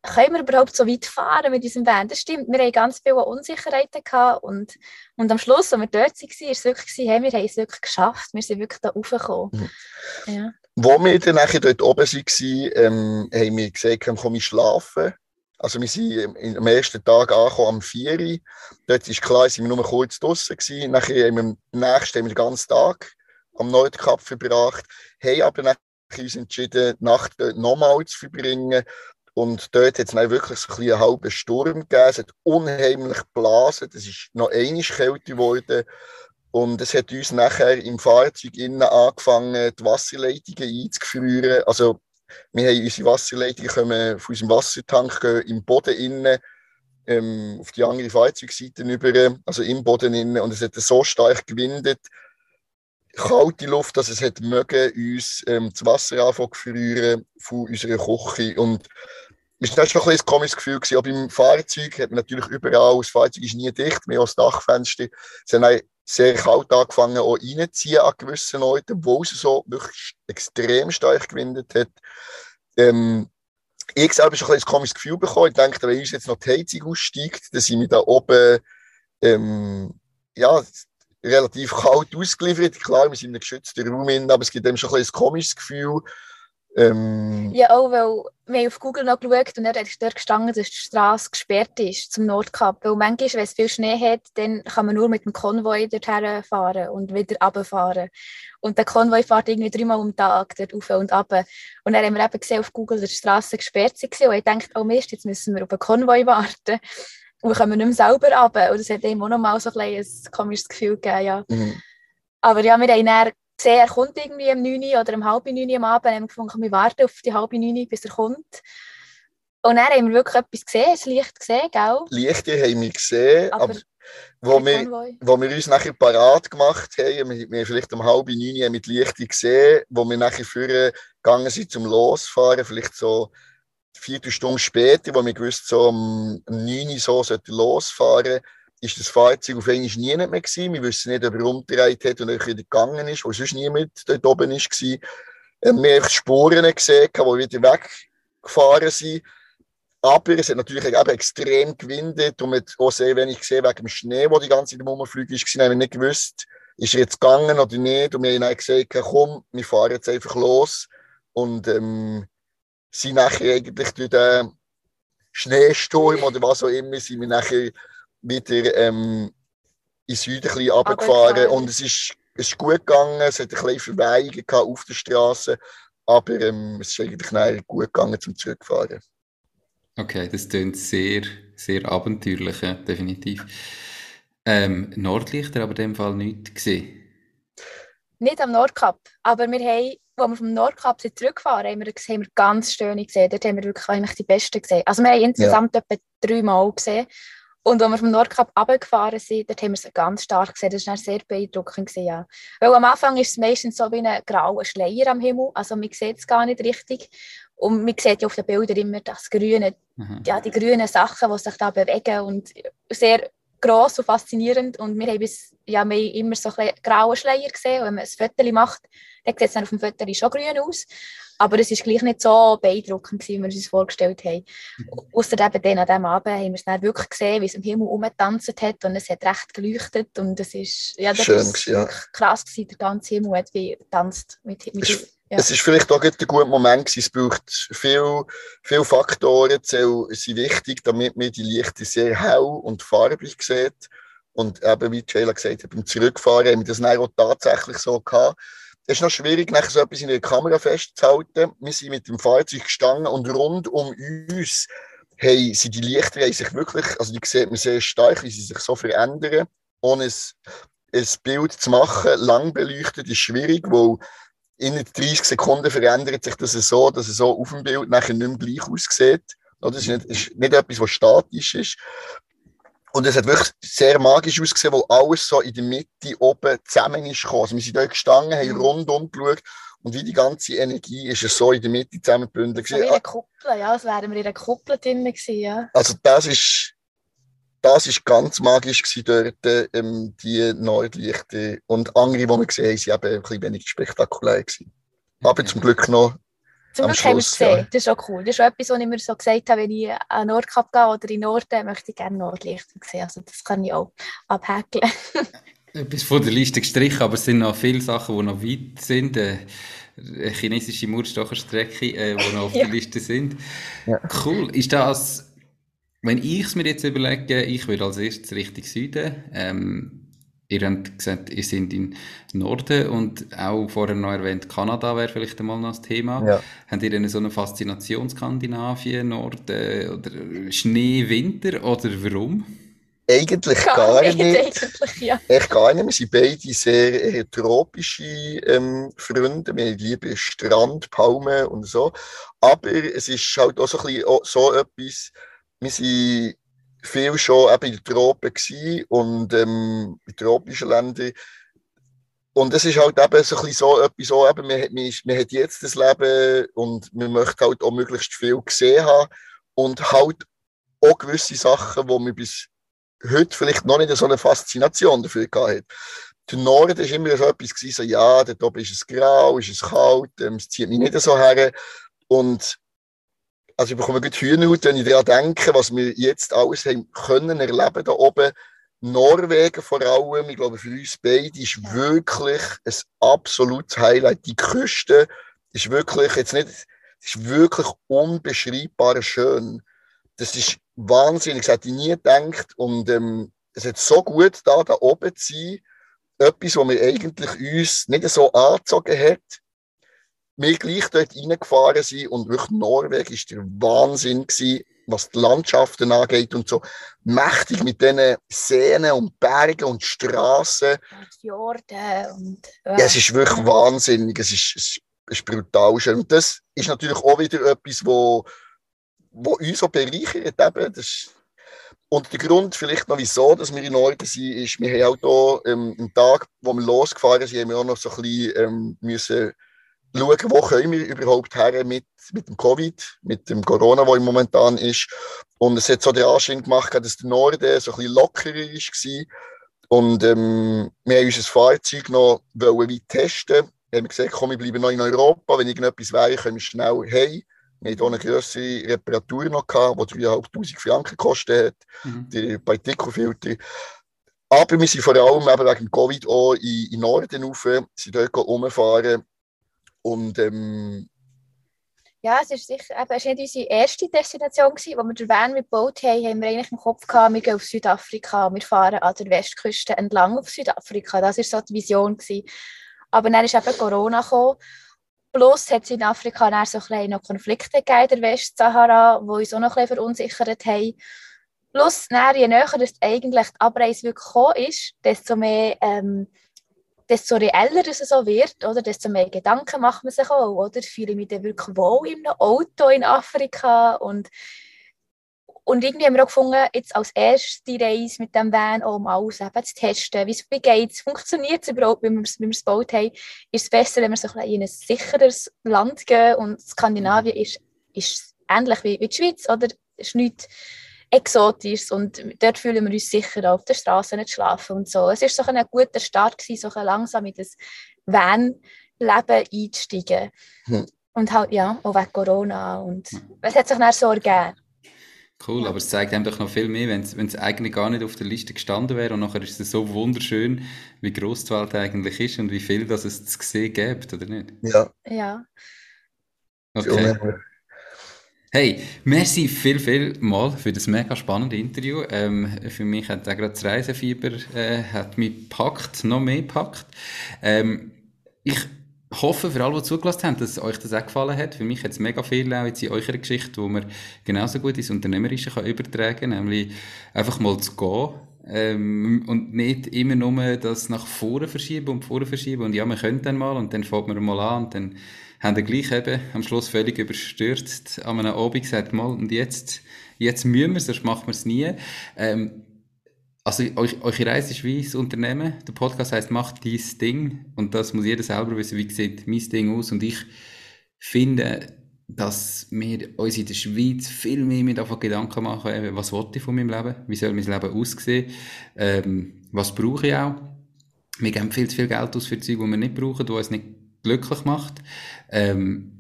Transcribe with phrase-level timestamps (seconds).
[0.03, 2.07] können wir überhaupt so weit fahren mit diesem Van?
[2.07, 4.74] Das stimmt, wir hatten ganz viele Unsicherheiten gehabt und,
[5.16, 7.80] und am Schluss, als wir dort waren, war es wirklich, hey, wir haben es wirklich
[7.80, 9.51] geschafft, wir sind wirklich da raufgekommen.
[10.26, 10.32] Mhm.
[10.32, 10.53] Ja.
[10.76, 15.14] Wo wir dann dort oben waren, ähm, haben wir gesagt, komm ich schlafen.
[15.59, 18.38] Also wir sind am ersten Tag angekommen, am 4 Uhr.
[18.86, 20.92] Dort ist klar, sind wir nur kurz draußen gewesen.
[20.92, 23.12] Nachher haben wir am nächsten haben wir den ganzen Tag
[23.56, 24.84] am Nordkap verbracht,
[25.22, 25.78] haben aber nachher
[26.16, 28.84] uns entschieden, die Nacht dort nochmal zu verbringen.
[29.34, 32.09] Und dort hat es dann wirklich so ein einen halben Sturm gegeben.
[32.09, 33.88] Es hat unheimlich geblasen.
[33.92, 35.84] Es ist noch einmal kälter geworden.
[36.50, 41.62] Und es hat uns nachher im Fahrzeug innen angefangen, die Wasserleitungen einzufrieren.
[41.66, 42.00] Also
[42.53, 46.39] wir haben unsere Wasserleitungen kommen von unserem Wassertank im Boden innen
[47.09, 50.43] ähm, auf die andere Fahrzeugseite über, also im Boden innen.
[50.43, 52.01] Und es hat so stark gewindet,
[53.14, 58.61] kalte Luft, dass es hat mögen, uns ähm, das Wasser anfangen von unserer Küche.
[58.61, 58.87] Und
[59.59, 60.79] es war schon ein, komisches Gefühl.
[60.79, 60.99] Gewesen.
[60.99, 65.09] Auch beim Fahrzeug hat man natürlich überall, das Fahrzeug ist nie dicht, mehr als Dachfenster.
[65.47, 70.90] Es haben sehr kalt angefangen auch reinziehen an gewissen Orten, wo es so wirklich extrem
[70.90, 71.90] stark gewindet hat.
[72.78, 73.28] Ähm,
[73.94, 75.48] ich selber schon ein, ein komisches Gefühl bekommen.
[75.48, 78.59] Ich denke, wenn uns jetzt noch die Heizung aussteigt, dann sind wir da oben
[79.20, 80.00] ähm,
[80.34, 80.62] ja,
[81.22, 82.82] relativ kalt ausgeliefert.
[82.82, 85.56] Klar, wir sind in einem geschützten Raum, aber es gibt eben schon ein, ein komisches
[85.56, 86.00] Gefühl.
[86.77, 90.55] Ähm, ja, auch weil wir haben auf Google noch geschaut und dann ist dort gestanden,
[90.55, 92.85] dass die Straße gesperrt ist zum Nordkap.
[92.85, 96.43] Weil manchmal, wenn es viel Schnee hat, dann kann man nur mit dem Konvoi dorthin
[96.45, 98.11] fahren und wieder runterfahren.
[98.61, 101.45] Und der Konvoi fährt irgendwie dreimal am Tag dort rauf und runter.
[101.85, 104.29] Und dann haben wir eben gesehen auf Google, dass die Straße gesperrt war.
[104.29, 106.79] Und ich dachte, oh Mist, jetzt müssen wir auf den Konvoi warten.
[107.41, 108.71] Und wir kommen nicht mehr selber runter.
[108.71, 111.25] Und das hat ihm auch noch mal so ein, ein komisches Gefühl gegeben.
[111.25, 111.45] Ja.
[111.49, 111.83] Mhm.
[112.41, 115.46] Aber ja, wir haben dann gesehen, er kommt irgendwie um 9 Uhr oder um halb
[115.46, 116.14] 9 Uhr am Abend.
[116.14, 118.62] haben wir gefunden, wir warten auf die halbe 9 Uhr, bis er kommt.
[119.62, 121.98] Und dann haben wir wirklich etwas gesehen, das Licht gesehen, gell?
[122.11, 123.74] Lichter haben wir gesehen, aber, aber
[124.40, 128.62] wo, wir, wo wir uns nachher parat gemacht haben, wir, wir vielleicht um halb 9
[128.62, 130.92] Uhr mit Lichter gesehen, wo wir nachher führen
[131.22, 133.30] gegangen sind zum Losfahren, vielleicht so
[133.96, 138.40] vier Stunden später, wo wir gewusst so um 9 Uhr so losfahren
[138.81, 140.72] ist das Fahrzeug auf einmal nie mehr gewesen.
[140.72, 144.24] Wir wissen nicht, ob er umgedreht hat und wieder gegangen ist, wo sonst niemand dort
[144.24, 144.59] oben war.
[145.61, 147.72] Wir haben Spuren gesehen, die wieder
[148.43, 149.22] weggefahren sind.
[150.01, 153.89] Aber es hat natürlich eben extrem gewindet und man auch sehr wenig gesehen wegen dem
[153.89, 155.55] Schnee, der die ganze Zeit im Umflug ist.
[155.55, 158.14] Wir haben nicht gewusst, ist er jetzt gegangen oder nicht.
[158.14, 160.89] Und wir haben dann gesagt, komm, wir fahren jetzt einfach los.
[161.33, 162.26] Und ähm,
[162.93, 164.53] sind nachher eigentlich durch den
[165.33, 167.70] Schneesturm oder was auch immer, sind wir nachher
[168.23, 169.31] wieder ähm,
[170.07, 171.47] in Süden ein bisschen runtergefahren.
[171.49, 175.59] Und es ist, es ist gut gegangen, es hat ein bisschen Verweigungen auf der Straße,
[176.07, 179.01] aber ähm, es ist eigentlich gut gegangen zum Zurückfahren.
[179.99, 181.23] Okay, das klingt sehr,
[181.57, 183.45] sehr abenteuerlich, ja, definitiv.
[184.45, 187.05] Ähm, Nordlichter, aber in dem Fall nicht gesehen.
[188.21, 192.29] Nicht am Nordkap, aber wir haben, als wir vom Nordkap zurückgefahren haben, wir, haben wir
[192.35, 193.29] ganz schön gesehen.
[193.29, 194.83] Dort haben wir wirklich eigentlich die Besten gesehen.
[194.87, 195.83] Also wir haben insgesamt ja.
[195.89, 197.07] etwa drei Mal gesehen.
[197.69, 200.71] Und als wir vom Nordkap runtergefahren sind, dort haben wir sie ganz stark gesehen.
[200.71, 201.95] Das war sehr beeindruckend.
[201.97, 202.27] Ja.
[202.61, 205.51] Weil am Anfang ist es meistens so wie ein grauer Schleier am Himmel.
[205.53, 207.11] Also man sieht es gar nicht richtig.
[207.57, 210.23] Und man sieht ja auf den Bildern immer das Grüne, mhm.
[210.25, 212.49] ja, die grünen Sachen, die sich da bewegen und
[212.91, 214.79] sehr gross und faszinierend.
[214.79, 216.51] Und wir haben, bis, ja, wir haben immer so
[216.83, 217.81] graue Schleier gesehen.
[217.81, 218.81] Und wenn man ein Foto macht,
[219.25, 220.87] dann sieht es dann auf dem Foto schon grün aus.
[221.39, 224.45] Aber es war gleich nicht so beeindruckend, wie wir uns das vorgestellt haben.
[224.78, 224.91] Mhm.
[225.12, 227.62] Außer eben dann an diesem Abend haben wir es dann wirklich gesehen, wie es im
[227.62, 230.18] Himmel umgetanzt hat und es hat recht geleuchtet.
[230.18, 231.89] Und es ist, ja, das Schön, ist ja.
[232.12, 235.36] krass gewesen, der ganze Himmel hat wie getanzt mit, mit ja.
[235.36, 237.01] Es ist vielleicht auch ein guter Moment gewesen.
[237.01, 238.24] Es braucht viele,
[238.62, 243.91] viele Faktoren, die sind wichtig, damit man die Lichter sehr hell und farbig sieht.
[244.32, 248.01] Und eben, wie Jayla gesagt hat, beim Zurückfahren haben wir das dann auch tatsächlich so
[248.01, 248.41] gehabt.
[248.91, 251.53] Es ist noch schwierig, nachher so etwas in der Kamera festzuhalten.
[251.61, 253.95] Wir sind mit dem Fahrzeug gestanden und rund um
[254.32, 254.66] uns
[255.18, 258.41] hey, sind die Lichter haben sich wirklich, also die sieht man sehr stark, wie sie
[258.41, 259.47] sich so verändern.
[259.82, 260.12] Ohne ein,
[260.95, 263.97] ein Bild zu machen, lang beleuchtet, ist schwierig, weil
[264.57, 268.26] in 30 Sekunden verändert sich das so, dass es so auf dem Bild nachher nicht
[268.26, 269.36] mehr gleich aussieht.
[269.61, 271.76] Das ist nicht, ist nicht etwas, was statisch ist.
[272.99, 277.07] Und es hat wirklich sehr magisch ausgesehen, wo alles so in der Mitte oben zusammen
[277.07, 277.42] ist gekommen.
[277.42, 278.61] Also wir sind dort gestanden, haben mhm.
[278.61, 279.40] rundum geschaut
[279.84, 282.68] und wie die ganze Energie ist so in der Mitte zusammengebündelt.
[282.68, 285.70] Wie in einer Kuppel, ja, als wären wir in einer Kuppel drin gewesen, ja.
[285.74, 286.74] Also das ist
[287.61, 291.59] das ist ganz magisch gewesen dort, ähm, die Nordlichter.
[291.66, 294.72] Und andere, die wir gesehen haben, waren eben ein bisschen weniger spektakulär gewesen.
[295.22, 296.16] Aber zum Glück noch
[296.79, 297.57] zum Glück haben wir es gesehen.
[297.59, 297.62] Ja.
[297.64, 298.24] Das ist auch cool.
[298.24, 300.87] Das ist auch etwas, was ich mir so gesagt habe, wenn ich an Nordkap gehe
[300.87, 303.03] oder in Norden, möchte ich gerne Nordlichter sehen.
[303.03, 303.93] Also das kann ich auch
[304.29, 304.91] abhäkeln.
[305.74, 309.16] Etwas von der Liste gestrichen, aber es sind noch viele Sachen, die noch weit sind.
[309.16, 309.39] Äh,
[309.97, 312.64] eine chinesische Murstocherstrecke, äh, die noch auf ja.
[312.64, 313.37] der Liste sind.
[313.87, 314.01] Ja.
[314.24, 314.55] Cool.
[314.55, 315.29] Ist das
[316.03, 319.24] wenn ich es mir jetzt überlege, ich würde als erstes Richtung Süden.
[319.33, 320.07] Ähm,
[320.49, 321.94] ihr habt gesagt, ihr seid im
[322.32, 326.26] Norden und auch vorher noch erwähnt, Kanada wäre vielleicht einmal noch das Thema.
[326.26, 326.42] Ja.
[326.68, 330.11] Habt ihr denn so eine Faszination Skandinavien, Norden oder
[330.51, 332.44] Schnee, Winter oder warum?
[333.11, 334.20] Eigentlich gar, gar nicht.
[334.20, 335.18] Eigentlich, ja.
[335.28, 335.86] Echt gar nicht.
[335.86, 339.57] Wir sind beide sehr tropische ähm, Freunde.
[339.57, 341.90] Wir lieben Strand, Palmen und so.
[342.40, 345.11] Aber es ist halt auch so, ein bisschen, so etwas,
[345.61, 346.34] wir waren
[346.83, 348.33] viel schon eben in den Tropen
[348.89, 351.12] und ähm, in tropischen Ländern.
[352.33, 355.33] Und es ist halt eben so, ein so etwas, so, eben, man, man, man hat
[355.33, 359.09] jetzt das Leben und man möchte halt auch möglichst viel gesehen haben
[359.55, 360.22] und halt
[360.81, 362.47] auch gewisse Sachen, wo man bis
[363.11, 365.64] heute vielleicht noch nicht so eine Faszination dafür gehabt hat.
[366.31, 369.49] Der Norden war immer so etwas, gewesen, so, ja, dort oben ist es grau, ist
[369.49, 371.53] es kalt, ähm, es zieht mich nicht so her.
[372.07, 372.59] Und
[373.59, 377.40] also ich bekomme gut Hühnerhaut, wenn ich daran denke, was wir jetzt alles haben können
[377.40, 378.30] erleben da oben.
[378.80, 384.24] Norwegen vor allem, ich glaube für uns beide, ist wirklich ein absolutes Highlight.
[384.26, 385.09] Die Küste
[385.52, 386.46] ist wirklich, jetzt nicht,
[387.00, 389.61] ist wirklich unbeschreibbar schön.
[390.18, 392.52] Das ist wahnsinnig, das hätte ich nie gedacht.
[392.56, 395.59] Und ähm, es hat so gut da, da oben zu sein.
[396.18, 399.40] Etwas, was wir eigentlich uns nicht so angezogen hat
[400.39, 405.93] wir gleich dort reingefahren sind und wirklich Norwegen ist der Wahnsinn gewesen, was die Landschaften
[405.93, 406.62] angeht und so
[407.05, 410.72] mächtig mit diesen Seen und Bergen und Straßen.
[410.72, 412.41] Und Fjorde und...
[412.64, 414.78] Ja, es ist wirklich wahnsinnig, es ist, es
[415.11, 415.97] ist brutal schön.
[415.97, 418.24] Und das ist natürlich auch wieder etwas, wo,
[419.11, 420.41] wo uns so bereichert.
[420.41, 420.72] Eben.
[420.72, 421.11] Das
[421.91, 425.41] und der Grund vielleicht noch, wieso dass wir in Norden sind, ist, wir haben auch
[425.43, 428.36] hier ähm, am Tag, wo wir losgefahren sind, haben wir auch noch so ein bisschen
[428.36, 429.32] ähm, müssen
[429.99, 434.59] schauen, wo können wir überhaupt her mit, mit dem Covid, mit dem Corona, wo momentan
[434.59, 434.88] ist.
[435.38, 439.05] Und es hat so den Anschein gemacht, dass der Norden so ein bisschen lockerer war.
[439.68, 443.49] Und ähm, wir haben unser Fahrzeug noch wollen testen.
[443.70, 445.38] Wir haben gesagt, komm, wir bleiben noch in Europa.
[445.38, 447.24] Wenn irgendetwas wäre, können wir schnell hey.
[447.61, 452.09] Wir hatten auch eine grössere Reparatur noch, gehabt, die 3'500 Franken gekostet hat, mhm.
[452.09, 453.34] die Partikelfilter.
[454.28, 458.16] Aber wir sind vor allem eben wegen Covid auch in, in Norden rauf, sind dort
[458.16, 459.05] rumfahren
[459.83, 460.89] und ähm,
[462.01, 465.09] ja, es ist sicher, eben, es war nicht unsere erste Destination, gewesen, wo wir den
[465.09, 468.79] Van gebaut haben, haben wir eigentlich im Kopf gehabt, wir gehen auf Südafrika wir fahren
[468.79, 471.01] an der Westküste entlang auf Südafrika.
[471.01, 471.97] Das war so die Vision.
[471.97, 472.22] Gewesen.
[472.91, 474.39] Aber dann ist eben Corona gekommen.
[475.12, 479.09] Plus hat es in Afrika dann so ein noch Konflikte gegeben in der Westsahara, die
[479.09, 480.74] uns auch noch ein bisschen verunsichert haben.
[481.53, 486.07] Plus, dann, je näher das eigentlich die Abreise wirklich gekommen ist, desto mehr, ähm,
[486.89, 488.62] desto reeller es so wird, oder?
[488.62, 490.62] desto mehr Gedanken macht man sich auch, oder?
[490.62, 494.09] Fühle ich mich dann wirklich wohl in einem Auto in Afrika und
[495.45, 498.97] und irgendwie haben wir auch gefunden, jetzt als erste Reise mit dem Van auch mal
[498.97, 502.91] aus, eben zu testen, wie, geht es, funktioniert es überhaupt, wie wir es gebaut haben,
[503.32, 507.41] ist es besser, wenn wir so ein in ein sicheres Land gehen und Skandinavien ist,
[507.72, 509.49] ist ähnlich wie, wie die Schweiz, oder?
[509.78, 510.28] Es ist nichts
[510.91, 514.91] exotisch und dort fühlen wir uns sicher, auf der Straße nicht schlafen und so.
[514.91, 517.36] Es war so ein guter Start, gewesen, so langsam in das
[517.86, 520.11] Van-Leben einzusteigen.
[520.45, 520.66] Hm.
[520.93, 522.89] Und halt, ja, auch wegen Corona und
[523.22, 524.34] es hat sich dann so ergeben.
[525.26, 527.97] Cool, aber es zeigt einem doch noch viel mehr, wenn es eigentlich gar nicht auf
[527.97, 530.45] der Liste gestanden wäre und nachher ist es so wunderschön,
[530.80, 534.07] wie groß die Welt eigentlich ist und wie viel das es zu sehen gibt, oder
[534.07, 534.32] nicht?
[534.43, 534.72] Ja.
[534.86, 535.24] Ja.
[536.55, 536.97] Okay.
[538.31, 541.83] Hey, merci viel, viel mal für das mega spannende Interview.
[541.91, 546.66] Ähm, für mich hat auch gerade das Reisefieber äh, hat mich gepackt, noch mehr gepackt.
[547.22, 547.70] Ähm,
[548.24, 548.39] ich
[548.93, 551.37] hoffe für alle, die zugelassen haben, dass euch das auch gefallen hat.
[551.37, 553.64] Für mich hat es mega viel auch jetzt in eurer Geschichte, wo man
[554.05, 556.53] genauso gut ins Unternehmerische kann übertragen kann, nämlich
[556.93, 557.95] einfach mal zu gehen.
[558.26, 562.76] Ähm, und nicht immer nur das nach vorne verschieben und vorne verschieben und ja, man
[562.76, 564.74] könnte dann mal und dann fängt man mal an und dann
[565.21, 569.62] haben wir gleich eben am Schluss völlig überstürzt an einem Abend gesagt, mal und jetzt,
[569.99, 571.51] jetzt müssen wir, sonst machen wir es nie.
[571.97, 572.43] Ähm,
[573.25, 575.35] also euch, eure Reise ist wie das Unternehmen.
[575.47, 579.29] Der Podcast heißt Macht dein Ding und das muss jeder selber wissen, wie sieht mein
[579.29, 579.99] Ding aus und ich
[580.79, 581.55] finde,
[581.89, 586.19] dass wir uns in der Schweiz viel mehr mit davon Gedanken machen, eben, was wollte
[586.19, 588.11] ich von meinem Leben, wie soll mein Leben aussehen,
[588.57, 590.14] ähm, was brauche ich auch.
[590.99, 593.31] Wir geben viel zu viel Geld aus für Dinge, die wir nicht brauchen, die uns
[593.31, 593.45] nicht
[593.89, 594.62] glücklich macht.
[595.11, 595.78] Ähm,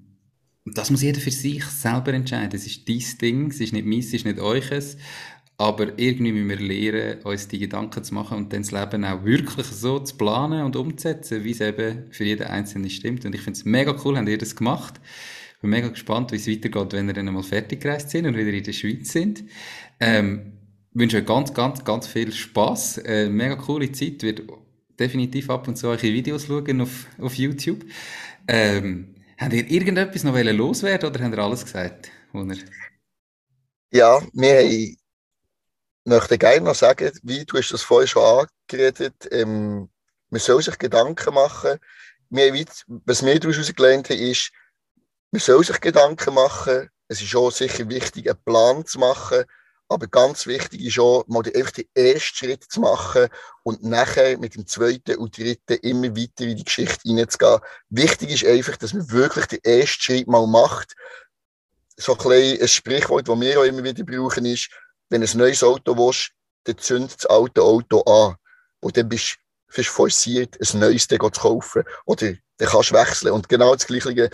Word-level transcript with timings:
das 0.74 0.90
muss 0.90 1.02
jeder 1.02 1.20
für 1.20 1.30
sich 1.30 1.64
selber 1.64 2.12
entscheiden. 2.12 2.54
Es 2.54 2.66
ist 2.66 2.88
dein 2.88 3.18
Ding, 3.20 3.50
es 3.50 3.60
ist 3.60 3.72
nicht 3.72 3.86
meins, 3.86 4.06
es 4.06 4.14
ist 4.14 4.26
nicht 4.26 4.40
euches. 4.40 4.96
Aber 5.60 5.98
irgendwie 5.98 6.32
müssen 6.32 6.48
wir 6.48 6.60
lernen, 6.60 7.22
uns 7.22 7.48
die 7.48 7.58
Gedanken 7.58 8.04
zu 8.04 8.14
machen 8.14 8.38
und 8.38 8.52
dann 8.52 8.62
das 8.62 8.70
Leben 8.70 9.04
auch 9.04 9.24
wirklich 9.24 9.66
so 9.66 9.98
zu 9.98 10.16
planen 10.16 10.62
und 10.62 10.76
umzusetzen, 10.76 11.42
wie 11.42 11.50
es 11.50 11.60
eben 11.60 12.04
für 12.12 12.24
jeden 12.24 12.46
Einzelnen 12.46 12.88
stimmt. 12.90 13.24
Und 13.24 13.34
ich 13.34 13.40
finde 13.40 13.58
es 13.58 13.64
mega 13.64 13.96
cool, 14.04 14.16
habt 14.16 14.28
ihr 14.28 14.38
das 14.38 14.54
gemacht. 14.54 15.00
Ich 15.56 15.60
bin 15.60 15.70
mega 15.70 15.88
gespannt, 15.88 16.30
wie 16.30 16.36
es 16.36 16.46
weitergeht, 16.46 16.92
wenn 16.92 17.08
ihr 17.08 17.14
dann 17.14 17.26
einmal 17.26 17.42
fertig 17.42 17.80
gereist 17.80 18.10
sind 18.10 18.26
und 18.26 18.36
wieder 18.36 18.52
in 18.52 18.62
der 18.62 18.72
Schweiz 18.72 19.10
sind. 19.10 19.42
Ähm, 19.98 20.52
ich 20.92 21.00
wünsche 21.00 21.16
euch 21.16 21.26
ganz, 21.26 21.52
ganz, 21.52 21.84
ganz 21.84 22.06
viel 22.06 22.30
Spaß. 22.30 22.98
Äh, 22.98 23.28
mega 23.28 23.56
coole 23.56 23.90
Zeit. 23.90 24.22
Wird 24.22 24.42
definitiv 24.98 25.50
ab 25.50 25.68
und 25.68 25.76
zu 25.76 25.88
eure 25.88 26.02
Videos 26.02 26.46
schauen 26.46 26.80
auf, 26.80 27.06
auf 27.18 27.34
YouTube. 27.34 27.84
Ähm, 28.46 29.14
habt 29.38 29.52
ihr 29.52 29.70
irgendetwas 29.70 30.24
noch 30.24 30.34
loswerden 30.36 31.10
oder 31.10 31.24
habt 31.24 31.34
ihr 31.34 31.38
alles 31.38 31.64
gesagt? 31.64 32.10
Ja, 33.90 34.20
wir 34.32 34.58
haben 34.58 34.96
möchte 36.08 36.38
gerne 36.38 36.62
noch 36.62 36.74
sagen, 36.74 37.12
wie 37.22 37.44
du 37.44 37.58
hast 37.58 37.70
das 37.70 37.82
vorhin 37.82 38.08
schon 38.08 38.46
angeredet, 38.70 39.28
ähm, 39.30 39.90
man 40.30 40.40
soll 40.40 40.62
sich 40.62 40.78
Gedanken 40.78 41.34
machen. 41.34 41.78
Wir, 42.30 42.52
was 43.06 43.24
wir 43.24 43.40
daraus 43.40 43.74
gelernt 43.74 44.10
haben, 44.10 44.18
ist, 44.18 44.50
man 45.30 45.40
soll 45.40 45.64
sich 45.64 45.80
Gedanken 45.80 46.34
machen. 46.34 46.90
Es 47.08 47.22
ist 47.22 47.34
auch 47.36 47.50
sicher 47.50 47.88
wichtig, 47.88 48.28
einen 48.28 48.42
Plan 48.44 48.84
zu 48.84 48.98
machen. 48.98 49.44
Aber 49.88 50.06
ganz 50.06 50.46
wichtig 50.46 50.84
ist 50.84 50.98
auch, 50.98 51.26
mal 51.28 51.42
einfach 51.46 51.70
den 51.72 51.86
ersten 51.94 52.36
Schritt 52.36 52.64
zu 52.64 52.80
machen 52.80 53.28
und 53.62 53.82
nachher 53.82 54.36
mit 54.36 54.54
dem 54.54 54.66
zweiten 54.66 55.16
und 55.16 55.36
dritten 55.36 55.78
immer 55.82 56.14
weiter 56.14 56.44
in 56.44 56.56
die 56.56 56.64
Geschichte 56.64 57.00
hineinzugehen. 57.04 57.60
Wichtig 57.88 58.30
ist 58.30 58.44
einfach, 58.44 58.76
dass 58.76 58.92
man 58.92 59.10
wirklich 59.10 59.46
den 59.46 59.64
ersten 59.64 60.02
Schritt 60.02 60.28
mal 60.28 60.46
macht. 60.46 60.94
So 61.96 62.16
ein, 62.18 62.60
ein 62.60 62.68
Sprichwort, 62.68 63.28
das 63.28 63.40
wir 63.40 63.60
auch 63.60 63.64
immer 63.64 63.82
wieder 63.82 64.04
brauchen, 64.04 64.44
ist, 64.44 64.70
wenn 65.08 65.22
du 65.22 65.26
ein 65.26 65.38
neues 65.38 65.62
Auto 65.64 65.96
willst, 65.96 66.32
dann 66.64 66.78
zündet 66.78 67.16
das 67.16 67.26
alte 67.26 67.62
Auto 67.62 68.02
an. 68.02 68.36
Und 68.80 68.96
dann 68.96 69.08
bist 69.08 69.38
du 69.74 69.82
forciert, 69.84 70.58
ein 70.60 70.80
neues 70.80 71.08
zu 71.08 71.16
kaufen. 71.16 71.82
Oder 72.04 72.34
dann 72.58 72.68
kannst 72.68 72.90
du 72.90 72.94
wechseln. 72.94 73.32
Und 73.32 73.48
genau 73.48 73.74
das 73.74 73.86
Gleiche 73.86 74.30